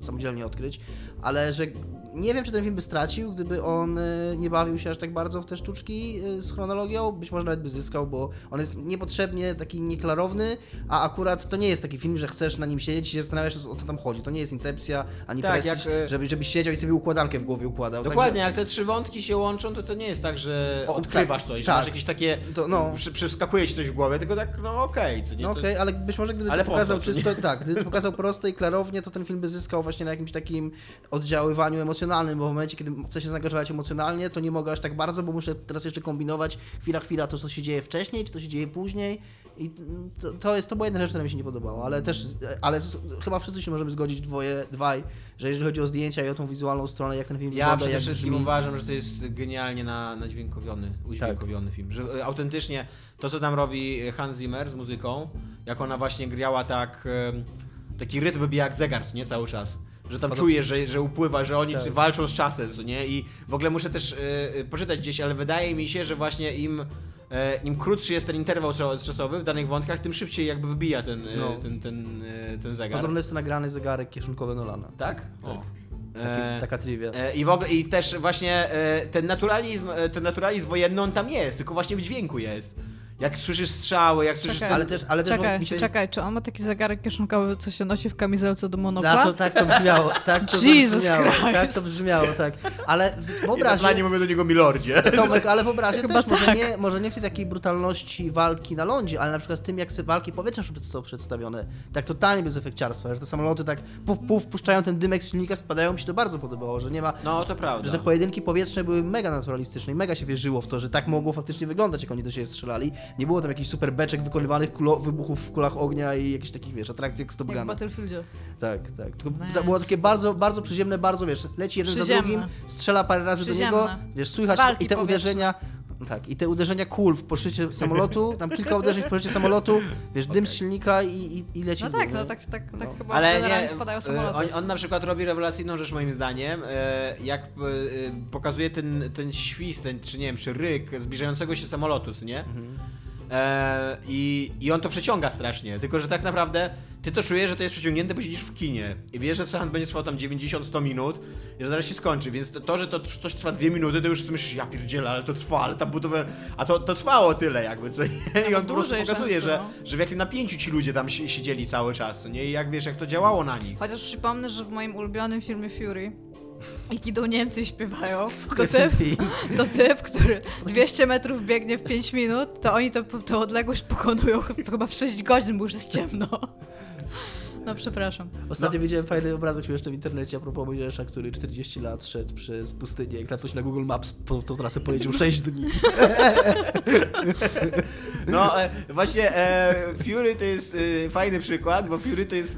samodzielnie 0.00 0.46
odkryć, 0.46 0.80
ale 1.22 1.52
że 1.52 1.66
nie 2.14 2.34
wiem, 2.34 2.44
czy 2.44 2.52
ten 2.52 2.62
film 2.62 2.74
by 2.74 2.82
stracił, 2.82 3.32
gdyby 3.32 3.62
on 3.62 3.98
e, 3.98 4.02
nie 4.36 4.50
bawił 4.50 4.78
się 4.78 4.90
aż 4.90 4.96
tak 4.96 5.12
bardzo 5.12 5.42
w 5.42 5.46
te 5.46 5.56
sztuczki 5.56 6.20
e, 6.38 6.42
z 6.42 6.52
chronologią, 6.52 7.12
być 7.12 7.32
może 7.32 7.44
nawet 7.44 7.60
by 7.60 7.68
zyskał, 7.68 8.06
bo 8.06 8.30
on 8.50 8.60
jest 8.60 8.76
niepotrzebnie 8.76 9.54
taki 9.54 9.80
nieklarowny, 9.80 10.56
a 10.88 11.02
akurat 11.02 11.48
to 11.48 11.56
nie 11.56 11.68
jest 11.68 11.82
taki 11.82 11.98
film, 11.98 12.18
że 12.18 12.26
chcesz 12.28 12.58
na 12.58 12.66
nim 12.66 12.80
siedzieć 12.80 13.08
i 13.08 13.12
się 13.12 13.22
zastanawiasz, 13.22 13.66
o 13.66 13.74
co 13.74 13.86
tam 13.86 13.98
chodzi. 13.98 14.22
To 14.22 14.30
nie 14.30 14.40
jest 14.40 14.52
Incepcja, 14.52 15.04
ani 15.26 15.42
Tak, 15.42 15.52
Prestige, 15.52 15.90
jak, 15.90 16.04
e, 16.04 16.08
żeby, 16.08 16.26
żebyś 16.26 16.48
siedział 16.48 16.72
i 16.72 16.76
sobie 16.76 16.94
układankę 16.94 17.38
w 17.38 17.42
głowie 17.42 17.68
układał. 17.68 18.04
Dokładnie, 18.04 18.40
Także- 18.40 18.46
jak 18.46 18.54
te 18.54 18.64
trzy 18.64 18.84
wątki 18.84 19.22
się 19.22 19.36
łączą, 19.36 19.74
to 19.74 19.82
to 19.82 19.94
nie 19.94 20.06
jest 20.06 20.22
tak, 20.22 20.38
że 20.38 20.84
O, 20.88 20.96
odkrywasz 20.96 21.42
tak, 21.42 21.48
coś, 21.48 21.60
że 21.60 21.66
tak. 21.66 21.76
masz 21.76 21.86
jakieś 21.86 22.04
takie, 22.04 22.38
To, 22.54 22.68
no. 22.68 22.85
Przy, 22.94 23.12
przeskakuje 23.12 23.68
ci 23.68 23.74
coś 23.74 23.90
w 23.90 23.92
głowie, 23.92 24.18
tylko 24.18 24.36
tak, 24.36 24.58
no 24.62 24.84
okej, 24.84 25.22
co 25.22 25.34
nie? 25.34 25.42
No 25.42 25.54
To- 25.54 25.60
okej, 25.60 25.76
ale 25.76 25.92
być 25.92 26.18
może 26.18 26.34
gdyby 26.34 26.50
Ale 26.50 26.64
to 26.64 26.70
po 26.70 26.72
pokazał 26.72 26.98
co, 26.98 27.04
czysto, 27.04 27.34
tak, 27.34 27.64
gdyby 27.64 27.84
pokazał 27.84 28.12
prosto 28.12 28.48
i 28.48 28.54
klarownie, 28.54 29.02
to 29.02 29.10
ten 29.10 29.24
film 29.24 29.40
by 29.40 29.48
zyskał 29.48 29.82
właśnie 29.82 30.04
na 30.04 30.10
jakimś 30.10 30.32
takim 30.32 30.72
oddziaływaniu 31.10 31.80
emocjonalnym, 31.80 32.38
bo 32.38 32.44
w 32.44 32.48
momencie, 32.48 32.76
kiedy 32.76 32.92
chcę 33.06 33.20
się 33.20 33.28
zaangażować 33.28 33.70
emocjonalnie, 33.70 34.30
to 34.30 34.40
nie 34.40 34.50
mogę 34.50 34.72
aż 34.72 34.80
tak 34.80 34.96
bardzo, 34.96 35.22
bo 35.22 35.32
muszę 35.32 35.54
teraz 35.54 35.84
jeszcze 35.84 36.00
kombinować 36.00 36.58
chwila, 36.80 37.00
chwila 37.00 37.26
to, 37.26 37.38
co 37.38 37.48
się 37.48 37.62
dzieje 37.62 37.82
wcześniej, 37.82 38.24
czy 38.24 38.32
to 38.32 38.40
się 38.40 38.48
dzieje 38.48 38.66
później 38.68 39.20
i 39.58 39.70
to, 40.20 40.32
to 40.32 40.56
jest, 40.56 40.68
to 40.68 40.76
była 40.76 40.86
jedna 40.86 41.00
rzecz, 41.00 41.08
która 41.10 41.24
mi 41.24 41.30
się 41.30 41.36
nie 41.36 41.44
podobała, 41.44 41.84
ale 41.84 42.02
też, 42.02 42.26
ale 42.60 42.80
chyba 43.20 43.38
wszyscy 43.38 43.62
się 43.62 43.70
możemy 43.70 43.90
zgodzić 43.90 44.20
dwoje, 44.20 44.64
dwaj, 44.72 45.04
że 45.38 45.48
jeżeli 45.48 45.66
chodzi 45.66 45.80
o 45.80 45.86
zdjęcia 45.86 46.24
i 46.26 46.28
o 46.28 46.34
tą 46.34 46.46
wizualną 46.46 46.86
stronę, 46.86 47.16
jak 47.16 47.28
ten 47.28 47.38
film 47.38 47.52
Ja 47.52 47.56
wygląda, 47.56 47.76
przede 47.76 47.92
jak 47.92 48.02
wszystkim 48.02 48.30
brzmi, 48.30 48.42
uważam, 48.42 48.78
że 48.78 48.84
to 48.84 48.92
jest 48.92 49.34
genialnie 49.34 49.84
na, 49.84 50.16
nadźwiękowiony, 50.16 50.92
udźwiękowiony 51.04 51.70
film. 51.70 51.92
Że 51.92 52.02
e, 52.02 52.24
autentycznie 52.24 52.86
to, 53.18 53.30
co 53.30 53.40
tam 53.40 53.54
robi 53.54 54.10
Hans 54.10 54.38
Zimmer 54.38 54.70
z 54.70 54.74
muzyką, 54.74 55.28
jak 55.66 55.80
ona 55.80 55.98
właśnie 55.98 56.28
grała 56.28 56.64
tak, 56.64 57.08
taki 57.98 58.20
rytm 58.20 58.40
wybija 58.40 58.64
jak 58.64 58.74
zegar, 58.74 59.02
nie 59.14 59.26
cały 59.26 59.46
czas. 59.46 59.78
Że 60.10 60.18
tam 60.18 60.30
Podob- 60.30 60.38
czujesz, 60.38 60.66
że, 60.66 60.86
że 60.86 61.00
upływa, 61.00 61.44
że 61.44 61.58
oni 61.58 61.72
Tak. 61.74 61.92
walczą 61.92 62.28
z 62.28 62.32
czasem, 62.32 62.72
co 62.72 62.82
nie? 62.82 63.06
I 63.06 63.24
w 63.48 63.54
ogóle 63.54 63.70
muszę 63.70 63.90
też 63.90 64.12
e, 64.60 64.64
poczytać 64.64 64.98
gdzieś, 65.00 65.20
ale 65.20 65.34
wydaje 65.34 65.74
mi 65.74 65.88
się, 65.88 66.04
że 66.04 66.16
właśnie 66.16 66.56
im, 66.56 66.84
im 67.64 67.76
krótszy 67.76 68.12
jest 68.12 68.26
ten 68.26 68.36
interwał 68.36 68.70
cza- 68.70 69.06
czasowy 69.06 69.38
w 69.38 69.44
danych 69.44 69.68
wątkach, 69.68 70.00
tym 70.00 70.12
szybciej 70.12 70.46
jakby 70.46 70.68
wybija 70.68 71.02
ten, 71.02 71.28
e, 71.28 71.36
No. 71.36 71.56
ten, 71.62 71.80
ten, 71.80 72.22
e, 72.54 72.58
ten 72.58 72.74
zegar. 72.74 72.98
Podobno 73.00 73.18
jest 73.18 73.28
to 73.28 73.34
nagrany 73.34 73.70
zegarek 73.70 74.10
kieszonkowy 74.10 74.54
Nolana. 74.54 74.88
Tak? 74.98 75.16
Tak. 75.42 75.50
O. 75.50 75.62
Taki, 76.14 76.26
E, 76.28 76.58
taka 76.60 76.78
trivia. 76.78 77.10
E, 77.10 77.34
I 77.36 77.44
w 77.44 77.48
ogóle 77.48 77.68
i 77.68 77.84
też 77.84 78.14
właśnie 78.18 78.70
e, 78.70 79.06
ten 79.06 79.26
naturalizm, 79.26 79.90
e, 79.90 80.08
ten 80.08 80.22
naturalizm 80.22 80.68
wojenny 80.68 81.02
on 81.02 81.12
tam 81.12 81.30
jest, 81.30 81.56
tylko 81.56 81.74
właśnie 81.74 81.96
w 81.96 82.02
dźwięku 82.02 82.38
jest. 82.38 82.74
Jak 83.20 83.38
słyszysz 83.38 83.70
strzały, 83.70 84.24
jak 84.24 84.38
słyszysz 84.38 84.58
Czekaj. 84.58 84.74
Ale 84.74 84.86
też, 84.86 85.04
ale 85.08 85.24
też 85.24 85.32
Czekaj, 85.32 85.60
mi 85.60 85.66
się... 85.66 85.78
czekaj, 85.78 86.08
czy 86.08 86.22
on 86.22 86.34
ma 86.34 86.40
taki 86.40 86.62
zegarek 86.62 87.02
kieszonkowy, 87.02 87.56
co 87.56 87.70
się 87.70 87.84
nosi 87.84 88.10
w 88.10 88.16
kamizelce 88.16 88.68
do 88.68 88.78
monokla? 88.78 89.14
Na 89.14 89.24
to, 89.24 89.34
tak 89.34 89.54
to 89.54 89.66
brzmiało, 89.66 90.10
tak 90.24 90.50
to 90.50 90.56
Jesus 90.62 91.02
brzmiało, 91.02 91.24
Christ. 91.24 91.52
tak 91.52 91.74
to 91.74 91.82
brzmiało, 91.82 92.26
tak. 92.36 92.54
Ale 92.86 93.12
wyobraź 93.46 93.80
planie 93.80 94.04
mówię 94.04 94.18
do 94.18 94.26
niego 94.26 94.44
milordzie. 94.44 95.02
Tomek, 95.16 95.46
ale 95.46 95.64
wyobraź 95.64 95.96
też, 95.96 96.26
może, 96.30 96.46
tak. 96.46 96.56
nie, 96.56 96.76
może 96.76 97.00
nie 97.00 97.10
w 97.10 97.14
tej 97.14 97.22
takiej 97.22 97.46
brutalności 97.46 98.30
walki 98.30 98.76
na 98.76 98.84
lądzie, 98.84 99.20
ale 99.20 99.32
na 99.32 99.38
przykład 99.38 99.60
w 99.60 99.62
tym, 99.62 99.78
jak 99.78 99.92
te 99.92 100.02
walki 100.02 100.32
powietrzne 100.32 100.64
są 100.80 101.02
przedstawione, 101.02 101.64
tak 101.92 102.04
totalnie 102.04 102.42
bez 102.42 102.56
efekciarstwa, 102.56 103.14
że 103.14 103.20
te 103.20 103.26
samoloty 103.26 103.64
tak 103.64 103.78
puf, 104.06 104.18
puf, 104.28 104.46
puszczają 104.46 104.82
ten 104.82 104.98
dymek 104.98 105.24
z 105.24 105.30
silnika, 105.30 105.56
spadają, 105.56 105.92
mi 105.92 106.00
się 106.00 106.06
to 106.06 106.14
bardzo 106.14 106.38
podobało, 106.38 106.80
że 106.80 106.90
nie 106.90 107.02
ma... 107.02 107.12
No 107.24 107.44
to 107.44 107.56
prawda. 107.56 107.86
Że 107.86 107.92
te 107.92 107.98
pojedynki 107.98 108.42
powietrzne 108.42 108.84
były 108.84 109.02
mega 109.02 109.30
naturalistyczne 109.30 109.92
i 109.92 109.96
mega 109.96 110.14
się 110.14 110.26
wierzyło 110.26 110.60
w 110.60 110.66
to, 110.66 110.80
że 110.80 110.90
tak 110.90 111.06
mogło 111.06 111.32
faktycznie 111.32 111.66
wyglądać, 111.66 112.02
jak 112.02 112.12
oni 112.12 112.22
do 112.22 112.30
siebie 112.30 112.46
strzelali. 112.46 112.92
Nie 113.18 113.26
było 113.26 113.40
tam 113.40 113.50
jakichś 113.50 113.68
super 113.68 113.92
beczek 113.92 114.22
wykonywanych 114.22 114.72
kulo, 114.72 114.96
wybuchów 114.96 115.40
w 115.40 115.52
kulach 115.52 115.76
ognia 115.76 116.14
i 116.14 116.30
jakichś 116.30 116.50
takich, 116.50 116.74
wiesz, 116.74 116.90
atrakcji 116.90 117.22
jak 117.22 117.32
Stop 117.32 117.48
Jak 117.48 117.56
Guna. 117.58 117.66
Battlefieldzie. 117.66 118.22
Tak, 118.60 118.90
tak. 118.90 119.16
Tylko 119.16 119.30
było 119.64 119.80
takie 119.80 119.98
bardzo, 119.98 120.34
bardzo 120.34 120.62
przyziemne, 120.62 120.98
bardzo, 120.98 121.26
wiesz, 121.26 121.46
leci 121.58 121.78
jeden 121.80 121.94
za 121.94 122.00
Przyziemne. 122.04 122.22
drugim, 122.32 122.48
strzela 122.66 123.04
parę 123.04 123.24
razy 123.24 123.44
Przyziemne. 123.44 123.70
do 123.76 123.82
niego, 123.88 124.00
wiesz, 124.16 124.28
słychać 124.30 124.58
Walki 124.58 124.84
i 124.84 124.88
te 124.88 124.94
powietrzne. 124.96 125.30
uderzenia, 125.30 125.54
tak, 126.04 126.28
i 126.28 126.36
te 126.36 126.48
uderzenia 126.48 126.86
kul 126.86 127.16
w 127.16 127.24
poszycie 127.24 127.72
samolotu, 127.72 128.34
tam 128.38 128.50
kilka 128.50 128.76
uderzeń 128.76 129.04
w 129.04 129.06
poszycie 129.08 129.30
samolotu, 129.30 129.80
wiesz, 130.14 130.26
dym 130.26 130.46
z 130.46 130.52
silnika 130.52 131.02
i, 131.02 131.08
i, 131.16 131.60
i 131.60 131.64
leci 131.64 131.84
No 131.84 131.90
tak, 131.90 132.12
no 132.12 132.24
tak, 132.24 132.46
tak, 132.46 132.70
tak 132.70 132.88
No. 132.88 132.94
chyba 132.98 133.14
Ale 133.14 133.32
generalnie 133.34 133.62
nie, 133.66 133.72
spadają 133.72 133.98
e, 133.98 134.02
samoloty. 134.02 134.36
on, 134.38 134.46
on 134.54 134.66
na 134.66 134.74
przykład 134.74 135.04
robi 135.04 135.24
rewelacyjną 135.24 135.76
rzecz 135.76 135.92
moim 135.92 136.12
zdaniem, 136.12 136.62
e, 136.66 137.14
jak 137.24 137.42
e, 137.42 137.46
pokazuje 138.30 138.70
ten, 138.70 139.10
ten 139.14 139.32
świst, 139.32 139.82
ten, 139.82 140.00
czy 140.00 140.18
nie 140.18 140.26
wiem, 140.26 140.36
czy 140.36 140.52
ryk 140.52 141.00
zbliżającego 141.02 141.56
się 141.56 141.66
samolotu, 141.66 142.10
nie? 142.22 142.38
Mhm. 142.40 142.78
E, 143.30 143.96
i, 144.08 144.52
I 144.60 144.72
on 144.72 144.80
to 144.80 144.88
przeciąga 144.88 145.30
strasznie, 145.30 145.78
tylko 145.78 146.00
że 146.00 146.08
tak 146.08 146.22
naprawdę 146.22 146.70
ty 147.02 147.12
to 147.12 147.22
czujesz, 147.22 147.50
że 147.50 147.56
to 147.56 147.62
jest 147.62 147.72
przeciągnięte, 147.72 148.14
bo 148.14 148.22
siedzisz 148.22 148.40
w 148.40 148.54
kinie 148.54 148.96
i 149.12 149.18
wiesz, 149.18 149.36
że 149.36 149.46
seans 149.46 149.72
będzie 149.72 149.86
trwał 149.86 150.02
tam 150.02 150.16
90-100 150.16 150.82
minut 150.82 151.20
i 151.60 151.62
że 151.62 151.68
zaraz 151.68 151.86
się 151.86 151.94
skończy, 151.94 152.30
więc 152.30 152.50
to, 152.50 152.60
to 152.60 152.78
że 152.78 152.88
to 152.88 153.00
coś 153.00 153.34
trwa 153.34 153.52
dwie 153.52 153.70
minuty, 153.70 154.02
to 154.02 154.08
już 154.08 154.28
myślisz, 154.28 154.54
ja 154.54 154.66
pierdzielę, 154.66 155.10
ale 155.10 155.22
to 155.22 155.34
trwa, 155.34 155.60
ale 155.60 155.74
ta 155.74 155.86
budowa, 155.86 156.24
a 156.56 156.64
to, 156.64 156.80
to 156.80 156.94
trwało 156.94 157.34
tyle 157.34 157.64
jakby, 157.64 157.90
co 157.90 158.02
nie? 158.02 158.10
I 158.50 158.54
on 158.54 158.66
po 158.66 158.74
prostu 158.74 158.94
dłużej 158.94 159.06
pokazuje, 159.06 159.40
że, 159.40 159.58
no. 159.62 159.86
że 159.88 159.96
w 159.96 160.00
jakim 160.00 160.18
napięciu 160.18 160.56
ci 160.56 160.70
ludzie 160.70 160.92
tam 160.92 161.10
si- 161.10 161.28
siedzieli 161.28 161.66
cały 161.66 161.94
czas, 161.94 162.24
nie? 162.24 162.44
I 162.44 162.50
jak 162.50 162.70
wiesz, 162.70 162.86
jak 162.86 162.96
to 162.96 163.06
działało 163.06 163.44
na 163.44 163.58
nich. 163.58 163.78
Chociaż 163.78 164.02
przypomnę, 164.02 164.50
że 164.50 164.64
w 164.64 164.70
moim 164.72 164.96
ulubionym 164.96 165.40
filmie 165.40 165.70
Fury 165.70 166.12
jak 166.92 167.06
idą 167.06 167.26
Niemcy 167.26 167.60
i 167.60 167.66
śpiewają, 167.66 168.26
to 168.56 168.62
typ, 168.72 168.92
to 169.56 169.64
typ, 169.64 170.02
który 170.02 170.42
200 170.66 171.06
metrów 171.06 171.46
biegnie 171.46 171.78
w 171.78 171.82
5 171.84 172.12
minut, 172.12 172.60
to 172.60 172.72
oni 172.74 172.90
to, 172.90 173.02
tę 173.04 173.38
odległość 173.38 173.82
pokonują 173.82 174.40
ch- 174.40 174.52
chyba 174.70 174.86
w 174.86 174.94
6 174.94 175.22
godzin, 175.22 175.58
bo 175.58 175.64
już 175.64 175.72
jest 175.72 175.90
ciemno. 175.92 176.28
No 177.66 177.74
przepraszam. 177.74 178.28
Ostatnio 178.48 178.80
widziałem 178.80 179.06
fajny 179.06 179.34
obrazek 179.34 179.64
śmieszny 179.64 179.90
w 179.90 179.94
internecie 179.94 180.36
a 180.36 180.40
propos 180.40 180.66
Mojżesza, 180.66 181.04
który 181.04 181.32
40 181.32 181.80
lat 181.80 182.04
szedł 182.06 182.34
przez 182.34 182.72
pustynię. 182.72 183.18
Jak 183.20 183.38
ktoś 183.38 183.54
na 183.54 183.62
Google 183.62 183.84
Maps 183.84 184.12
po 184.12 184.42
tą 184.42 184.56
trasę 184.56 184.80
pojeździł 184.80 185.12
6 185.12 185.40
dni. 185.46 185.66
No 188.26 188.62
e, 188.62 188.70
właśnie 188.88 189.36
e, 189.36 189.74
Fury 190.04 190.34
to 190.34 190.44
jest 190.44 190.76
e, 191.06 191.10
fajny 191.10 191.40
przykład, 191.40 191.88
bo 191.88 191.98
Fury 191.98 192.26
to 192.26 192.34
jest 192.34 192.56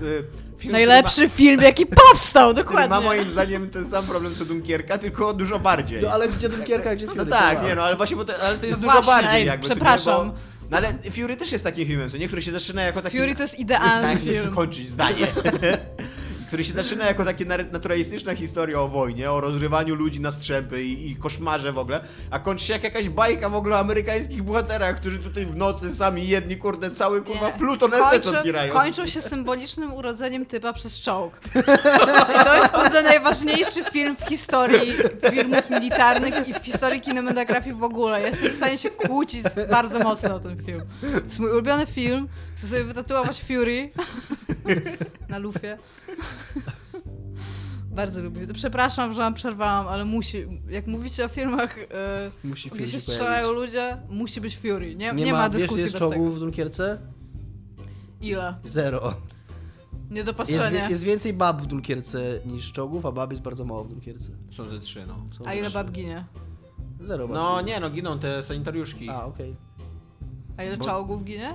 film, 0.58 0.72
Najlepszy 0.72 1.28
film, 1.28 1.60
jaki 1.62 1.86
powstał, 1.86 2.50
który 2.54 2.64
ma, 2.66 2.74
ma 2.80 2.88
dokładnie. 2.88 3.06
moim 3.08 3.30
zdaniem 3.30 3.70
ten 3.70 3.84
sam 3.84 4.04
problem 4.06 4.34
co 4.34 4.44
Dunkierka, 4.44 4.98
tylko 4.98 5.32
dużo 5.34 5.58
bardziej. 5.58 6.02
No 6.02 6.10
ale 6.10 6.28
gdzie 6.28 6.48
Dunkierka, 6.48 6.94
gdzie 6.94 7.06
No 7.06 7.12
Fury? 7.12 7.26
tak, 7.26 7.56
Come 7.56 7.68
nie 7.68 7.74
no, 7.74 7.82
ale 7.82 7.96
właśnie, 7.96 8.16
bo 8.16 8.24
to, 8.24 8.32
ale 8.42 8.58
to 8.58 8.66
jest 8.66 8.80
No 8.80 8.86
dużo 8.86 9.02
właśnie, 9.02 9.22
bardziej 9.22 9.40
ej, 9.40 9.46
jakby. 9.46 9.66
przepraszam. 9.66 10.28
Bo, 10.30 10.34
no 10.70 10.76
ale 10.76 10.94
Fury 11.10 11.36
też 11.36 11.52
jest 11.52 11.64
takim 11.64 11.86
filmem, 11.86 12.10
co 12.10 12.16
nie? 12.16 12.26
Który 12.26 12.42
się 12.42 12.52
zaczyna 12.52 12.82
jako 12.82 13.02
taki... 13.02 13.18
Fury 13.18 13.34
to 13.34 13.42
jest 13.42 13.58
idealny 13.58 14.14
tak, 14.14 14.22
film. 14.22 14.52
skończyć 14.52 14.88
zdanie. 14.88 15.26
który 16.48 16.64
się 16.64 16.72
zaczyna 16.72 17.06
jako 17.06 17.24
takie 17.24 17.44
nar- 17.46 17.72
naturalistyczna 17.72 18.34
historia 18.34 18.80
o 18.80 18.88
wojnie, 18.88 19.30
o 19.30 19.40
rozrywaniu 19.40 19.94
ludzi 19.94 20.20
na 20.20 20.32
strzępy 20.32 20.82
i, 20.84 21.10
i 21.10 21.16
koszmarze 21.16 21.72
w 21.72 21.78
ogóle, 21.78 22.00
a 22.30 22.38
kończy 22.38 22.64
się 22.66 22.72
jak 22.72 22.84
jakaś 22.84 23.08
bajka 23.08 23.48
w 23.48 23.54
ogóle 23.54 23.76
o 23.76 23.78
amerykańskich 23.78 24.42
bohaterach, 24.42 24.96
którzy 24.96 25.18
tutaj 25.18 25.46
w 25.46 25.56
nocy 25.56 25.94
sami 25.94 26.28
jedni, 26.28 26.56
kurde, 26.56 26.90
cały 26.90 27.22
kurwa. 27.22 27.50
Pluton 27.50 27.90
SS 28.20 28.26
odbierają. 28.26 28.72
Kończą 28.72 29.06
się 29.06 29.22
symbolicznym 29.22 29.92
urodzeniem 29.94 30.46
typa 30.46 30.72
przez 30.72 31.00
czołg. 31.00 31.40
I 32.40 32.44
to 32.44 32.54
jest 32.54 32.68
kurde 32.72 33.02
najważniejszy 33.02 33.84
film 33.92 34.16
w 34.16 34.28
historii 34.28 34.92
filmów 35.30 35.70
militarnych 35.70 36.48
i 36.48 36.54
w 36.54 36.56
historii 36.64 37.00
kinematografii 37.00 37.76
w 37.76 37.82
ogóle. 37.82 38.22
Jestem 38.22 38.50
w 38.50 38.54
stanie 38.54 38.78
się 38.78 38.90
kłócić 38.90 39.42
bardzo 39.70 39.98
mocno 39.98 40.34
o 40.34 40.40
ten 40.40 40.64
film. 40.64 40.82
To 41.00 41.06
jest 41.24 41.38
mój 41.38 41.50
ulubiony 41.50 41.86
film. 41.86 42.28
Chcę 42.56 42.66
sobie 42.66 42.84
wytatuować 42.84 43.42
Fury 43.42 43.90
na 45.28 45.38
lufie. 45.38 45.78
Bardzo 47.96 48.22
lubię. 48.22 48.46
Przepraszam, 48.54 49.12
że 49.12 49.18
wam 49.18 49.34
przerwałam, 49.34 49.88
ale 49.88 50.04
musi. 50.04 50.46
Jak 50.68 50.86
mówicie 50.86 51.24
o 51.24 51.28
filmach, 51.28 51.78
e, 51.78 52.30
Musi 52.44 52.70
gdzie 52.70 52.88
się 52.88 53.00
strzelają 53.00 53.46
pojawić. 53.48 53.72
ludzie, 53.72 53.96
musi 54.08 54.40
być 54.40 54.58
Fury. 54.58 54.94
Nie, 54.94 55.12
nie, 55.12 55.24
Nie, 55.24 55.32
ma, 55.32 55.38
ma, 55.38 55.50
wiesz, 55.50 55.60
dyskusji 55.60 55.82
jest 55.82 55.94
bez 55.94 56.00
tego. 56.02 56.12
czołgów 56.14 56.36
w 56.36 56.40
Dunkierce? 56.40 56.98
Ile? 58.20 58.54
Zero. 58.64 59.04
Jest, 59.92 60.10
Niedopatrzenie. 60.10 60.70
wie- 60.82 60.86
jest 60.90 61.04
więcej 61.04 61.32
bab 61.32 61.62
w 61.62 61.66
Dunkierce 61.66 62.40
niż 62.46 62.72
czołgów, 62.72 63.06
a 63.06 63.12
bab 63.12 63.30
jest 63.30 63.42
bardzo 63.42 63.64
mało 63.64 63.84
w 63.84 63.88
Dunkierce. 63.88 64.30
Są 64.50 64.68
ze 64.68 64.78
trzy, 64.80 65.06
no. 65.06 65.14
Są 65.38 65.46
A 65.46 65.54
ile 65.54 65.64
trzy. 65.68 65.74
bab 65.74 65.90
ginie? 65.90 66.24
Zero 67.00 67.28
bab. 67.28 67.34
No 67.36 67.60
nie, 67.60 67.80
no 67.80 67.90
giną 67.90 68.18
te 68.18 68.42
sanitariuszki. 68.42 69.08
A, 69.10 69.24
okej. 69.24 69.56
A 70.56 70.64
ile 70.64 70.76
Bo- 70.76 70.84
czołgów 70.84 71.24
ginie? 71.24 71.54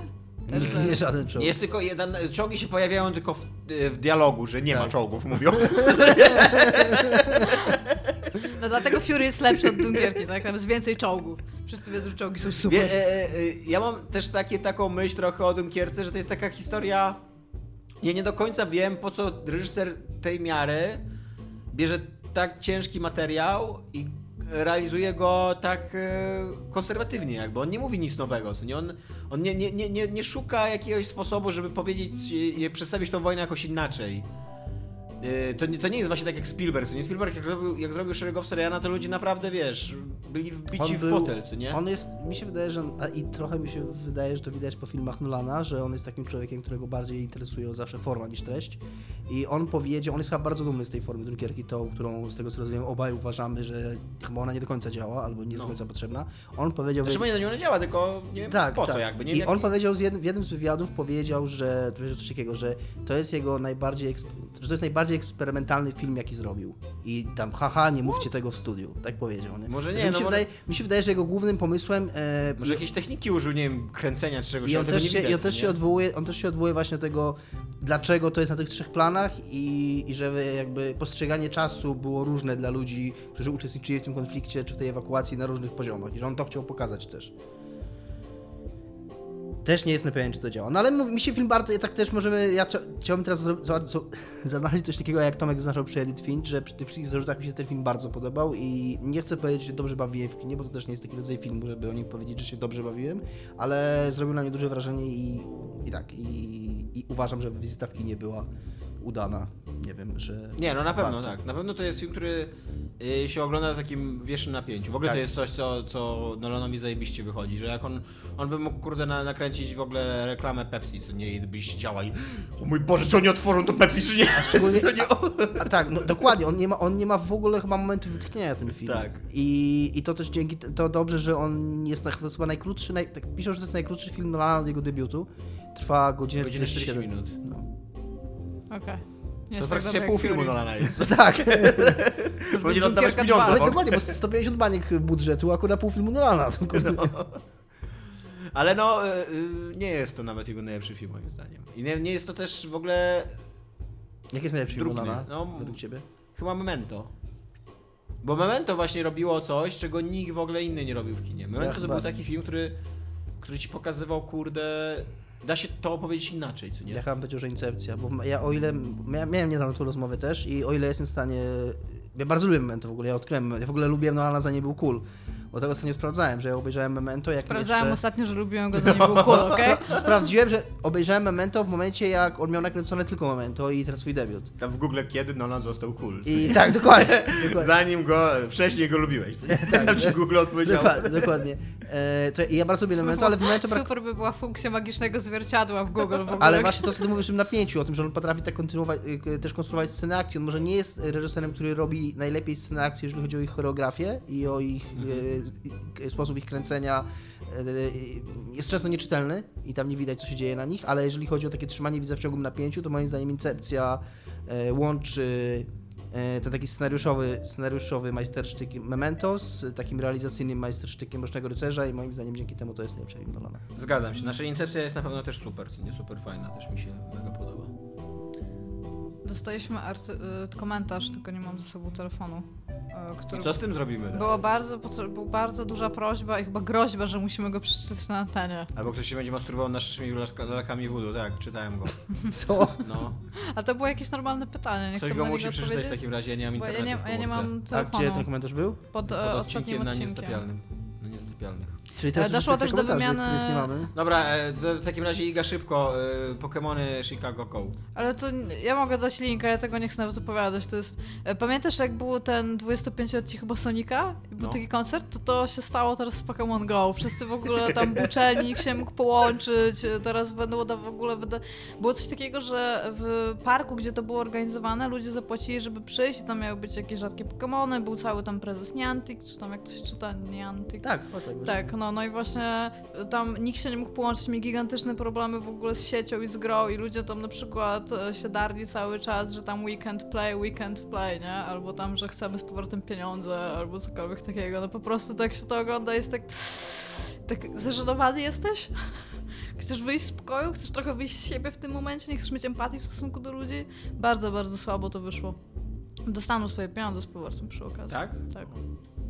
Też 0.50 0.64
Nie, 0.88 0.96
żaden 0.96 1.26
czołg. 1.28 1.44
Jest 1.44 1.60
tylko 1.60 1.80
jeden, 1.80 2.16
czołgi 2.32 2.58
się 2.58 2.68
pojawiają 2.68 3.12
tylko 3.12 3.34
w, 3.34 3.46
w 3.90 3.96
dialogu, 3.98 4.46
że 4.46 4.62
nie 4.62 4.74
ma 4.74 4.80
Tak. 4.80 4.90
czołgów, 4.90 5.24
mówią. 5.24 5.50
No 8.60 8.68
dlatego 8.68 9.00
Fury 9.00 9.24
jest 9.24 9.40
lepszy 9.40 9.68
od 9.68 9.76
Dunkierki, 9.76 10.26
tak? 10.26 10.42
Tam 10.42 10.54
jest 10.54 10.66
więcej 10.66 10.96
czołgów. 10.96 11.38
Wszyscy 11.66 11.90
wiedzą, 11.90 12.10
że 12.10 12.16
czołgi 12.16 12.40
są 12.40 12.52
super. 12.52 12.80
Wie, 12.80 12.92
e, 12.92 13.06
e, 13.08 13.24
e, 13.24 13.28
ja 13.66 13.80
mam 13.80 14.06
też 14.06 14.28
takie, 14.28 14.58
taką 14.58 14.88
myśl 14.88 15.16
trochę 15.16 15.44
o 15.46 15.54
Dunkierce, 15.54 16.04
że 16.04 16.10
to 16.12 16.16
jest 16.16 16.28
taka 16.28 16.50
historia. 16.50 17.14
Ja 18.02 18.12
nie 18.12 18.22
do 18.22 18.32
końca 18.32 18.66
wiem, 18.66 18.96
po 18.96 19.10
co 19.10 19.32
reżyser 19.46 19.94
tej 20.22 20.40
miary 20.40 20.98
bierze 21.74 22.00
tak 22.34 22.58
ciężki 22.58 23.00
materiał 23.00 23.78
i 23.92 24.06
realizuje 24.50 25.14
go 25.14 25.54
tak 25.60 25.94
e, 25.94 26.40
konserwatywnie, 26.70 27.34
jakby. 27.34 27.60
On 27.60 27.70
nie 27.70 27.78
mówi 27.78 27.98
nic 27.98 28.18
nowego, 28.18 28.52
nie? 28.66 28.76
On, 28.76 28.92
on 29.30 29.42
nie, 29.42 29.54
nie, 29.54 29.72
nie, 29.72 29.90
nie, 29.90 30.08
nie 30.08 30.24
szuka 30.24 30.68
jakiegoś 30.68 31.06
sposobu, 31.06 31.50
żeby 31.50 31.70
powiedzieć, 31.70 32.12
e, 32.64 32.70
przedstawić 32.70 33.10
tą 33.10 33.20
wojnę 33.20 33.40
jakoś 33.40 33.64
inaczej. 33.64 34.22
E, 35.24 35.54
To 35.54 35.66
nie, 35.66 35.78
to 35.78 35.88
nie 35.88 35.96
jest 35.98 36.08
właśnie 36.08 36.26
tak 36.26 36.36
jak 36.36 36.48
Spielberg, 36.48 36.88
co 36.88 36.94
nie? 36.94 37.02
Spielberg 37.02 37.34
jak 37.34 37.44
zrobił, 37.44 37.78
jak 37.78 37.92
zrobił 37.92 38.14
Szeregowca 38.14 38.56
Rejana, 38.56 38.80
to 38.80 38.88
ludzie 38.88 39.08
naprawdę, 39.08 39.50
wiesz, 39.50 39.94
byli 40.32 40.50
wbici 40.50 40.96
w 40.96 41.10
fotel, 41.10 41.42
co 41.42 41.54
nie? 41.56 41.74
On 41.74 41.88
jest, 41.88 42.08
mi 42.26 42.34
się 42.34 42.46
wydaje, 42.46 42.70
że, 42.70 42.82
a 43.00 43.06
i 43.06 43.22
trochę 43.24 43.58
mi 43.58 43.68
się 43.68 43.84
wydaje, 44.04 44.36
że 44.36 44.42
to 44.42 44.50
widać 44.50 44.76
po 44.76 44.86
filmach 44.86 45.20
Nolana, 45.20 45.64
że 45.64 45.84
on 45.84 45.92
jest 45.92 46.04
takim 46.04 46.24
człowiekiem, 46.24 46.62
którego 46.62 46.86
bardziej 46.86 47.20
interesuje 47.20 47.74
zawsze 47.74 47.98
forma 47.98 48.26
niż 48.28 48.42
treść. 48.42 48.78
I 49.30 49.46
on 49.46 49.66
powiedział, 49.66 50.14
on 50.14 50.20
jest 50.20 50.30
chyba 50.30 50.42
bardzo 50.44 50.64
dumny 50.64 50.84
z 50.84 50.90
tej 50.90 51.00
formy 51.00 51.24
Dunkierki, 51.24 51.64
tą, 51.64 51.90
którą 51.94 52.30
z 52.30 52.36
tego 52.36 52.50
co 52.50 52.60
rozumiem 52.60 52.84
obaj 52.84 53.12
uważamy, 53.12 53.64
że 53.64 53.96
chyba 54.22 54.40
ona 54.40 54.52
nie 54.52 54.60
do 54.60 54.66
końca 54.66 54.90
działa, 54.90 55.24
albo 55.24 55.44
nie 55.44 55.50
jest 55.50 55.58
No. 55.58 55.64
do 55.64 55.68
końca 55.68 55.86
potrzebna. 55.86 56.24
On 56.56 56.72
powiedział... 56.72 57.04
Znaczy, 57.04 57.18
bo 57.18 57.26
nie, 57.26 57.38
nie 57.52 57.58
działa, 57.58 57.78
tylko 57.78 58.22
nie 58.34 58.40
wiem 58.42 58.50
Tak, 58.50 58.74
po 58.74 58.86
tak. 58.86 58.94
co 58.94 58.98
jakby. 59.00 59.24
Nie 59.24 59.32
I 59.32 59.36
wiem, 59.38 59.48
on 59.48 59.54
jaki- 59.54 59.62
powiedział 59.62 59.94
z 59.94 60.00
jednym, 60.00 60.22
w 60.22 60.24
jednym 60.24 60.44
z 60.44 60.48
wywiadów 60.48 60.90
powiedział, 60.90 61.46
że 61.46 61.92
powiedział 61.96 62.16
coś 62.16 62.28
takiego, 62.28 62.54
że 62.54 62.74
to 63.06 63.14
jest 63.14 63.32
jego 63.32 63.58
najbardziej 63.58 64.14
że 64.60 64.68
to 64.68 64.72
jest 64.74 64.82
najbardziej 64.82 65.13
eksperymentalny 65.14 65.92
film, 65.92 66.16
jaki 66.16 66.34
zrobił. 66.34 66.74
I 67.04 67.26
tam 67.36 67.52
haha, 67.52 67.90
nie 67.90 68.02
mówcie 68.02 68.30
tego 68.30 68.50
w 68.50 68.56
studiu. 68.56 68.94
Tak 69.02 69.16
powiedział, 69.16 69.58
nie? 69.58 69.68
Może 69.68 69.90
Że 69.92 69.98
nie, 69.98 70.04
mi, 70.04 70.10
no 70.10 70.18
się 70.18 70.24
może- 70.24 70.36
wydaje, 70.36 70.46
mi 70.68 70.74
się 70.74 70.84
wydaje, 70.84 71.02
że 71.02 71.10
jego 71.10 71.24
głównym 71.24 71.58
pomysłem 71.58 72.10
e, 72.14 72.54
Może 72.58 72.74
jakieś 72.74 72.92
techniki 72.92 73.30
użył, 73.30 73.52
nie 73.52 73.62
wiem, 73.68 73.88
kręcenia 73.92 74.42
czy 74.42 74.50
czegoś, 74.50 74.70
i 74.70 74.76
on 74.76 74.86
też, 74.86 75.02
się, 75.02 75.08
widać, 75.08 75.30
i 75.30 75.34
on, 75.34 75.40
też 75.40 75.56
się 75.56 75.68
odwołuje, 75.68 76.14
on 76.14 76.24
też 76.24 76.36
się 76.36 76.48
odwołuje 76.48 76.72
właśnie 76.72 76.98
do 76.98 77.00
tego, 77.00 77.34
dlaczego 77.80 78.30
to 78.30 78.40
jest 78.40 78.50
na 78.50 78.56
tych 78.56 78.68
trzech 78.68 78.92
planach 78.92 79.32
i, 79.50 80.04
i 80.08 80.14
że 80.14 80.44
jakby 80.56 80.94
postrzeganie 80.98 81.50
czasu 81.50 81.94
było 81.94 82.24
różne 82.24 82.56
dla 82.56 82.70
ludzi, 82.70 83.12
którzy 83.34 83.50
uczestniczyli 83.50 84.00
w 84.00 84.02
tym 84.02 84.14
konflikcie 84.14 84.64
czy 84.64 84.74
w 84.74 84.76
tej 84.76 84.88
ewakuacji 84.88 85.38
na 85.38 85.46
różnych 85.46 85.72
poziomach 85.72 86.14
i 86.14 86.18
że 86.18 86.26
on 86.26 86.36
to 86.36 86.44
chciał 86.44 86.62
pokazać 86.64 87.06
też. 87.06 87.32
Też 89.64 89.84
nie 89.84 89.92
jestem 89.92 90.12
pewien, 90.12 90.32
czy 90.32 90.38
to 90.38 90.50
działa. 90.50 90.70
No 90.70 90.78
ale 90.78 90.90
mi 90.90 91.20
się 91.20 91.34
film 91.34 91.48
bardzo, 91.48 91.72
ja 91.72 91.78
tak 91.78 91.92
też 91.92 92.12
możemy, 92.12 92.52
ja 92.52 92.64
chcia- 92.64 92.80
chciałbym 93.00 93.24
teraz 93.24 93.48
zaznaczyć 94.44 94.86
coś 94.86 94.96
takiego, 94.96 95.20
jak 95.20 95.36
Tomek 95.36 95.56
zaznaczał 95.56 95.84
przy 95.84 96.00
Edith 96.00 96.20
Finch, 96.22 96.46
że 96.46 96.62
przy 96.62 96.74
tych 96.74 96.86
wszystkich 96.86 97.08
zarzutach 97.08 97.38
mi 97.38 97.44
się 97.44 97.52
ten 97.52 97.66
film 97.66 97.84
bardzo 97.84 98.10
podobał 98.10 98.54
i 98.54 98.98
nie 99.02 99.22
chcę 99.22 99.36
powiedzieć, 99.36 99.62
że 99.62 99.72
dobrze 99.72 99.96
bawiłem 99.96 100.28
w 100.28 100.38
kinie, 100.38 100.56
bo 100.56 100.64
to 100.64 100.70
też 100.70 100.86
nie 100.86 100.92
jest 100.92 101.02
taki 101.02 101.16
rodzaj 101.16 101.36
filmu, 101.38 101.66
żeby 101.66 101.90
o 101.90 101.92
nim 101.92 102.04
powiedzieć, 102.04 102.38
że 102.38 102.44
się 102.44 102.56
dobrze 102.56 102.82
bawiłem, 102.82 103.20
ale 103.58 104.06
zrobił 104.10 104.34
na 104.34 104.42
mnie 104.42 104.50
duże 104.50 104.68
wrażenie 104.68 105.06
i, 105.06 105.40
i 105.84 105.90
tak, 105.90 106.12
i, 106.12 106.24
i 106.94 107.06
uważam, 107.08 107.40
że 107.40 107.50
wizyta 107.50 107.86
w 107.86 107.92
kinie 107.92 108.16
była 108.16 108.44
udana. 109.04 109.46
Nie 109.86 109.94
wiem, 109.94 110.20
że... 110.20 110.50
Nie, 110.58 110.74
no 110.74 110.84
na 110.84 110.94
pewno 110.94 111.22
warto. 111.22 111.36
tak. 111.36 111.46
Na 111.46 111.54
pewno 111.54 111.74
to 111.74 111.82
jest 111.82 112.00
film, 112.00 112.10
który 112.12 112.46
y, 113.24 113.28
się 113.28 113.42
ogląda 113.42 113.74
w 113.74 113.76
takim 113.76 114.24
wieszczym 114.24 114.52
napięciu. 114.52 114.92
W 114.92 114.96
ogóle 114.96 115.08
Tak. 115.08 115.16
to 115.16 115.20
jest 115.20 115.34
coś, 115.34 115.50
co, 115.50 115.84
co 115.84 116.30
Nolanowi 116.40 116.78
zajebiście 116.78 117.22
wychodzi, 117.22 117.58
że 117.58 117.64
jak 117.66 117.84
on, 117.84 118.00
on 118.38 118.48
by 118.48 118.58
mógł, 118.58 118.78
kurde, 118.78 119.06
na, 119.06 119.24
nakręcić 119.24 119.74
w 119.74 119.80
ogóle 119.80 120.26
reklamę 120.26 120.64
Pepsi, 120.64 121.00
co 121.00 121.12
nie, 121.12 121.34
i 121.34 121.40
byś 121.40 121.70
siedziała 121.72 122.04
i 122.04 122.12
o 122.62 122.64
mój 122.64 122.80
Boże, 122.80 123.06
czy 123.06 123.16
oni 123.16 123.28
otworzą 123.28 123.64
to 123.64 123.72
Pepsi, 123.72 124.00
czy 124.00 124.16
nie? 124.16 124.36
A 124.38 124.42
szczególnie, 124.42 124.80
To 124.84 124.90
nie 124.90 125.02
a, 125.02 125.16
a 125.60 125.64
tak, 125.64 125.90
no 125.90 126.00
dokładnie, 126.00 126.46
on 126.46 126.56
nie, 126.56 126.68
ma, 126.68 126.78
on 126.78 126.96
nie 126.96 127.06
ma 127.06 127.18
w 127.18 127.32
ogóle 127.32 127.60
chyba 127.60 127.76
momentu 127.76 128.08
wytchnienia 128.10 128.54
ten 128.54 128.70
film. 128.74 128.92
Tak. 128.92 129.12
I, 129.32 129.90
I 129.94 130.02
to 130.02 130.14
też 130.14 130.28
dzięki, 130.30 130.56
to 130.56 130.88
dobrze, 130.88 131.18
że 131.18 131.36
on 131.36 131.86
jest, 131.86 132.04
na, 132.04 132.10
to 132.10 132.24
jest 132.24 132.36
chyba 132.36 132.46
najkrótszy, 132.46 132.92
naj, 132.92 133.12
tak 133.12 133.34
piszą, 133.36 133.52
że 133.52 133.58
to 133.58 133.64
jest 133.64 133.72
najkrótszy 133.72 134.10
film 134.10 134.30
Nolana 134.30 134.58
od 134.58 134.66
jego 134.66 134.82
debiutu. 134.82 135.26
Trwa 135.76 136.12
godzinę 136.12 136.44
Godzinę 136.44 136.66
47 136.66 137.10
minut. 137.10 137.30
No. 137.44 137.63
Okej. 138.76 138.98
Nie 139.50 139.50
To 139.50 139.54
jest 139.56 139.60
tak 139.60 139.68
praktycznie 139.68 140.00
dobre 140.00 140.08
pół 140.08 140.18
filmu. 140.18 140.44
Nolana 140.44 140.76
jest. 140.76 140.98
No 141.00 141.06
tak, 141.06 141.36
by 142.62 142.84
oddawać 142.86 143.14
pieniądze, 143.14 143.58
bo- 143.58 143.66
dokładnie, 143.66 143.92
bo 143.92 144.00
150 144.00 144.56
baniek 144.56 144.98
budżetu, 145.00 145.50
a 145.50 145.54
akurat 145.54 145.80
pół 145.80 145.90
filmu 145.90 146.10
Nolana. 146.10 146.50
To, 146.50 146.66
kurde. 146.66 146.94
Ale 148.54 148.74
no, 148.74 149.08
y, 149.08 149.10
y, 149.72 149.76
nie 149.76 149.88
jest 149.90 150.16
to 150.16 150.22
nawet 150.22 150.48
jego 150.48 150.62
najlepszy 150.62 150.94
film, 150.94 151.12
moim 151.12 151.30
zdaniem. 151.30 151.62
I 151.76 151.82
nie, 151.82 152.00
nie 152.00 152.12
jest 152.12 152.26
to 152.26 152.34
też 152.34 152.66
w 152.66 152.74
ogóle 152.74 153.22
Jak 154.32 154.42
jest 154.42 154.52
najlepszy 154.52 154.74
film. 154.74 154.88
Nolana 154.88 155.24
No, 155.28 155.46
według 155.58 155.76
ciebie? 155.76 156.00
Chyba 156.34 156.54
Memento. 156.54 157.08
Bo 158.24 158.36
Memento 158.36 158.76
właśnie 158.76 159.02
robiło 159.02 159.40
coś, 159.40 159.76
czego 159.76 160.00
nikt 160.00 160.32
w 160.32 160.38
ogóle 160.38 160.62
inny 160.62 160.84
nie 160.84 160.94
robił 160.94 161.14
w 161.14 161.24
kinie. 161.24 161.48
Memento 161.48 161.74
to 161.74 161.80
chyba- 161.80 161.94
był 161.94 162.02
taki 162.02 162.24
film, 162.24 162.42
który, 162.42 162.72
który 163.40 163.58
ci 163.58 163.68
pokazywał, 163.68 164.22
kurde, 164.22 164.96
da 165.46 165.56
się 165.56 165.68
to 165.80 165.92
opowiedzieć 165.92 166.32
inaczej, 166.32 166.72
co 166.72 166.84
nie? 166.84 166.92
Ja 166.92 167.02
chyba 167.02 167.16
powiedział, 167.16 167.40
że 167.40 167.48
Incepcja, 167.48 167.96
bo 167.96 168.24
ja 168.24 168.42
o 168.42 168.52
ile, 168.52 168.72
miałem 169.06 169.50
niedawno 169.50 169.74
tą 169.74 169.84
rozmowę 169.84 170.18
też 170.18 170.46
i 170.46 170.64
o 170.64 170.72
ile 170.72 170.86
jestem 170.86 171.06
w 171.06 171.10
stanie, 171.10 171.40
ja 172.16 172.26
bardzo 172.26 172.46
lubię 172.46 172.60
Memento 172.60 172.88
w 172.88 172.92
ogóle, 172.92 173.08
ja 173.08 173.14
odkryłem, 173.14 173.54
ja 173.60 173.66
w 173.66 173.70
ogóle 173.70 173.88
lubiłem 173.88 174.14
Nolana 174.14 174.40
za 174.40 174.50
nie 174.50 174.62
był 174.62 174.74
cool, 174.74 175.00
bo 175.54 175.60
tego 175.60 175.72
ostatnio 175.72 175.94
sprawdzałem, 175.94 176.40
że 176.40 176.48
ja 176.48 176.56
obejrzałem 176.56 176.92
Memento, 176.92 177.32
jak 177.32 177.44
Sprawdzałem 177.44 177.82
jeszcze... 177.84 177.94
ostatnio, 177.94 178.26
że 178.26 178.34
lubiłem 178.34 178.70
go, 178.70 178.80
zanim 178.80 178.98
był? 178.98 179.14
Spra- 179.14 179.98
sprawdziłem, 179.98 180.48
że 180.48 180.62
obejrzałem 180.82 181.22
Memento 181.22 181.64
w 181.64 181.68
momencie, 181.68 182.08
jak 182.08 182.40
on 182.40 182.50
miał 182.50 182.62
nakręcone 182.62 183.04
tylko 183.04 183.36
Memento 183.36 183.70
i 183.70 183.84
teraz 183.84 184.00
swój 184.00 184.14
debiut. 184.14 184.58
Tam 184.58 184.70
w 184.70 184.76
Google 184.76 185.00
kiedy 185.08 185.34
Nolan 185.34 185.62
został 185.62 185.92
cool. 185.92 186.22
I 186.26 186.48
tak, 186.54 186.72
dokładnie. 186.72 187.22
dokładnie. 187.44 187.64
Zanim 187.74 188.04
go, 188.04 188.30
wcześniej 188.50 188.88
go 188.88 188.98
lubiłeś. 188.98 189.36
nie? 189.42 189.58
Tam 189.86 190.00
ci 190.00 190.10
Google 190.10 190.38
odpowiedział. 190.38 190.76
Dokładnie, 190.76 191.10
dokładnie. 191.10 191.56
E, 191.90 192.32
to 192.32 192.42
ja 192.50 192.64
bardzo 192.64 192.86
lubię 192.86 192.96
Memento, 192.96 193.26
ale 193.26 193.36
w 193.36 193.40
Memento 193.40 193.68
brak... 193.68 193.80
Super 193.82 194.02
by 194.02 194.14
była 194.14 194.32
funkcja 194.32 194.70
magicznego 194.70 195.20
zwierciadła 195.20 195.84
w 195.84 195.90
Google 195.90 196.16
w 196.16 196.20
ogóle. 196.20 196.38
Ale 196.40 196.60
właśnie 196.60 196.84
to, 196.84 196.92
co 196.92 197.02
ty 197.02 197.08
mówisz 197.08 197.26
o 197.26 197.28
tym 197.28 197.36
napięciu, 197.36 197.80
o 197.80 197.84
tym, 197.84 197.94
że 197.94 198.02
on 198.02 198.12
potrafi 198.12 198.42
tak 198.42 198.54
kontynuować, 198.54 199.00
y, 199.26 199.38
też 199.38 199.52
konstruować 199.52 199.90
sceny 199.90 200.16
akcji. 200.16 200.38
On 200.38 200.44
może 200.44 200.60
nie 200.60 200.76
jest 200.76 201.00
reżyserem, 201.04 201.52
który 201.52 201.74
robi 201.74 202.14
najlepiej 202.16 202.56
sceny 202.56 202.82
akcji, 202.82 203.06
jeżeli 203.06 203.22
chodzi 203.22 203.36
o 203.36 203.40
ich 203.40 203.50
choreografię 203.50 204.20
i 204.28 204.46
o 204.46 204.60
ich 204.60 204.84
y, 205.08 205.43
sposób 206.08 206.38
ich 206.38 206.44
kręcenia. 206.44 207.04
Y, 207.58 207.92
jest 208.52 208.70
często 208.70 208.88
nieczytelny 208.88 209.42
i 209.64 209.74
tam 209.74 209.88
nie 209.88 209.96
widać, 209.96 210.20
co 210.20 210.26
się 210.26 210.36
dzieje 210.36 210.56
na 210.56 210.64
nich, 210.64 210.84
ale 210.84 211.04
jeżeli 211.04 211.26
chodzi 211.26 211.46
o 211.46 211.50
takie 211.50 211.66
trzymanie 211.66 212.00
widza 212.00 212.16
w 212.16 212.18
ciągłym 212.18 212.42
napięciu, 212.42 212.82
to 212.82 212.90
moim 212.90 213.08
zdaniem 213.08 213.30
Incepcja 213.30 213.98
y, 214.68 214.72
łączy 214.72 215.66
y, 216.36 216.40
ten 216.40 216.52
taki 216.52 216.66
scenariuszowy, 216.66 217.40
scenariuszowy 217.44 218.12
majstersztyk 218.12 218.74
Memento 218.74 219.38
z 219.38 219.76
takim 219.76 220.00
realizacyjnym 220.00 220.58
majstersztykiem 220.58 221.20
Mrocznego 221.20 221.48
Rycerza 221.48 221.86
i 221.86 221.92
moim 221.92 222.12
zdaniem 222.12 222.36
dzięki 222.36 222.56
temu 222.56 222.74
to 222.74 222.82
jest 222.82 222.94
najlepszy 222.94 223.18
film. 223.18 223.48
Zgadzam 223.78 224.14
się. 224.14 224.24
Nasza 224.24 224.44
incepcja 224.44 224.82
jest 224.82 224.94
na 224.94 225.02
pewno 225.02 225.22
też 225.22 225.38
super, 225.38 225.66
nie 225.84 225.92
super 225.92 226.18
fajna, 226.20 226.48
też 226.48 226.70
mi 226.70 226.78
się 226.78 226.94
mega 227.14 227.30
podoba. 227.30 227.53
Dostaliśmy 229.24 229.76
arty- 229.78 230.12
y, 230.44 230.56
komentarz, 230.56 231.10
tylko 231.10 231.30
nie 231.30 231.40
mam 231.40 231.58
ze 231.60 231.68
sobą 231.68 231.90
telefonu, 231.90 232.42
y, 233.16 233.16
który 233.26 233.40
I 233.40 233.44
co 233.44 233.54
z 233.54 233.58
tym 233.58 233.74
zrobimy? 233.74 234.04
teraz? 234.04 234.18
Było 234.18 234.38
bardzo, 234.38 234.78
była 235.08 235.26
bardzo 235.26 235.64
duża 235.64 235.90
prośba 235.90 236.38
i 236.40 236.44
chyba 236.44 236.60
groźba, 236.60 237.06
że 237.06 237.18
musimy 237.18 237.50
go 237.50 237.60
przeczytać 237.60 238.08
na 238.08 238.18
antenie. 238.18 238.66
Albo 238.76 238.92
ktoś 238.92 239.08
się 239.08 239.16
będzie 239.16 239.32
masturbował 239.32 239.68
naszymi 239.68 240.12
lalka- 240.12 240.48
lalkami 240.50 240.88
voodoo, 240.88 241.12
tak, 241.12 241.38
czytałem 241.38 241.78
go. 241.78 241.84
Co? 242.30 242.66
No. 242.88 243.12
A 243.54 243.62
to 243.62 243.74
było 243.74 243.86
jakieś 243.88 244.10
normalne 244.10 244.46
pytanie, 244.46 244.92
nie 244.92 244.98
Ktoś 244.98 245.10
chcę 245.10 245.18
go 245.18 245.24
musi 245.24 245.42
przeczytać 245.44 245.60
w 245.68 245.72
odpowiedzieć, 245.72 245.90
takim 246.00 246.12
razie, 246.12 246.30
ja 246.30 246.36
nie 246.36 246.50
mam 246.50 246.60
bo 246.60 246.66
ja 246.66 246.70
internetu 246.72 247.04
nie, 247.06 247.12
ja 247.12 247.18
nie 247.18 247.28
mam 247.28 247.62
A 247.70 247.84
gdzie 247.84 247.90
ten 247.90 247.90
telefonu 248.00 248.24
komentarz 248.24 248.54
był? 248.54 248.72
pod, 248.72 248.92
Pod 248.92 249.12
e, 249.12 249.32
ostatnim 249.32 249.40
odcinkiem 249.42 249.84
na 249.84 249.94
niezatapialnym. 249.94 250.60
Na 251.02 251.08
parafialnych. 251.08 251.68
Czyli 251.96 252.12
teraz 252.12 252.30
E, 252.30 252.32
doszło 252.32 252.56
też 252.56 252.72
do 252.72 252.84
wymiany-. 252.84 253.86
Dobra, 253.94 254.24
e, 254.24 254.52
w 254.52 254.84
takim 254.84 255.04
razie 255.04 255.24
Iga 255.24 255.44
szybko, 255.44 255.92
e, 256.30 256.34
Pokémony 256.34 256.80
Chicago 257.04 257.44
Go. 257.46 257.66
Ale 257.94 258.14
to 258.14 258.26
ja 258.64 258.76
mogę 258.76 258.98
dać 258.98 259.20
linka, 259.20 259.48
ja 259.48 259.58
tego 259.58 259.78
nie 259.78 259.88
chcę 259.88 260.02
nawet 260.02 260.18
opowiadać. 260.18 260.66
To 260.66 260.76
jest. 260.76 260.96
e, 261.24 261.34
Pamiętasz, 261.34 261.78
jak 261.78 261.92
był 261.92 262.20
ten 262.20 262.58
25-letni 262.58 263.38
chyba 263.38 263.56
Sonika? 263.56 264.14
I 264.32 264.34
Był 264.34 264.46
No. 264.46 264.52
taki 264.52 264.68
koncert? 264.68 265.06
To 265.12 265.18
to 265.18 265.46
się 265.46 265.62
stało 265.62 265.96
teraz 265.96 266.14
z 266.14 266.22
Pokémon 266.22 266.66
Go. 266.66 266.92
Wszyscy 266.92 267.26
w 267.26 267.32
ogóle 267.32 267.72
tam 267.72 267.94
buczeni, 267.94 268.48
nikt 268.48 268.64
się 268.64 268.74
mógł 268.74 268.90
połączyć. 268.92 269.82
Teraz 270.02 270.32
będą 270.32 270.64
da- 270.64 270.76
w 270.76 270.86
ogóle. 270.88 271.16
Będę... 271.16 271.40
Było 271.80 271.94
coś 271.94 272.06
takiego, 272.06 272.40
że 272.40 272.92
w 272.98 273.34
parku, 273.44 273.76
gdzie 273.76 273.92
to 273.92 274.02
było 274.02 274.18
organizowane, 274.20 274.88
ludzie 274.88 275.10
zapłacili, 275.12 275.60
żeby 275.60 275.80
przyjść 275.80 276.20
i 276.20 276.24
tam 276.24 276.40
miały 276.40 276.60
być 276.60 276.76
jakieś 276.76 276.98
rzadkie 277.00 277.24
Pokémony. 277.24 277.82
Był 277.82 277.96
cały 277.96 278.22
tam 278.22 278.40
prezes 278.40 278.74
Niantic, 278.74 279.32
czy 279.32 279.38
tam 279.38 279.52
jak 279.52 279.62
to 279.62 279.72
się 279.72 279.80
czyta? 279.80 280.12
Niantic. 280.12 280.82
Tak, 280.82 281.00
o 281.16 281.20
tak. 281.20 281.34
Tak, 281.46 281.72
no, 281.72 281.83
no 281.92 282.04
i 282.04 282.10
właśnie 282.10 282.70
tam 283.10 283.36
nikt 283.36 283.58
się 283.60 283.70
nie 283.70 283.76
mógł 283.76 283.92
połączyć, 283.92 284.28
mieli 284.28 284.40
gigantyczne 284.40 284.94
problemy 284.94 285.40
w 285.40 285.48
ogóle 285.48 285.74
z 285.74 285.86
siecią 285.86 286.20
i 286.20 286.28
z 286.28 286.36
grą 286.36 286.68
i 286.68 286.76
ludzie 286.76 287.04
tam 287.04 287.20
na 287.20 287.28
przykład 287.28 287.92
e, 287.92 288.14
się 288.14 288.28
darli 288.28 288.66
cały 288.66 289.00
czas, 289.00 289.32
że 289.32 289.42
tam 289.42 289.64
weekend 289.64 290.04
play, 290.04 290.36
weekend 290.36 290.80
play, 290.80 291.20
nie? 291.20 291.32
Albo 291.32 291.72
tam, 291.72 291.96
że 291.96 292.08
chcemy 292.08 292.38
z 292.38 292.42
powrotem 292.42 292.82
pieniądze, 292.82 293.40
albo 293.56 293.80
cokolwiek 293.80 294.22
takiego. 294.22 294.60
No 294.60 294.68
po 294.68 294.80
prostu 294.80 295.14
tak 295.14 295.34
się 295.34 295.46
to 295.46 295.58
ogląda, 295.58 295.94
jest 295.94 296.10
tak... 296.10 296.22
Tak 297.26 297.60
zażenowany 297.60 298.20
jesteś? 298.20 298.68
Chcesz 299.60 299.82
wyjść 299.82 300.06
z 300.06 300.12
pokoju? 300.12 300.52
Chcesz 300.52 300.70
trochę 300.70 300.94
wyjść 300.94 301.16
z 301.16 301.26
siebie 301.26 301.50
w 301.50 301.56
tym 301.56 301.72
momencie? 301.72 302.12
Nie 302.12 302.18
chcesz 302.18 302.30
mieć 302.30 302.44
empatii 302.44 302.78
w 302.78 302.84
stosunku 302.84 303.20
do 303.20 303.32
ludzi? 303.32 303.66
Bardzo, 303.92 304.32
bardzo 304.32 304.58
słabo 304.58 304.90
to 304.90 305.00
wyszło. 305.00 305.34
Dostaną 306.06 306.48
swoje 306.48 306.68
pieniądze 306.68 307.00
z 307.00 307.06
powrotem 307.06 307.48
przy 307.48 307.64
okazji. 307.64 307.90
Tak? 307.90 308.10
Tak. 308.34 308.46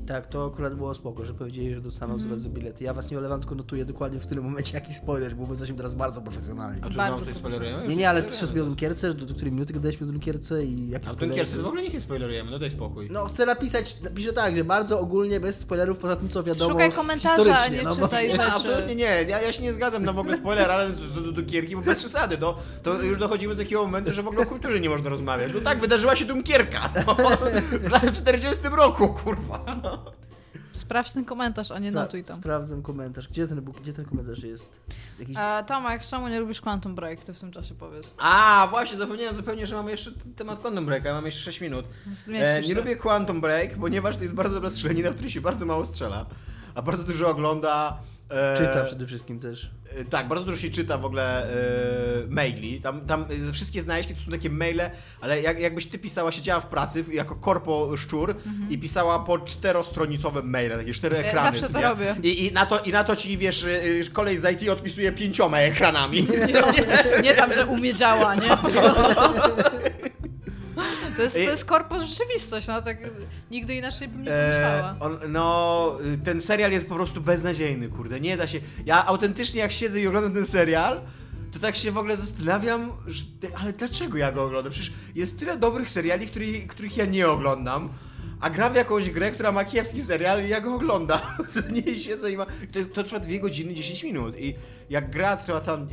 Tak, 0.07 0.27
to 0.27 0.47
akurat 0.53 0.75
było 0.75 0.95
spoko, 0.95 1.25
że 1.27 1.35
powiedzieli, 1.35 1.75
że 1.75 1.81
dostaną 1.81 2.13
Mhm. 2.15 2.31
z 2.31 2.33
razy 2.33 2.51
bilety. 2.51 2.85
Ja 2.85 2.95
was 2.95 3.11
nie 3.11 3.19
olewam, 3.19 3.41
tylko 3.41 3.55
notuję 3.55 3.85
dokładnie 3.85 4.21
w 4.21 4.27
tym 4.27 4.43
momencie 4.43 4.75
jaki 4.75 4.95
spoiler, 4.95 5.37
bo 5.37 5.43
my 5.43 5.49
jesteśmy 5.51 5.77
teraz 5.77 5.95
bardzo 5.95 6.21
profesjonalni. 6.21 6.81
A 6.83 6.89
tu 6.89 6.95
Bardzo 6.95 7.19
proszę. 7.19 7.35
spoilerujemy? 7.35 7.89
Nie, 7.89 7.97
nie, 7.97 8.09
ale 8.11 8.23
przez 8.23 8.51
Dunkierce, 8.51 9.15
do, 9.15 9.27
do 9.27 9.35
której 9.35 9.53
minuty 9.53 9.73
gadaliśmy 9.73 10.07
o 10.09 10.11
Dunkierce 10.11 10.65
i 10.65 10.89
jakie 10.89 11.09
A. 11.09 11.15
Dunkierce 11.15 11.57
w 11.57 11.67
ogóle 11.67 11.83
nic 11.83 11.95
nie 11.95 12.01
spoilerujemy, 12.01 12.51
no 12.51 12.59
daj 12.59 12.71
spokój. 12.71 13.09
No, 13.11 13.25
chcę 13.27 13.47
napisać, 13.47 14.01
napiszę 14.03 14.33
tak, 14.33 14.57
że 14.57 14.65
bardzo 14.65 15.01
ogólnie, 15.01 15.41
bez 15.41 15.59
spoilerów, 15.59 15.99
poza 15.99 16.17
tym 16.17 16.29
co 16.29 16.43
wiadomo 16.43 16.71
Szukaj 16.71 16.93
komentarza, 16.93 17.59
a 17.59 17.69
nie 17.69 17.83
no, 17.83 17.97
bo- 17.97 18.03
czytaj 18.05 18.31
rzeczy. 18.31 18.43
absolutnie 18.43 18.95
nie, 18.95 19.05
ja, 19.29 19.41
ja 19.41 19.53
się 19.53 19.63
nie 19.63 19.73
zgadzam 19.73 20.05
na 20.05 20.13
w 20.13 20.19
ogóle 20.19 20.37
spoiler, 20.37 20.71
ale 20.71 20.91
do, 20.91 21.21
do, 21.21 21.33
Dunkierki, 21.33 21.77
bo 21.77 21.83
bez 21.83 21.99
przesady, 21.99 22.39
no, 22.41 22.55
to 22.83 23.03
już 23.03 23.19
dochodzimy 23.19 23.55
do 23.55 23.63
takiego 23.63 23.83
momentu, 23.83 24.13
że 24.13 24.23
w 24.23 24.29
ogóle 24.29 24.43
o 24.43 24.47
kulturze 24.47 24.81
nie 24.81 24.89
można 24.91 25.11
rozmawiać. 25.11 25.53
No 25.55 25.61
tak, 25.61 25.81
wydarzyła 25.81 26.17
się 26.17 26.25
Dunkierka, 26.25 26.91
no, 27.07 27.15
w 27.89 27.89
lat 27.91 28.13
40 28.13 28.59
roku, 28.73 29.09
kurwa. 29.09 29.65
No. 29.83 29.93
Sprawdź 30.72 31.12
ten 31.12 31.24
komentarz, 31.24 31.70
a 31.70 31.78
nie 31.78 31.90
Spra- 31.90 31.95
notuj 31.95 32.24
tam. 32.24 32.36
Sprawdzam 32.36 32.82
komentarz. 32.82 33.28
Gdzie 33.28 33.47
ten, 33.49 33.61
gdzie 33.61 33.92
ten 33.92 34.05
komentarz 34.05 34.42
jest? 34.42 34.80
Jakiś... 35.18 35.36
E, 35.40 35.64
Tomek, 35.66 36.03
czemu 36.07 36.28
nie 36.28 36.40
lubisz 36.40 36.61
Quantum 36.61 36.95
Break? 36.95 37.24
Ty 37.24 37.34
w 37.34 37.40
tym 37.40 37.53
czasie 37.53 37.74
powiedz. 37.74 38.14
A, 38.18 38.66
właśnie, 38.70 38.99
zapomniałem 38.99 39.36
zupełnie, 39.36 39.66
że 39.66 39.76
mamy 39.76 39.90
jeszcze 39.90 40.11
temat 40.36 40.59
Quantum 40.59 40.86
Breaka, 40.86 41.12
mamy 41.12 41.28
jeszcze 41.28 41.40
6 41.40 41.61
minut. 41.61 41.86
E, 42.28 42.61
nie 42.62 42.74
lubię 42.74 42.97
Quantum 42.97 43.40
Break, 43.40 43.78
ponieważ 43.78 44.16
to 44.16 44.22
jest 44.22 44.34
bardzo 44.34 44.55
dobra 44.55 44.70
strzelanina, 44.70 45.11
w 45.11 45.14
której 45.14 45.30
się 45.30 45.40
bardzo 45.40 45.66
mało 45.66 45.86
strzela, 45.86 46.26
a 46.74 46.82
bardzo 46.82 47.05
dużo 47.05 47.28
ogląda... 47.28 47.99
E, 48.30 48.57
Czyta 48.57 48.84
przede 48.84 49.07
wszystkim 49.07 49.40
też. 49.40 49.70
E, 50.01 50.05
Tak, 50.05 50.28
bardzo 50.28 50.45
dużo 50.45 50.57
się 50.59 50.70
czyta 50.70 50.99
w 50.99 51.05
ogóle 51.05 51.45
e, 51.45 52.26
maili. 52.28 52.80
Tam, 52.80 53.01
tam 53.01 53.26
e, 53.49 53.53
wszystkie 53.53 53.82
znajdźki 53.82 54.14
to 54.14 54.20
są 54.24 54.30
takie 54.30 54.51
maile, 54.51 54.80
ale 55.20 55.40
jak, 55.42 55.61
jakbyś 55.61 55.86
ty 55.86 55.99
pisała, 55.99 56.32
siedziała 56.32 56.61
w 56.61 56.66
pracy 56.66 57.05
jako 57.12 57.34
korpo 57.34 57.97
szczur 57.97 58.34
i 58.70 58.78
pisała 58.78 59.18
po 59.18 59.38
czterostronicowe 59.38 60.42
maile, 60.42 60.70
takie 60.78 60.95
cztery 60.95 61.16
Ja 61.16 61.22
ekrany. 61.22 61.51
zawsze 61.59 61.72
to 61.72 61.78
nie? 61.78 61.84
robię. 61.88 62.16
I, 62.22 62.47
i, 62.47 62.53
na 62.53 62.66
to, 62.66 62.80
I 62.80 62.92
na 62.92 63.05
to 63.05 63.16
ci, 63.16 63.38
wiesz, 63.38 63.64
e, 63.64 64.11
kolej 64.12 64.38
z 64.38 64.62
IT 64.62 64.68
odpisuje 64.68 65.12
pięcioma 65.12 65.59
ekranami. 65.59 66.26
Nie, 67.16 67.22
nie 67.22 67.34
tam, 67.34 67.53
że 67.53 67.66
umie 67.66 67.95
działa, 67.95 68.34
nie? 68.34 68.49
To 71.17 71.23
jest, 71.23 71.35
to 71.35 71.41
jest 71.41 71.65
korpo 71.65 72.01
rzeczywistość, 72.07 72.67
no 72.67 72.83
tak 72.83 72.99
nigdy 73.51 73.75
inaczej 73.75 74.09
bym 74.09 74.23
nie 74.23 74.31
pomyślała. 74.31 74.91
E, 74.91 75.01
on, 75.01 75.19
no, 75.29 75.99
ten 76.25 76.41
serial 76.41 76.73
jest 76.73 76.89
po 76.89 76.95
prostu 76.95 77.21
beznadziejny, 77.21 77.89
kurde, 77.89 78.21
nie 78.21 78.37
da 78.37 78.47
się. 78.47 78.61
Ja 78.87 79.07
autentycznie 79.07 79.61
jak 79.61 79.73
siedzę 79.73 80.01
i 80.01 80.07
oglądam 80.07 80.33
ten 80.33 80.47
serial, 80.47 81.01
to 81.53 81.59
tak 81.59 81.77
się 81.77 81.93
w 81.93 81.99
ogóle 81.99 82.17
zastanawiam, 82.17 82.93
że, 83.07 83.25
ale 83.62 83.73
dlaczego 83.73 84.19
ja 84.19 84.33
go 84.33 84.45
oglądam? 84.45 84.73
Przecież 84.73 84.93
jest 85.15 85.39
tyle 85.39 85.57
dobrych 85.57 85.91
seriali, 85.91 86.27
których, 86.27 86.67
których 86.67 86.97
ja 86.97 87.05
nie 87.05 87.29
oglądam. 87.29 87.89
A 88.41 88.51
gram 88.51 88.73
w 88.73 88.77
jakąś 88.77 89.11
grę, 89.11 89.31
która 89.31 89.53
ma 89.53 89.65
kiepski 89.65 90.03
serial 90.03 90.45
i 90.45 90.49
ja 90.49 90.61
go 90.61 90.75
oglądam. 90.75 91.21
Nie 91.87 91.97
siedzę 91.97 92.33
i 92.33 92.37
ma... 92.37 92.47
To, 92.47 92.85
to 92.95 93.05
trwa 93.05 93.21
2 93.21 93.39
godziny 93.39 93.75
10 93.75 94.03
minut. 94.03 94.39
I 94.39 94.55
jak 94.91 95.11
gra 95.11 95.37
trwa 95.37 95.61
tam... 95.61 95.89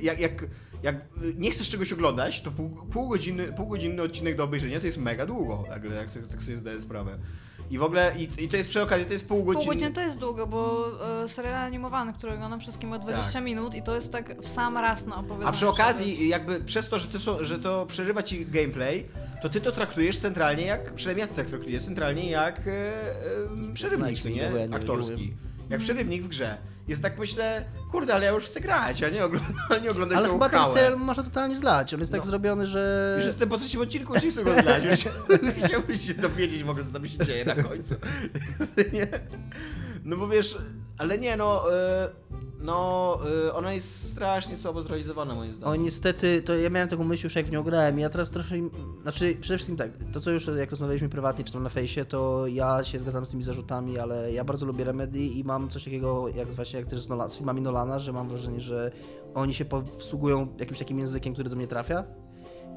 Jak, 0.00 0.20
jak, 0.20 0.44
jak 0.82 0.96
nie 1.36 1.50
chcesz 1.50 1.70
czegoś 1.70 1.92
oglądać, 1.92 2.40
to 2.40 2.50
pół, 2.50 2.70
pół 2.70 3.08
godziny, 3.08 3.52
półgodzinny 3.52 4.02
odcinek 4.02 4.36
do 4.36 4.44
obejrzenia 4.44 4.80
to 4.80 4.86
jest 4.86 4.98
mega 4.98 5.26
długo, 5.26 5.64
jak, 5.70 5.84
jak 5.84 6.10
tak, 6.10 6.26
tak 6.26 6.42
sobie 6.42 6.56
zdaję 6.56 6.80
sprawę. 6.80 7.18
I 7.70 7.78
w 7.78 7.82
ogóle, 7.82 8.12
i, 8.18 8.44
i 8.44 8.48
to 8.48 8.56
jest 8.56 8.70
przy 8.70 8.82
okazji, 8.82 9.06
to 9.06 9.12
jest 9.12 9.28
pół 9.28 9.38
Pół 9.44 9.46
godziny. 9.54 9.74
godziny 9.74 9.92
to 9.92 10.00
jest 10.00 10.18
długo, 10.18 10.46
bo 10.46 10.86
e, 11.24 11.28
serial 11.28 11.54
animowany, 11.54 12.12
który 12.12 12.32
oglądam 12.32 12.60
wszystkim 12.60 12.90
ma 12.90 12.98
20 12.98 13.32
Tak. 13.32 13.42
minut 13.44 13.74
i 13.74 13.82
to 13.82 13.94
jest 13.94 14.12
tak 14.12 14.40
w 14.42 14.48
sam 14.48 14.78
raz 14.78 15.06
na 15.06 15.16
opowiadanie. 15.16 15.48
A 15.48 15.52
przy 15.52 15.68
okazji, 15.68 16.28
jakby 16.28 16.60
przez 16.60 16.88
to, 16.88 16.98
że, 16.98 17.08
ty 17.08 17.18
są, 17.18 17.44
że 17.44 17.58
to 17.58 17.86
przerywa 17.86 18.22
ci 18.22 18.46
gameplay, 18.46 19.04
to 19.42 19.48
ty 19.48 19.60
to 19.60 19.72
traktujesz 19.72 20.18
centralnie 20.18 20.66
jak, 20.66 20.94
przynajmniej 20.94 21.22
ja 21.22 21.28
to 21.28 21.34
tak 21.34 21.46
traktuję, 21.46 21.80
centralnie 21.80 22.30
jak 22.30 22.58
e, 22.58 22.70
e, 22.70 23.74
przerywnik, 23.74 24.24
nie? 24.24 24.50
Aktorski. 24.74 25.34
Jak 25.70 25.80
przerywnik 25.80 26.22
w 26.22 26.28
grze. 26.28 26.56
Jest 26.88 27.02
tak 27.02 27.18
myślę, 27.18 27.64
kurde, 27.90 28.14
ale 28.14 28.26
ja 28.26 28.32
już 28.32 28.44
chcę 28.44 28.60
grać, 28.60 29.02
a 29.02 29.08
nie, 29.08 29.24
oglądam, 29.24 29.52
nie 29.84 29.90
oglądać 29.90 30.18
Ale 30.18 30.28
chyba 30.28 30.48
ten 30.48 30.64
serial 30.74 30.96
można 30.96 31.22
totalnie 31.22 31.56
zlać. 31.56 31.94
On 31.94 32.00
jest 32.00 32.12
tak 32.12 32.20
No. 32.20 32.26
zrobiony, 32.26 32.66
że... 32.66 33.14
Już 33.16 33.26
jestem 33.26 33.48
po 33.48 33.58
trzecim 33.58 33.80
odcinku, 33.80 34.14
już 34.14 34.22
nie 34.22 34.30
chcę 34.30 34.44
go 34.44 34.52
znać. 34.62 34.84
Już 34.84 35.00
chciałbym 35.66 35.96
się 35.96 36.14
dowiedzieć 36.14 36.64
w 36.64 36.70
ogóle, 36.70 36.84
co 36.86 36.92
tam 36.92 37.06
się 37.06 37.18
dzieje 37.24 37.44
na 37.44 37.54
końcu. 37.54 37.94
No 40.04 40.16
bo 40.16 40.28
wiesz, 40.28 40.58
ale 40.98 41.18
nie 41.18 41.36
no, 41.36 41.72
e, 41.74 42.08
no 42.60 43.18
e, 43.48 43.54
ona 43.54 43.72
jest 43.72 44.10
strasznie 44.12 44.56
słabo 44.56 44.82
zrealizowana 44.82 45.34
moim 45.34 45.50
O 45.50 45.54
zdaniem. 45.54 45.82
niestety, 45.82 46.42
to 46.42 46.54
ja 46.54 46.70
miałem 46.70 46.88
taką 46.88 47.04
myśl 47.04 47.26
już 47.26 47.34
jak 47.36 47.46
w 47.46 47.50
nią 47.50 47.62
grałem. 47.62 47.98
Ja 47.98 48.08
teraz 48.10 48.30
trochę. 48.30 48.56
Znaczy, 49.02 49.36
przede 49.40 49.58
wszystkim 49.58 49.76
tak, 49.76 49.90
to 50.12 50.20
co 50.20 50.30
już 50.30 50.46
jak 50.46 50.70
rozmawialiśmy 50.70 51.08
prywatnie 51.08 51.44
czy 51.44 51.52
tam 51.52 51.62
na 51.62 51.68
fejsie, 51.68 52.04
to 52.04 52.46
ja 52.46 52.84
się 52.84 52.98
zgadzam 52.98 53.26
z 53.26 53.28
tymi 53.28 53.42
zarzutami, 53.42 53.98
ale 53.98 54.32
ja 54.32 54.44
bardzo 54.44 54.66
lubię 54.66 54.84
Remedy 54.84 55.18
i 55.18 55.44
mam 55.44 55.68
coś 55.68 55.84
takiego, 55.84 56.28
jak 56.28 56.48
właśnie 56.48 56.77
jak 56.78 56.86
też 56.86 57.00
z, 57.00 57.32
z 57.32 57.36
filmami 57.36 57.60
Nolana, 57.60 57.98
że 57.98 58.12
mam 58.12 58.28
wrażenie, 58.28 58.60
że 58.60 58.90
oni 59.34 59.54
się 59.54 59.64
posługują 59.64 60.48
jakimś 60.58 60.78
takim 60.78 60.98
językiem, 60.98 61.32
który 61.32 61.50
do 61.50 61.56
mnie 61.56 61.66
trafia. 61.66 62.04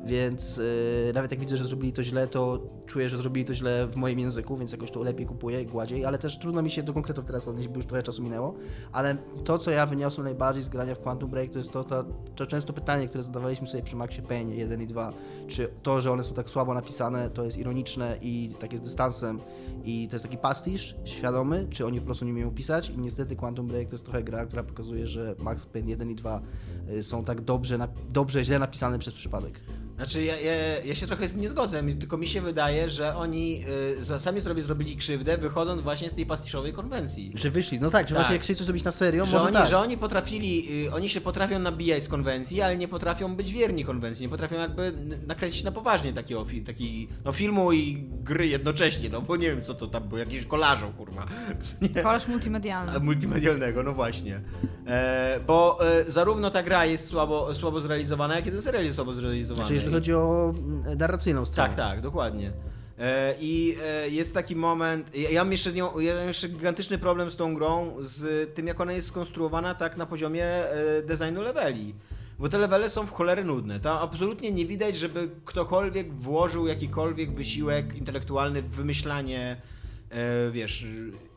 Więc 0.06 0.58
yy, 0.58 1.14
nawet 1.14 1.32
jak 1.32 1.40
widzę, 1.40 1.58
że 1.58 1.64
zrobili 1.64 1.94
to 1.94 2.04
źle, 2.04 2.28
to 2.28 2.60
czuję, 2.86 3.10
że 3.10 3.18
zrobili 3.18 3.46
to 3.46 3.54
źle 3.54 3.88
w 3.88 3.96
moim 3.96 4.20
języku, 4.20 4.58
więc 4.58 4.72
jakoś 4.72 4.92
to 4.92 5.04
lepiej 5.04 5.26
kupuję, 5.26 5.66
gładziej, 5.66 6.06
ale 6.06 6.18
też 6.18 6.40
trudno 6.40 6.62
mi 6.62 6.72
się 6.72 6.84
do 6.84 6.94
konkretów 6.94 7.26
teraz 7.26 7.48
odnieść, 7.48 7.68
bo 7.70 7.78
już 7.78 7.86
trochę 7.86 8.04
czasu 8.04 8.24
minęło. 8.24 8.54
Ale 8.92 9.18
to, 9.44 9.58
co 9.58 9.72
ja 9.72 9.86
wyniosłem 9.86 10.26
najbardziej 10.26 10.64
z 10.64 10.70
grania 10.70 10.96
w 10.96 11.00
Quantum 11.00 11.30
Break, 11.30 11.50
to 11.50 11.58
jest 11.58 11.72
to, 11.72 11.84
to, 11.84 12.06
to 12.36 12.48
często 12.48 12.74
pytanie, 12.74 13.08
które 13.08 13.24
zadawaliśmy 13.24 13.68
sobie 13.68 13.84
przy 13.84 13.96
Maxie 13.96 14.24
Payne 14.24 14.56
1 14.56 14.82
i 14.82 14.88
2, 14.88 15.14
czy 15.48 15.70
to, 15.84 16.02
że 16.02 16.12
one 16.12 16.24
są 16.24 16.34
tak 16.34 16.50
słabo 16.50 16.74
napisane, 16.74 17.30
to 17.30 17.44
jest 17.44 17.58
ironiczne 17.58 18.18
i 18.22 18.50
takie 18.60 18.78
z 18.78 18.82
dystansem 18.82 19.40
i 19.86 20.08
to 20.08 20.16
jest 20.16 20.26
taki 20.26 20.38
pastisz 20.38 20.96
świadomy, 21.06 21.68
czy 21.70 21.86
oni 21.86 22.00
po 22.00 22.06
prostu 22.06 22.26
nie 22.26 22.32
umieją 22.32 22.52
pisać 22.52 22.90
i 22.90 22.98
niestety 22.98 23.36
Quantum 23.36 23.68
Break 23.68 23.88
to 23.88 23.96
jest 23.96 24.06
trochę 24.06 24.24
gra, 24.24 24.46
która 24.46 24.64
pokazuje, 24.64 25.08
że 25.08 25.36
Max 25.40 25.66
Payne 25.66 25.90
1 25.90 26.12
i 26.12 26.16
2 26.16 26.42
y, 26.90 27.04
są 27.04 27.24
tak 27.24 27.42
dobrze, 27.42 27.88
dobrze 28.10 28.44
źle 28.44 28.60
napisane 28.60 29.00
przez 29.00 29.14
przypadek. 29.14 29.60
Znaczy, 29.96 30.24
ja, 30.24 30.40
ja, 30.40 30.52
ja 30.86 30.96
się 30.96 31.08
trochę 31.08 31.28
z 31.28 31.32
tym 31.32 31.42
nie 31.42 31.50
zgodzę, 31.50 31.84
tylko 32.00 32.18
mi 32.18 32.28
się 32.28 32.42
wydaje, 32.42 32.90
że 32.90 33.16
oni 33.16 33.64
y, 34.12 34.20
sami 34.20 34.42
sobie 34.42 34.64
zrobili 34.64 34.98
krzywdę, 34.98 35.38
wychodząc 35.38 35.82
właśnie 35.82 36.10
z 36.10 36.14
tej 36.14 36.26
pastiszowej 36.26 36.74
konwencji. 36.74 37.32
Że 37.36 37.52
wyszli, 37.52 37.80
no 37.80 37.90
tak, 37.90 38.08
że 38.10 38.16
Tak. 38.16 38.22
właśnie 38.24 38.36
jak 38.36 38.44
chcieli 38.44 38.58
coś 38.58 38.66
zrobić 38.66 38.84
na 38.84 38.92
serio, 38.92 39.26
Że 39.26 39.32
może 39.34 39.46
oni, 39.46 39.54
tak. 39.54 39.70
że 39.70 39.80
oni 39.80 39.98
potrafili, 39.98 40.86
y, 40.86 40.94
oni 40.94 41.10
się 41.10 41.22
potrafią 41.22 41.60
nabijać 41.60 42.04
z 42.04 42.08
konwencji, 42.08 42.62
ale 42.62 42.78
nie 42.78 42.88
potrafią 42.88 43.36
być 43.36 43.52
wierni 43.52 43.86
konwencji, 43.86 44.24
nie 44.26 44.30
potrafią 44.30 44.56
jakby 44.56 44.94
nakręcić 45.28 45.64
na 45.64 45.72
poważnie 45.72 46.14
takiego 46.14 46.46
fi, 46.46 46.62
taki, 46.62 47.08
no, 47.26 47.32
filmu 47.32 47.74
i 47.74 48.04
gry 48.24 48.48
jednocześnie, 48.48 49.10
no 49.10 49.22
bo 49.22 49.36
nie 49.36 49.50
wiem 49.50 49.64
co 49.64 49.74
to 49.74 49.88
tam 49.88 50.04
było, 50.04 50.20
jakieś 50.20 50.46
kolażą, 50.46 50.94
kurwa. 50.94 51.26
Nie. 51.96 52.04
Koleż 52.04 52.28
multimedialny. 52.28 53.00
Multimedialnego, 53.00 53.84
no 53.84 53.94
właśnie. 53.94 54.42
E, 54.88 55.40
bo 55.48 55.80
e, 55.88 56.12
zarówno 56.12 56.50
ta 56.50 56.64
gra 56.64 56.86
jest 56.86 57.08
słabo, 57.08 57.56
słabo 57.56 57.82
zrealizowana, 57.82 58.36
jak 58.36 58.48
i 58.48 58.52
ten 58.52 58.62
serial 58.62 58.84
jest 58.84 58.96
słabo 58.96 59.14
zrealizowany. 59.14 59.68
Znaczy, 59.80 59.91
jeżeli 59.92 60.12
I- 60.12 60.14
chodzi 60.14 60.14
o 60.14 60.54
mm, 60.58 60.98
narracyjną 60.98 61.46
stronę. 61.46 61.68
tak, 61.70 61.78
tak, 61.78 62.02
dokładnie. 62.02 62.52
E, 63.00 63.36
I 63.40 63.78
e, 63.84 64.10
jest 64.10 64.34
taki 64.34 64.56
moment. 64.56 65.16
Ja 65.32 65.44
mam 65.44 65.52
jeszcze, 65.52 65.72
ja 66.00 66.16
mam 66.16 66.28
jeszcze 66.28 66.50
gigantyczny 66.50 66.98
problem 66.98 67.32
z 67.32 67.36
tą 67.36 67.56
grą, 67.56 67.94
z 68.02 68.54
tym 68.56 68.68
jak 68.68 68.82
ona 68.82 68.92
jest 68.94 69.08
skonstruowana 69.08 69.76
tak 69.76 69.98
na 69.98 70.06
poziomie 70.06 70.46
e, 70.46 71.02
designu 71.02 71.42
leveli. 71.42 71.96
Bo 72.40 72.50
te 72.50 72.58
levele 72.58 72.90
są 72.90 73.06
w 73.08 73.12
cholery 73.12 73.44
nudne. 73.44 73.80
Tam 73.80 73.98
absolutnie 73.98 74.52
nie 74.52 74.66
widać, 74.66 74.98
żeby 74.98 75.30
ktokolwiek 75.46 76.14
włożył 76.14 76.68
jakikolwiek 76.68 77.32
wysiłek 77.32 77.98
intelektualny 77.98 78.62
w 78.62 78.70
wymyślanie 78.70 79.58
wiesz, 80.52 80.86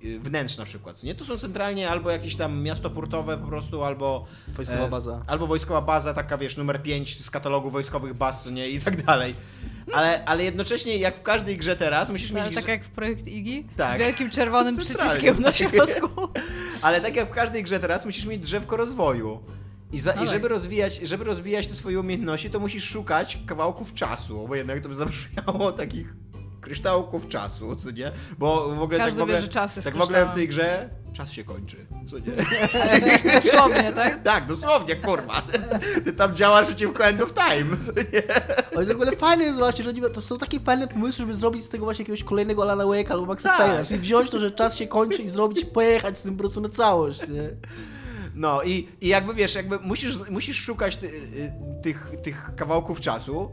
e, 0.04 0.18
wnętrz 0.18 0.56
na 0.56 0.64
przykład, 0.64 1.02
nie? 1.02 1.14
To 1.14 1.24
są 1.24 1.38
centralnie 1.38 1.90
albo 1.90 2.10
jakieś 2.10 2.36
tam 2.36 2.62
miasto 2.62 2.90
portowe 2.90 3.38
po 3.38 3.46
prostu, 3.46 3.84
albo... 3.84 4.26
Wojskowa 4.48 4.88
baza. 4.88 5.22
Albo 5.26 5.46
wojskowa 5.46 5.80
baza, 5.80 6.14
taka 6.14 6.38
wiesz, 6.38 6.56
numer 6.56 6.82
5 6.82 7.24
z 7.24 7.30
katalogu 7.30 7.70
wojskowych 7.70 8.14
baz, 8.14 8.46
nie? 8.46 8.68
I 8.68 8.80
tak 8.80 9.02
dalej. 9.02 9.34
Ale, 9.92 10.24
ale 10.24 10.44
jednocześnie, 10.44 10.96
jak 10.98 11.18
w 11.18 11.22
każdej 11.22 11.56
grze 11.56 11.76
teraz, 11.76 12.10
musisz 12.10 12.32
mieć... 12.32 12.44
Ale 12.44 12.52
tak 12.52 12.64
grze- 12.64 12.68
jak 12.70 12.84
w 12.84 12.90
projekt 12.90 13.26
Iggy, 13.26 13.68
Tak. 13.76 13.96
z 13.96 13.98
wielkim 13.98 14.30
czerwonym 14.30 14.76
przyciskiem 14.76 15.40
na 15.40 15.52
środku. 15.52 16.28
Ale 16.82 17.00
tak 17.00 17.16
jak 17.16 17.28
w 17.28 17.34
każdej 17.34 17.62
grze 17.62 17.80
teraz, 17.80 18.04
musisz 18.04 18.26
mieć 18.26 18.42
drzewko 18.42 18.76
rozwoju. 18.76 19.40
I, 19.92 19.98
za, 19.98 20.12
I 20.12 20.18
tak. 20.18 20.28
żeby, 20.28 20.48
rozwijać, 20.48 21.00
żeby 21.02 21.24
rozwijać 21.24 21.68
te 21.68 21.74
swoje 21.74 22.00
umiejętności, 22.00 22.50
to 22.50 22.60
musisz 22.60 22.84
szukać 22.84 23.38
kawałków 23.46 23.94
czasu, 23.94 24.48
bo 24.48 24.54
jednak 24.54 24.80
to 24.80 24.88
by 24.88 24.94
zabrzmiało 24.94 25.72
takich 25.72 26.14
kryształków 26.64 27.28
czasu, 27.28 27.76
co 27.76 27.90
nie? 27.90 28.10
Bo 28.38 28.68
w 28.68 28.82
ogóle 28.82 28.98
Każdy 28.98 29.12
tak 29.12 29.18
w 29.18 29.22
ogóle, 29.22 29.36
wie, 29.36 29.42
że 29.42 29.48
czas 29.48 29.76
jest 29.76 29.84
tak 29.84 29.96
w 29.96 30.00
ogóle 30.00 30.26
w 30.26 30.30
tej 30.30 30.48
grze 30.48 30.90
czas 31.12 31.32
się 31.32 31.44
kończy, 31.44 31.86
co 32.10 32.18
nie? 32.18 32.32
Dosłownie, 33.40 33.92
tak? 33.92 34.22
tak, 34.32 34.46
dosłownie, 34.46 34.96
kurwa. 34.96 35.42
Ty 36.04 36.12
tam 36.12 36.36
działasz 36.36 36.66
przeciwko 36.66 37.06
end 37.06 37.22
of 37.22 37.34
time, 37.34 37.76
co 37.76 37.92
nie? 37.92 38.22
Ale 38.76 38.86
w 38.86 38.90
ogóle 38.90 39.16
fajne 39.16 39.44
jest 39.44 39.58
właśnie, 39.58 39.84
że 39.84 39.90
oni, 39.90 40.00
to 40.14 40.22
są 40.22 40.38
takie 40.38 40.60
fajne 40.60 40.88
pomysły, 40.88 41.22
żeby 41.22 41.34
zrobić 41.34 41.64
z 41.64 41.68
tego 41.68 41.84
właśnie 41.84 42.02
jakiegoś 42.02 42.24
kolejnego 42.24 42.62
Alana 42.62 42.84
Wake'a 42.84 43.12
albo 43.12 43.26
Maxa 43.26 43.48
Tak. 43.48 43.60
Payne'a, 43.60 43.88
czyli 43.88 44.00
wziąć 44.00 44.30
to, 44.30 44.38
że 44.38 44.50
czas 44.50 44.76
się 44.76 44.86
kończy 44.86 45.22
i 45.22 45.28
zrobić, 45.28 45.64
pojechać 45.64 46.18
z 46.18 46.22
tym 46.22 46.36
po 46.36 46.38
prostu 46.38 46.60
na 46.60 46.68
całość, 46.68 47.28
nie? 47.28 47.48
No 48.34 48.62
i, 48.62 48.88
i 49.00 49.08
jakby 49.08 49.34
wiesz, 49.34 49.54
jakby 49.54 49.78
musisz, 49.78 50.18
musisz 50.30 50.56
szukać 50.56 50.96
ty, 50.96 51.06
y, 51.06 51.52
tych, 51.82 52.12
tych 52.22 52.52
kawałków 52.56 53.00
czasu 53.00 53.50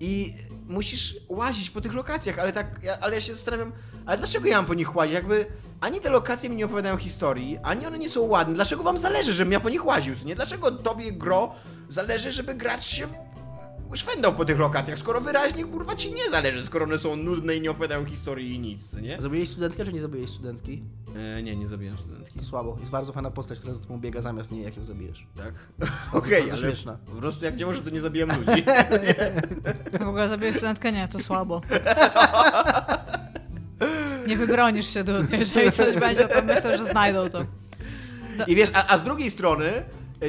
i 0.00 0.34
musisz 0.72 1.16
łazić 1.28 1.70
po 1.70 1.80
tych 1.80 1.94
lokacjach, 1.94 2.38
ale 2.38 2.52
tak, 2.52 2.66
ja, 2.82 2.98
ale 3.00 3.14
ja 3.14 3.20
się 3.20 3.34
zastanawiam, 3.34 3.72
ale 4.06 4.18
dlaczego 4.18 4.46
ja 4.48 4.56
mam 4.56 4.66
po 4.66 4.74
nich 4.74 4.96
łazić? 4.96 5.14
Jakby 5.14 5.46
ani 5.80 6.00
te 6.00 6.10
lokacje 6.10 6.50
mi 6.50 6.56
nie 6.56 6.64
opowiadają 6.64 6.96
historii, 6.96 7.58
ani 7.62 7.86
one 7.86 7.98
nie 7.98 8.08
są 8.08 8.20
ładne. 8.20 8.54
Dlaczego 8.54 8.82
wam 8.82 8.98
zależy, 8.98 9.32
żebym 9.32 9.52
ja 9.52 9.60
po 9.60 9.68
nich 9.70 9.86
łaził? 9.86 10.14
Nie? 10.24 10.34
Dlaczego 10.34 10.70
tobie 10.70 11.12
gro 11.12 11.54
zależy, 11.88 12.32
żeby 12.32 12.54
gracz 12.54 12.84
się 12.84 13.06
szwendał 13.96 14.34
po 14.34 14.44
tych 14.44 14.58
lokacjach, 14.58 14.98
skoro 14.98 15.20
wyraźnie 15.20 15.64
kurwa 15.64 15.96
ci 15.96 16.12
nie 16.12 16.30
zależy, 16.30 16.66
skoro 16.66 16.84
one 16.84 16.98
są 16.98 17.16
nudne 17.16 17.56
i 17.56 17.60
nie 17.60 17.70
opowiadają 17.70 18.04
historii 18.04 18.54
i 18.54 18.58
nic, 18.58 18.88
co 18.88 19.00
nie? 19.00 19.20
Zabiłeś 19.20 19.48
studentkę, 19.48 19.84
czy 19.84 19.92
nie 19.92 20.00
zabiłeś 20.00 20.30
studentki? 20.30 20.82
E, 21.16 21.42
nie, 21.42 21.56
nie 21.56 21.66
zabiłem 21.66 21.96
studentki. 21.98 22.38
To 22.38 22.44
słabo. 22.44 22.76
Jest 22.80 22.92
bardzo 22.92 23.12
fajna 23.12 23.30
postać, 23.30 23.58
która 23.58 23.74
za 23.74 23.82
tobą 23.82 23.98
biega 24.00 24.20
zamiast 24.22 24.52
niej, 24.52 24.64
jak 24.64 24.76
ją 24.76 24.84
zabijesz. 24.84 25.26
Tak? 25.36 25.54
Okej, 26.12 26.50
ale 26.50 26.58
śmieszna. 26.60 26.98
po 27.06 27.12
prostu 27.16 27.44
jak 27.44 27.56
nie 27.58 27.66
może, 27.66 27.82
to 27.82 27.90
nie 27.90 28.00
zabijam 28.00 28.28
ludzi. 28.40 28.64
W 30.00 30.08
ogóle 30.08 30.28
zabiłeś 30.28 30.56
studentkę? 30.56 30.92
Nie, 30.92 31.08
to 31.08 31.18
słabo. 31.18 31.60
Nie 34.26 34.36
wybronisz 34.36 34.94
się, 34.94 35.04
Dud. 35.04 35.30
Jeżeli 35.30 35.72
coś 35.72 35.96
będzie, 35.96 36.28
to 36.28 36.42
myślę, 36.42 36.78
że 36.78 36.84
znajdą 36.84 37.28
to. 37.30 37.44
I 38.46 38.56
wiesz, 38.56 38.70
a, 38.74 38.86
a 38.86 38.98
z 38.98 39.02
drugiej 39.02 39.30
strony, 39.30 39.70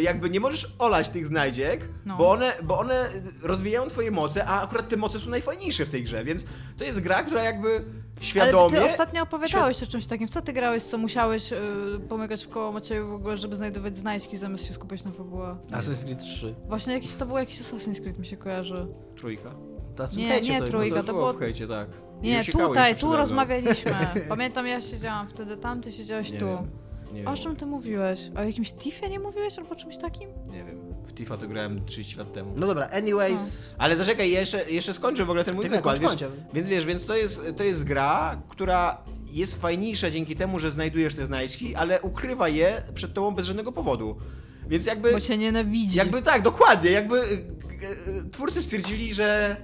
jakby 0.02 0.30
nie 0.30 0.40
możesz 0.40 0.76
olać 0.80 1.10
tych 1.10 1.28
znajdziek, 1.28 1.90
No. 2.06 2.18
bo, 2.18 2.32
one, 2.32 2.54
bo 2.64 2.80
one 2.80 3.10
rozwijają 3.44 3.88
twoje 3.88 4.12
moce, 4.12 4.46
a 4.46 4.62
akurat 4.62 4.90
te 4.90 4.98
moce 4.98 5.20
są 5.20 5.30
najfajniejsze 5.30 5.86
w 5.86 5.90
tej 5.90 6.04
grze, 6.04 6.24
więc 6.24 6.46
to 6.78 6.84
jest 6.84 7.00
gra, 7.00 7.24
która 7.24 7.44
jakby 7.44 7.84
świadomie... 8.22 8.78
Ale 8.78 8.88
ty 8.88 8.94
ostatnio 8.94 9.24
opowiadałeś 9.24 9.84
o 9.84 9.88
czymś 9.88 10.08
takim. 10.08 10.28
W 10.28 10.32
co 10.32 10.42
ty 10.42 10.54
grałeś, 10.54 10.84
co 10.84 10.98
musiałeś 10.98 11.52
y, 11.54 11.58
pomykać 12.10 12.46
w 12.46 12.50
koło 12.50 12.72
Macieju 12.72 13.08
w 13.08 13.14
ogóle, 13.14 13.38
żeby 13.38 13.56
znajdować 13.56 13.98
znajdźki, 13.98 14.38
zamiast 14.38 14.68
się 14.68 14.74
skupiać 14.74 15.04
na 15.04 15.12
fabułę? 15.12 15.58
Assassin's 15.72 16.06
Creed 16.06 16.20
3. 16.20 16.56
Właśnie 16.68 16.94
jakiś, 16.94 17.16
to 17.16 17.26
był 17.26 17.38
jakiś 17.38 17.60
Assassin's 17.62 18.02
Creed, 18.02 18.20
mi 18.20 18.26
się 18.26 18.38
kojarzy. 18.38 18.88
Trójka. 19.18 19.50
Ta, 19.96 20.08
w 20.08 20.18
Nie, 20.18 20.28
hejcie 20.30 20.52
nie, 20.52 20.60
to 20.60 20.68
trójka. 20.68 20.98
To 20.98 21.04
było 21.04 21.20
było- 21.20 21.34
w 21.34 21.40
hejcie, 21.40 21.68
tak. 21.68 21.88
Nie, 22.22 22.44
tutaj, 22.46 22.96
tu 22.96 23.16
rozmawialiśmy. 23.16 23.96
Pamiętam, 24.30 24.68
ja 24.68 24.82
siedziałam 24.82 25.28
wtedy 25.28 25.58
tam, 25.58 25.82
ty 25.82 25.92
siedziałeś 25.92 26.32
Nie 26.32 26.40
tu. 26.40 26.46
wiem, 26.46 26.70
Nie 27.14 27.26
o 27.26 27.34
wiem, 27.34 27.44
czym 27.44 27.56
ty 27.56 27.66
mówiłeś? 27.66 28.20
O 28.38 28.44
jakimś 28.44 28.74
Tiffie 28.74 29.10
nie 29.10 29.20
mówiłeś 29.20 29.58
albo 29.58 29.76
czymś 29.76 29.98
takim? 29.98 30.30
nie 30.48 30.64
wiem. 30.64 30.94
W 31.08 31.14
Tifa 31.14 31.38
to 31.38 31.48
grałem 31.48 31.86
30 31.86 32.18
lat 32.18 32.34
temu. 32.34 32.54
No 32.56 32.68
dobra, 32.68 32.90
anyways... 32.90 33.76
Ale 33.78 33.96
zaczekaj, 33.96 34.32
jeszcze, 34.32 34.72
jeszcze 34.72 34.94
skończę 34.94 35.26
w 35.26 35.30
ogóle 35.30 35.44
ten 35.44 35.56
mój 35.56 35.64
Tak, 35.66 35.74
wykład. 35.74 36.00
kończ, 36.00 36.22
Wiesz, 36.22 36.30
więc 36.54 36.68
wiesz, 36.68 36.86
więc 36.86 37.06
to 37.06 37.16
jest, 37.16 37.42
to 37.58 37.64
jest 37.64 37.84
gra, 37.84 38.42
która 38.50 39.04
jest 39.32 39.62
fajniejsza 39.62 40.12
dzięki 40.12 40.36
temu, 40.36 40.60
że 40.60 40.72
znajdujesz 40.72 41.16
te 41.16 41.26
znajdźki, 41.26 41.76
ale 41.76 42.02
ukrywa 42.02 42.50
je 42.50 42.82
przed 42.94 43.14
tobą 43.14 43.32
bez 43.32 43.46
żadnego 43.46 43.72
powodu. 43.72 44.16
Więc 44.68 44.86
jakby... 44.86 45.12
Bo 45.12 45.20
cię 45.22 45.38
nienawidzi. 45.38 45.98
Jakby 45.98 46.22
tak, 46.22 46.42
dokładnie. 46.42 46.92
Jakby 46.92 47.18
y, 47.22 47.32
y, 47.32 48.30
twórcy 48.32 48.64
stwierdzili, 48.64 49.14
że 49.14 49.58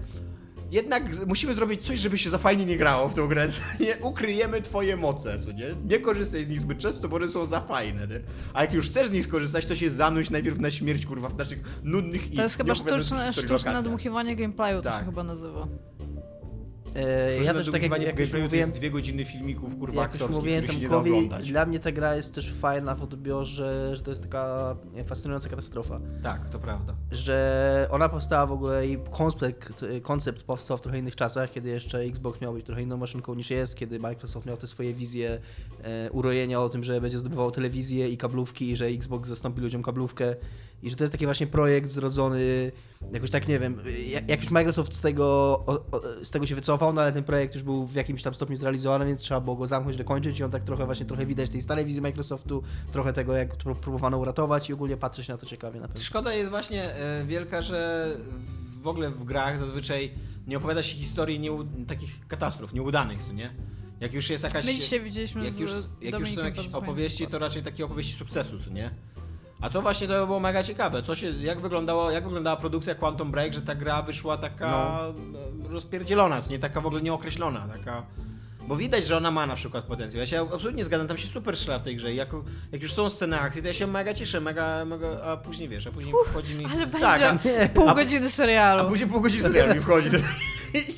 jednak 0.71 1.25
musimy 1.27 1.53
zrobić 1.53 1.85
coś, 1.85 1.99
żeby 1.99 2.17
się 2.17 2.29
za 2.29 2.37
fajnie 2.37 2.65
nie 2.65 2.77
grało 2.77 3.09
w 3.09 3.13
tą 3.13 3.27
grę. 3.27 3.47
Nie 3.79 3.97
ukryjemy 3.97 4.61
twoje 4.61 4.97
moce, 4.97 5.39
co 5.39 5.51
nie? 5.51 5.65
Nie 5.85 5.99
korzystaj 5.99 6.45
z 6.45 6.47
nich 6.47 6.61
zbyt 6.61 6.79
często, 6.79 7.09
bo 7.09 7.15
one 7.15 7.27
są 7.27 7.45
za 7.45 7.61
fajne. 7.61 8.07
Nie? 8.07 8.19
A 8.53 8.61
jak 8.61 8.73
już 8.73 8.89
chcesz 8.89 9.07
z 9.07 9.11
nich 9.11 9.25
skorzystać, 9.25 9.65
to 9.65 9.75
się 9.75 9.91
zanuć 9.91 10.29
najpierw 10.29 10.59
na 10.59 10.71
śmierć, 10.71 11.05
kurwa, 11.05 11.29
w 11.29 11.37
naszych 11.37 11.81
nudnych 11.83 12.33
i 12.33 12.35
To 12.35 12.41
jest 12.43 12.57
chyba 12.57 12.75
sztuczne, 12.75 13.33
sztuczne 13.33 13.73
nadmuchiwanie 13.73 14.35
gameplayu, 14.35 14.77
to 14.77 14.83
Tak. 14.83 14.99
się 14.99 15.05
chyba 15.05 15.23
nazywa. 15.23 15.67
E, 16.95 17.43
ja 17.43 17.53
też 17.53 17.71
tak 17.71 17.83
jak, 17.83 18.01
jak 18.01 18.19
już 18.19 18.33
mówiłem, 18.33 18.71
dwie 18.71 18.91
godziny 18.91 19.25
filmików, 19.25 19.75
kurwa, 19.75 20.01
jak 20.01 20.19
już 20.19 20.29
mówiłem 20.29 20.63
Tomkowi, 20.63 21.29
dla 21.43 21.65
mnie 21.65 21.79
ta 21.79 21.91
gra 21.91 22.15
jest 22.15 22.33
też 22.33 22.53
fajna 22.53 22.95
w 22.95 23.03
odbiorze, 23.03 23.95
że 23.95 24.03
to 24.03 24.11
jest 24.11 24.23
taka 24.23 24.75
fascynująca 25.07 25.49
katastrofa. 25.49 25.99
Tak, 26.23 26.49
to 26.49 26.59
prawda. 26.59 26.95
że 27.11 27.87
ona 27.91 28.09
powstała 28.09 28.45
w 28.45 28.51
ogóle 28.51 28.87
i 28.87 28.97
koncept, 29.11 29.85
koncept 30.01 30.43
powstał 30.43 30.77
w 30.77 30.81
trochę 30.81 30.99
innych 30.99 31.15
czasach, 31.15 31.51
kiedy 31.51 31.69
jeszcze 31.69 31.99
Xbox 31.99 32.41
miał 32.41 32.53
być 32.53 32.65
trochę 32.65 32.81
inną 32.81 32.97
maszynką 32.97 33.33
niż 33.33 33.49
jest, 33.49 33.75
kiedy 33.75 33.99
Microsoft 33.99 34.45
miał 34.45 34.57
te 34.57 34.67
swoje 34.67 34.93
wizje 34.93 35.39
e, 35.83 36.11
urojenia 36.11 36.61
o 36.61 36.69
tym, 36.69 36.83
że 36.83 37.01
będzie 37.01 37.17
zdobywał 37.17 37.51
telewizję 37.51 38.09
i 38.09 38.17
kablówki 38.17 38.69
i 38.69 38.75
że 38.75 38.85
Xbox 38.85 39.29
zastąpi 39.29 39.61
ludziom 39.61 39.83
kablówkę 39.83 40.35
i 40.83 40.89
że 40.89 40.95
to 40.95 41.03
jest 41.03 41.11
taki 41.11 41.25
właśnie 41.25 41.47
projekt 41.47 41.89
zrodzony 41.89 42.71
jakoś 43.11 43.29
tak, 43.29 43.47
nie 43.47 43.59
wiem, 43.59 43.77
jak, 44.07 44.29
jak 44.29 44.41
już 44.41 44.51
Microsoft 44.51 44.95
z 44.95 45.01
tego, 45.01 45.25
o, 45.67 45.85
o, 45.91 46.01
z 46.23 46.31
tego 46.31 46.45
się 46.45 46.55
wycofał, 46.55 46.78
no 46.81 47.01
ale 47.01 47.11
ten 47.11 47.23
projekt 47.23 47.55
już 47.55 47.63
był 47.63 47.87
w 47.87 47.93
jakimś 47.93 48.23
tam 48.23 48.33
stopniu 48.33 48.57
zrealizowany, 48.57 49.05
więc 49.05 49.21
trzeba 49.21 49.41
było 49.41 49.55
go 49.55 49.67
zamknąć, 49.67 49.97
dokończyć 49.97 50.39
i 50.39 50.43
on 50.43 50.51
tak 50.51 50.63
trochę 50.63 50.85
właśnie 50.85 51.05
trochę 51.05 51.25
widać 51.25 51.49
tej 51.49 51.61
starej 51.61 51.85
wizji 51.85 52.01
Microsoftu, 52.01 52.63
trochę 52.91 53.13
tego 53.13 53.33
jak 53.33 53.55
próbowano 53.55 54.17
uratować 54.17 54.69
i 54.69 54.73
ogólnie 54.73 54.97
patrzeć 54.97 55.27
na 55.27 55.37
to 55.37 55.45
ciekawie 55.45 55.79
na 55.79 55.87
pewno. 55.87 56.03
Szkoda 56.03 56.33
jest 56.33 56.49
właśnie 56.49 56.95
e, 56.95 57.25
wielka, 57.25 57.61
że 57.61 58.07
w 58.81 58.87
ogóle 58.87 59.09
w 59.11 59.23
grach 59.23 59.57
zazwyczaj 59.57 60.11
nie 60.47 60.57
opowiada 60.57 60.83
się 60.83 60.95
historii 60.95 61.39
nieu- 61.39 61.85
takich 61.87 62.27
katastrof, 62.27 62.73
nieudanych, 62.73 63.23
co 63.23 63.33
nie? 63.33 63.53
Jak 63.99 64.13
już 64.13 64.29
jest 64.29 64.43
jakaś... 64.43 64.65
My 64.65 64.73
dzisiaj 64.73 65.01
widzieliśmy 65.01 65.45
jak 65.45 65.53
z 65.53 65.57
już, 65.59 65.71
jak 66.01 66.19
już 66.19 66.35
są 66.35 66.43
jakieś 66.43 66.67
opowieści, 66.67 67.27
to 67.27 67.39
raczej 67.39 67.63
takie 67.63 67.85
opowieści 67.85 68.13
sukcesu, 68.13 68.59
co 68.65 68.69
nie? 68.69 68.91
A 69.61 69.69
to 69.69 69.81
właśnie 69.81 70.07
to 70.07 70.25
było 70.25 70.39
mega 70.39 70.63
ciekawe. 70.63 71.03
Co 71.03 71.15
się, 71.15 71.31
jak, 71.31 71.59
wyglądało, 71.59 72.11
jak 72.11 72.23
wyglądała 72.23 72.55
produkcja 72.57 72.95
Quantum 72.95 73.31
Break, 73.31 73.53
że 73.53 73.61
ta 73.61 73.75
gra 73.75 74.01
wyszła 74.01 74.37
taka 74.37 74.99
no. 75.33 75.69
rozpierdzielona, 75.69 76.41
co 76.41 76.51
nie 76.51 76.59
taka 76.59 76.81
w 76.81 76.85
ogóle 76.85 77.01
nieokreślona, 77.01 77.67
taka... 77.77 78.03
Bo 78.67 78.75
widać, 78.75 79.05
że 79.05 79.17
ona 79.17 79.31
ma 79.31 79.45
na 79.45 79.55
przykład 79.55 79.85
potencjał. 79.85 80.19
Ja 80.19 80.27
się 80.27 80.41
absolutnie 80.53 80.85
zgadzam, 80.85 81.07
tam 81.07 81.17
się 81.17 81.27
super 81.27 81.57
strzela 81.57 81.79
w 81.79 81.81
tej 81.81 81.95
grze. 81.95 82.13
Jak, 82.13 82.29
jak 82.71 82.81
już 82.81 82.93
są 82.93 83.09
sceny 83.09 83.39
akcji, 83.39 83.61
to 83.61 83.67
ja 83.67 83.73
się 83.73 83.87
mega 83.87 84.13
cieszę, 84.13 84.41
mega, 84.41 84.85
mega, 84.85 85.07
a 85.23 85.37
później 85.37 85.69
wiesz, 85.69 85.87
a 85.87 85.91
później 85.91 86.13
wchodzi 86.27 86.55
mi... 86.55 86.65
Ale 86.65 86.87
tak, 86.87 87.41
będzie 87.41 87.63
a, 87.63 87.69
pół 87.69 87.89
a- 87.89 87.93
godziny 87.93 88.27
a 88.27 88.29
serialu. 88.29 88.89
później 88.89 89.09
pół 89.09 89.21
godziny 89.21 89.43
serial 89.43 89.75
mi 89.75 89.81
wchodzi. 89.81 90.09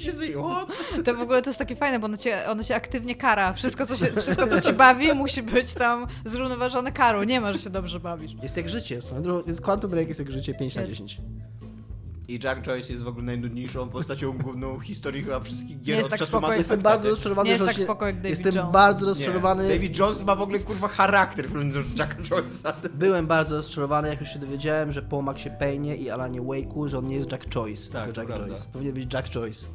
To 1.06 1.16
w 1.16 1.22
ogóle 1.22 1.42
to 1.42 1.50
jest 1.50 1.60
takie 1.60 1.76
fajne, 1.76 2.00
bo 2.00 2.06
ona 2.06 2.18
cię, 2.18 2.48
ona 2.48 2.64
cię 2.64 2.76
aktywnie 2.76 3.16
kara. 3.16 3.54
Wszystko 3.54 3.86
co, 3.86 3.96
się, 3.96 4.22
wszystko, 4.22 4.48
co 4.48 4.62
ci 4.62 4.74
bawi, 4.74 5.14
musi 5.14 5.44
być 5.44 5.74
tam 5.74 6.08
zrównoważone 6.26 6.92
karą. 6.92 7.24
Nie 7.24 7.42
ma, 7.42 7.54
że 7.54 7.60
się 7.60 7.70
dobrze 7.70 8.00
bawisz. 8.00 8.32
Jest 8.44 8.58
jak 8.58 8.70
życie, 8.70 9.00
więc 9.48 9.62
Quantum 9.62 9.92
Break 9.92 10.08
jest 10.08 10.20
jak 10.20 10.32
życie 10.32 10.54
5 10.54 10.76
na 10.76 10.82
Jest. 10.82 10.94
10. 10.94 11.18
I 12.32 12.40
Jack 12.44 12.62
Joyce 12.62 12.92
jest 12.92 13.04
w 13.04 13.08
ogóle 13.08 13.26
najnudniejszą 13.26 13.90
postacią 13.90 14.38
główną 14.38 14.80
historii 14.80 15.24
chyba 15.24 15.40
wszystkich 15.40 15.80
gier 15.80 15.88
Nie 15.88 15.94
jest 15.94 16.06
od 16.06 16.10
tak 16.12 16.20
czasu 16.20 16.30
spoko, 16.32 16.54
Jestem 16.54 16.82
bardzo 16.82 17.04
nie? 17.04 17.10
rozczarowany, 17.10 17.46
Nie 17.46 17.52
jest 17.52 17.60
że 17.62 17.68
tak 17.68 17.76
się... 17.78 17.82
spoko 17.84 18.06
jak 18.06 18.16
David 18.16 18.30
Jestem 18.30 18.56
Jones. 18.56 18.72
bardzo 18.72 19.06
Nie. 19.06 19.10
rozczarowany. 19.10 19.68
David 19.70 19.98
Jones 20.00 20.24
ma 20.24 20.36
w 20.36 20.42
ogóle 20.42 20.60
kurwa 20.60 20.88
charakter 20.88 21.46
w 21.46 21.52
porównaniu 21.52 21.84
do 21.84 21.90
Jacka 22.04 22.22
Joyce'a. 22.24 22.74
Byłem 22.94 23.28
bardzo 23.28 23.56
rozczarowany, 23.56 24.08
jak 24.10 24.20
już 24.22 24.30
się 24.30 24.40
dowiedziałem, 24.40 24.92
że 24.92 25.02
po 25.02 25.22
Maxie 25.22 25.52
Payne 25.52 25.96
i 25.96 26.10
Alanie 26.10 26.42
Wake'u, 26.42 26.88
że 26.88 26.98
on 26.98 27.08
nie 27.08 27.16
jest 27.16 27.32
Jack 27.32 27.54
Choice, 27.54 27.92
Tak, 27.92 28.06
tylko 28.06 28.22
Jack 28.22 28.28
prawda. 28.28 28.48
Joyce. 28.48 28.68
Powinien 28.74 28.94
być 28.94 29.14
Jack 29.14 29.34
Choice. 29.34 29.68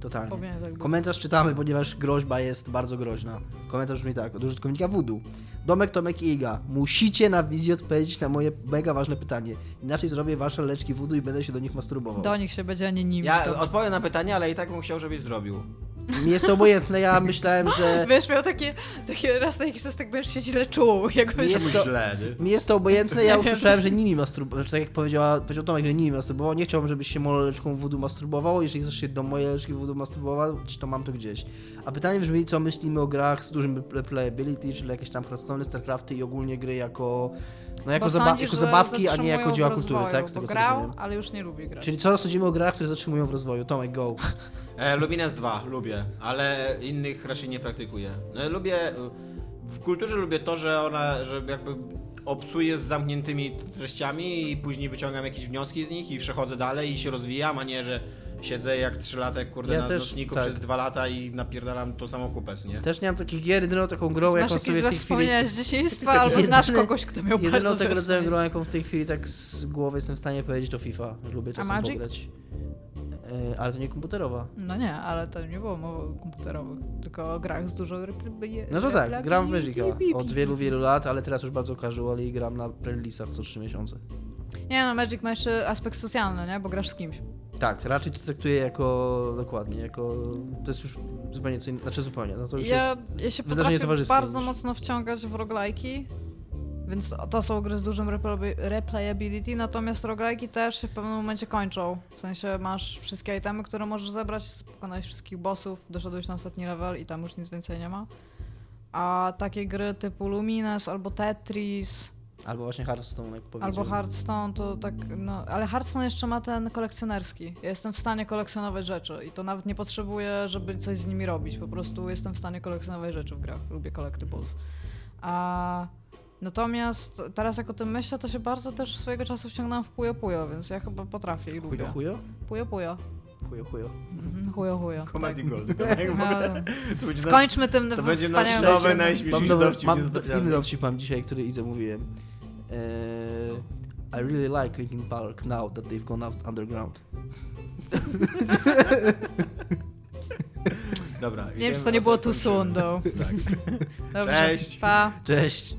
Totalnie. 0.00 0.30
Tak. 0.64 0.78
Komentarz 0.78 1.18
czytamy, 1.20 1.54
ponieważ 1.54 1.96
groźba 1.96 2.40
jest 2.40 2.70
bardzo 2.70 2.96
groźna. 2.96 3.40
Komentarz 3.68 3.98
brzmi 4.00 4.14
tak, 4.14 4.34
od 4.36 4.44
użytkownika 4.44 4.88
Voodoo. 4.88 5.20
Domek, 5.66 5.90
Tomek 5.90 6.22
i 6.22 6.32
Iga, 6.32 6.60
musicie 6.68 7.30
na 7.30 7.42
wizji 7.42 7.72
odpowiedzieć 7.72 8.20
na 8.20 8.28
moje 8.28 8.52
mega 8.66 8.94
ważne 8.94 9.16
pytanie. 9.16 9.54
Inaczej 9.82 10.08
zrobię 10.08 10.36
wasze 10.36 10.62
leczki 10.62 10.94
Voodoo 10.94 11.16
i 11.16 11.22
będę 11.22 11.44
się 11.44 11.52
do 11.52 11.58
nich 11.58 11.74
masturbował. 11.74 12.22
Do 12.22 12.36
nich 12.36 12.52
się 12.52 12.64
będzie, 12.64 12.88
a 12.88 12.90
nie 12.90 13.04
nimi. 13.04 13.26
Ja 13.26 13.40
To- 13.40 13.60
odpowiem 13.60 13.90
na 13.90 14.00
pytanie, 14.00 14.36
ale 14.36 14.50
i 14.50 14.54
tak 14.54 14.70
bym 14.70 14.80
chciał, 14.80 15.00
żebyś 15.00 15.20
zrobił. 15.20 15.62
Mi 16.24 16.30
jest 16.30 16.46
to 16.46 16.52
obojętne, 16.52 17.00
ja 17.00 17.20
myślałem, 17.20 17.68
że... 17.78 18.04
Wiesz, 18.10 18.28
miał 18.28 18.42
takie, 18.42 18.74
takie 19.06 19.38
raz 19.38 19.58
na 19.58 19.64
jakiś 19.64 19.82
czas 19.82 19.96
tak 19.96 20.10
będziesz 20.10 20.34
się 20.34 20.40
źle 20.40 20.66
czuł, 20.66 21.08
jakbyś... 21.14 21.52
Jest 21.52 21.66
Czemu 21.66 21.78
to- 21.78 21.90
źle? 21.90 22.16
Mi 22.38 22.50
jest 22.50 22.68
to 22.68 22.74
obojętne, 22.74 23.24
ja 23.24 23.38
usłyszałem, 23.38 23.80
że 23.80 23.90
nimi 23.90 24.16
masturbował, 24.16 24.64
tak 24.64 24.80
jak 24.80 24.90
powiedziała, 24.90 25.40
powiedział 25.40 25.64
Tomek, 25.64 25.86
że 25.86 25.94
nimi 25.94 26.12
masturbował, 26.12 26.54
nie 26.54 26.64
chciałbym, 26.64 26.88
żebyś 26.88 27.08
się 27.08 27.20
moją 27.20 27.44
leczką 27.44 27.76
voodoo 27.76 27.98
masturbował, 28.00 28.62
jeżeli 28.62 28.82
chcesz 28.82 29.00
się 29.00 29.08
do 29.08 29.22
mojej 29.22 29.48
leczki 29.48 29.72
voodoo 29.72 29.94
masturbować, 29.94 30.78
to 30.78 30.86
mam 30.86 31.04
to 31.04 31.12
gdzieś. 31.12 31.46
A 31.84 31.92
pytanie 31.92 32.20
brzmi, 32.20 32.44
co 32.44 32.60
myślimy 32.60 33.00
o 33.00 33.06
grach 33.06 33.44
z 33.44 33.50
dużym 33.50 33.82
playability, 34.08 34.72
czyli 34.72 34.88
jakieś 34.88 35.10
tam 35.10 35.24
Hearthstone, 35.24 35.64
Starcrafty 35.64 36.14
i 36.14 36.22
ogólnie 36.22 36.58
gry 36.58 36.74
jako, 36.74 37.30
no 37.86 37.92
jako, 37.92 38.10
zaba 38.10 38.28
sądzisz, 38.28 38.52
jako 38.52 38.56
zabawki, 38.56 39.08
a 39.08 39.16
nie 39.16 39.28
jako 39.28 39.52
dzieła 39.52 39.70
kultury, 39.70 40.04
tak? 40.10 40.30
Z 40.30 40.32
tego 40.32 40.46
co 40.46 40.52
grał, 40.52 40.76
rozumiem. 40.76 40.98
ale 40.98 41.14
już 41.14 41.32
nie 41.32 41.42
lubi 41.42 41.68
grać. 41.68 41.84
Czyli 41.84 41.96
co 41.96 42.10
rozsądzimy 42.10 42.46
o 42.46 42.52
grach, 42.52 42.74
które 42.74 42.88
zatrzymują 42.88 43.26
w 43.26 43.30
rozwoju? 43.30 43.64
Tomek, 43.64 43.92
go. 43.92 44.16
E, 44.76 44.96
Lubines 44.96 45.34
2, 45.34 45.64
lubię, 45.66 46.04
ale 46.20 46.76
innych 46.80 47.24
raczej 47.24 47.48
nie 47.48 47.60
praktykuję. 47.60 48.10
No, 48.34 48.48
lubię, 48.48 48.78
w 49.64 49.80
kulturze 49.80 50.16
lubię 50.16 50.38
to, 50.38 50.56
że 50.56 50.82
ona, 50.82 51.24
że 51.24 51.42
jakby 51.48 51.74
obcuję 52.24 52.78
z 52.78 52.82
zamkniętymi 52.82 53.56
treściami 53.74 54.50
i 54.50 54.56
później 54.56 54.88
wyciągam 54.88 55.24
jakieś 55.24 55.48
wnioski 55.48 55.84
z 55.84 55.90
nich 55.90 56.10
i 56.10 56.18
przechodzę 56.18 56.56
dalej 56.56 56.92
i 56.92 56.98
się 56.98 57.10
rozwijam, 57.10 57.58
a 57.58 57.64
nie, 57.64 57.84
że 57.84 58.00
siedzę 58.44 58.76
jak 58.76 58.96
trzylatek, 58.96 59.50
kurde, 59.50 59.74
Ja 59.74 59.80
na 59.80 59.88
też, 59.88 60.02
nocniku 60.02 60.34
tak. 60.34 60.44
przez 60.44 60.56
dwa 60.56 60.76
lata 60.76 61.08
i 61.08 61.30
napierdalam 61.30 61.92
tą 61.92 62.08
samą 62.08 62.28
kupę, 62.28 62.54
nie? 62.68 62.80
Też 62.80 63.00
nie 63.00 63.08
mam 63.08 63.16
takich 63.16 63.42
gier, 63.42 63.62
jedyną 63.62 63.88
taką 63.88 64.08
grą, 64.08 64.36
jaką 64.36 64.58
sobie 64.58 64.82
w 64.82 64.88
tej 64.88 64.98
chwili... 64.98 65.28
z 65.46 65.56
dzieciństwa, 65.56 66.10
albo 66.10 66.42
znasz 66.42 66.72
kogoś, 66.72 67.06
kto 67.06 67.22
miał 67.22 67.38
Jedyną 67.38 67.62
bardzo 67.62 67.84
tego 67.84 67.94
rodzaju 67.94 68.24
grą, 68.24 68.42
jaką 68.42 68.64
w 68.64 68.68
tej 68.68 68.82
chwili 68.82 69.06
tak 69.06 69.28
z 69.28 69.64
głowy 69.64 69.98
jestem 69.98 70.16
w 70.16 70.18
stanie 70.18 70.42
powiedzieć, 70.42 70.70
to 70.70 70.78
FIFA. 70.78 71.14
Lubię 71.32 71.52
czasem 71.54 71.68
Magic? 71.76 71.92
pograć. 71.92 72.28
E, 73.52 73.60
ale 73.60 73.72
to 73.72 73.78
nie 73.78 73.88
komputerowa. 73.88 74.46
No 74.58 74.76
nie, 74.76 74.94
ale 74.94 75.28
to 75.28 75.46
nie 75.46 75.60
było 75.60 75.76
mowy 75.76 76.18
komputerowych, 76.18 76.78
tylko 77.02 77.34
o 77.34 77.40
grach 77.40 77.68
z 77.68 77.74
dużo 77.74 77.96
repli- 77.96 78.66
No 78.70 78.80
to 78.80 78.90
tak, 78.90 79.22
gram 79.22 79.46
w 79.46 79.50
Magica 79.50 79.82
od 80.14 80.32
wielu, 80.32 80.56
wielu 80.56 80.78
lat, 80.78 81.06
ale 81.06 81.22
teraz 81.22 81.42
już 81.42 81.50
bardzo 81.50 81.76
casual 81.76 82.18
i 82.18 82.32
gram 82.32 82.56
na 82.56 82.68
release'ach 82.68 83.30
co 83.30 83.42
3 83.42 83.60
miesiące. 83.60 83.96
Nie 84.70 84.84
no, 84.84 84.94
Magic 84.94 85.22
ma 85.22 85.30
jeszcze 85.30 85.68
aspekt 85.68 85.96
socjalny, 85.96 86.46
nie? 86.46 86.60
Bo 86.60 86.68
grasz 86.68 86.88
z 86.88 86.94
kimś. 86.94 87.20
Tak, 87.58 87.84
raczej 87.84 88.12
to 88.12 88.18
traktuję 88.18 88.54
jako, 88.54 89.32
dokładnie, 89.36 89.80
jako, 89.80 90.14
to 90.64 90.70
jest 90.70 90.82
już 90.84 90.98
zupełnie 91.32 91.58
co 91.58 91.70
innego, 91.70 91.84
znaczy 91.84 92.02
zupełnie, 92.02 92.36
no 92.36 92.48
to 92.48 92.56
już 92.58 92.68
Ja, 92.68 92.88
jest, 92.90 93.20
ja 93.20 93.30
się 93.30 93.42
wydarzenie 93.42 93.78
towarzyskie 93.78 94.14
bardzo 94.14 94.38
już. 94.38 94.46
mocno 94.46 94.74
wciągać 94.74 95.26
w 95.26 95.32
roguelike'i, 95.32 96.04
więc 96.88 97.14
to 97.30 97.42
są 97.42 97.60
gry 97.60 97.76
z 97.76 97.82
dużym 97.82 98.08
replay- 98.08 98.54
replayability, 98.58 99.56
natomiast 99.56 100.04
roguelike'i 100.04 100.48
też 100.48 100.80
się 100.80 100.88
w 100.88 100.90
pewnym 100.90 101.12
momencie 101.12 101.46
kończą. 101.46 101.98
W 102.16 102.20
sensie 102.20 102.58
masz 102.60 102.98
wszystkie 102.98 103.36
itemy, 103.36 103.62
które 103.62 103.86
możesz 103.86 104.10
zebrać, 104.10 104.44
pokonałeś 104.66 105.04
wszystkich 105.06 105.38
bossów, 105.38 105.84
doszedłeś 105.90 106.28
na 106.28 106.34
ostatni 106.34 106.66
level 106.66 107.00
i 107.00 107.06
tam 107.06 107.22
już 107.22 107.36
nic 107.36 107.48
więcej 107.48 107.78
nie 107.78 107.88
ma. 107.88 108.06
A 108.92 109.32
takie 109.38 109.66
gry 109.66 109.94
typu 109.94 110.28
Lumines 110.28 110.88
albo 110.88 111.10
Tetris, 111.10 112.10
albo 112.44 112.64
właśnie 112.64 112.84
Hearthstone, 112.84 113.34
jak 113.34 113.42
powiedziałem. 113.42 113.78
Albo 113.78 113.90
Hearthstone, 113.90 114.52
to 114.54 114.76
tak, 114.76 114.94
no, 115.16 115.44
ale 115.46 115.66
Hearthstone 115.66 116.04
jeszcze 116.04 116.26
ma 116.26 116.40
ten 116.40 116.70
kolekcjonerski. 116.70 117.54
Ja 117.62 117.68
jestem 117.68 117.92
w 117.92 117.98
stanie 117.98 118.26
kolekcjonować 118.26 118.86
rzeczy 118.86 119.24
i 119.28 119.30
to 119.30 119.42
nawet 119.42 119.66
nie 119.66 119.74
potrzebuję, 119.74 120.48
żeby 120.48 120.78
coś 120.78 120.98
z 120.98 121.06
nimi 121.06 121.26
robić. 121.26 121.58
Po 121.58 121.68
prostu 121.68 122.10
jestem 122.10 122.34
w 122.34 122.38
stanie 122.38 122.60
kolekcjonować 122.60 123.14
rzeczy 123.14 123.34
w 123.34 123.40
grach. 123.40 123.60
Lubię 123.70 123.90
collectibles. 123.90 124.54
A 125.22 125.86
natomiast 126.42 127.22
teraz 127.34 127.56
jak 127.56 127.70
o 127.70 127.74
tym 127.74 127.90
myślę, 127.90 128.18
to 128.18 128.28
się 128.28 128.38
bardzo 128.38 128.72
też 128.72 128.96
swojego 128.96 129.24
czasu 129.24 129.50
wciągnąłem 129.50 129.84
w 129.84 129.88
Puyo 129.88 130.14
Puyo, 130.14 130.48
więc 130.48 130.70
ja 130.70 130.80
chyba 130.80 131.06
potrafię 131.06 131.50
i 131.50 131.60
lubię. 131.60 131.78
Chujo, 131.78 131.92
chujo? 131.92 132.18
Puyo 132.48 132.66
Puyo. 132.66 132.96
Chujo, 133.50 133.64
chujo. 133.64 133.90
Mhm, 134.12 134.52
Chujo 134.52 134.78
Chujo. 134.78 135.04
Comedy 135.12 135.42
Tak. 135.42 135.50
Gold. 135.50 135.66
W 135.66 135.78
No, 136.18 136.96
to 137.00 137.06
będzie 137.06 137.22
nasz, 137.22 137.32
Skończmy 137.32 137.68
tym 137.68 137.90
to 137.90 138.02
będzie 138.02 138.28
nasz 138.28 138.62
nowy, 138.62 138.94
najśmieszniejszy 138.94 139.48
dowcip 139.48 139.86
mam 139.86 139.98
inny 140.40 140.50
dowcip 140.50 140.82
mam 140.82 140.98
dzisiaj, 140.98 141.22
który 141.22 141.44
Idze 141.44 141.62
mówiłem. 141.62 142.00
Eee, 142.70 143.56
I 144.12 144.22
really 144.22 144.48
like 144.64 144.78
Linkin 144.78 145.02
Park 145.08 145.44
now 145.44 145.70
that 145.74 145.84
they've 145.88 146.04
gone 146.04 146.26
out 146.26 146.34
underground. 146.48 147.00
Dobra. 151.20 151.44
Nie 151.44 151.52
wiem, 151.60 151.74
czy 151.74 151.80
to 151.80 151.90
nie 151.90 152.00
było 152.00 152.14
kończymy. 152.14 152.34
soon, 152.34 152.72
though. 152.74 153.04
Tak. 153.04 153.34
Dobrze, 154.12 154.46
Cześć. 154.46 154.76
Pa. 154.76 155.12
Cześć! 155.24 155.76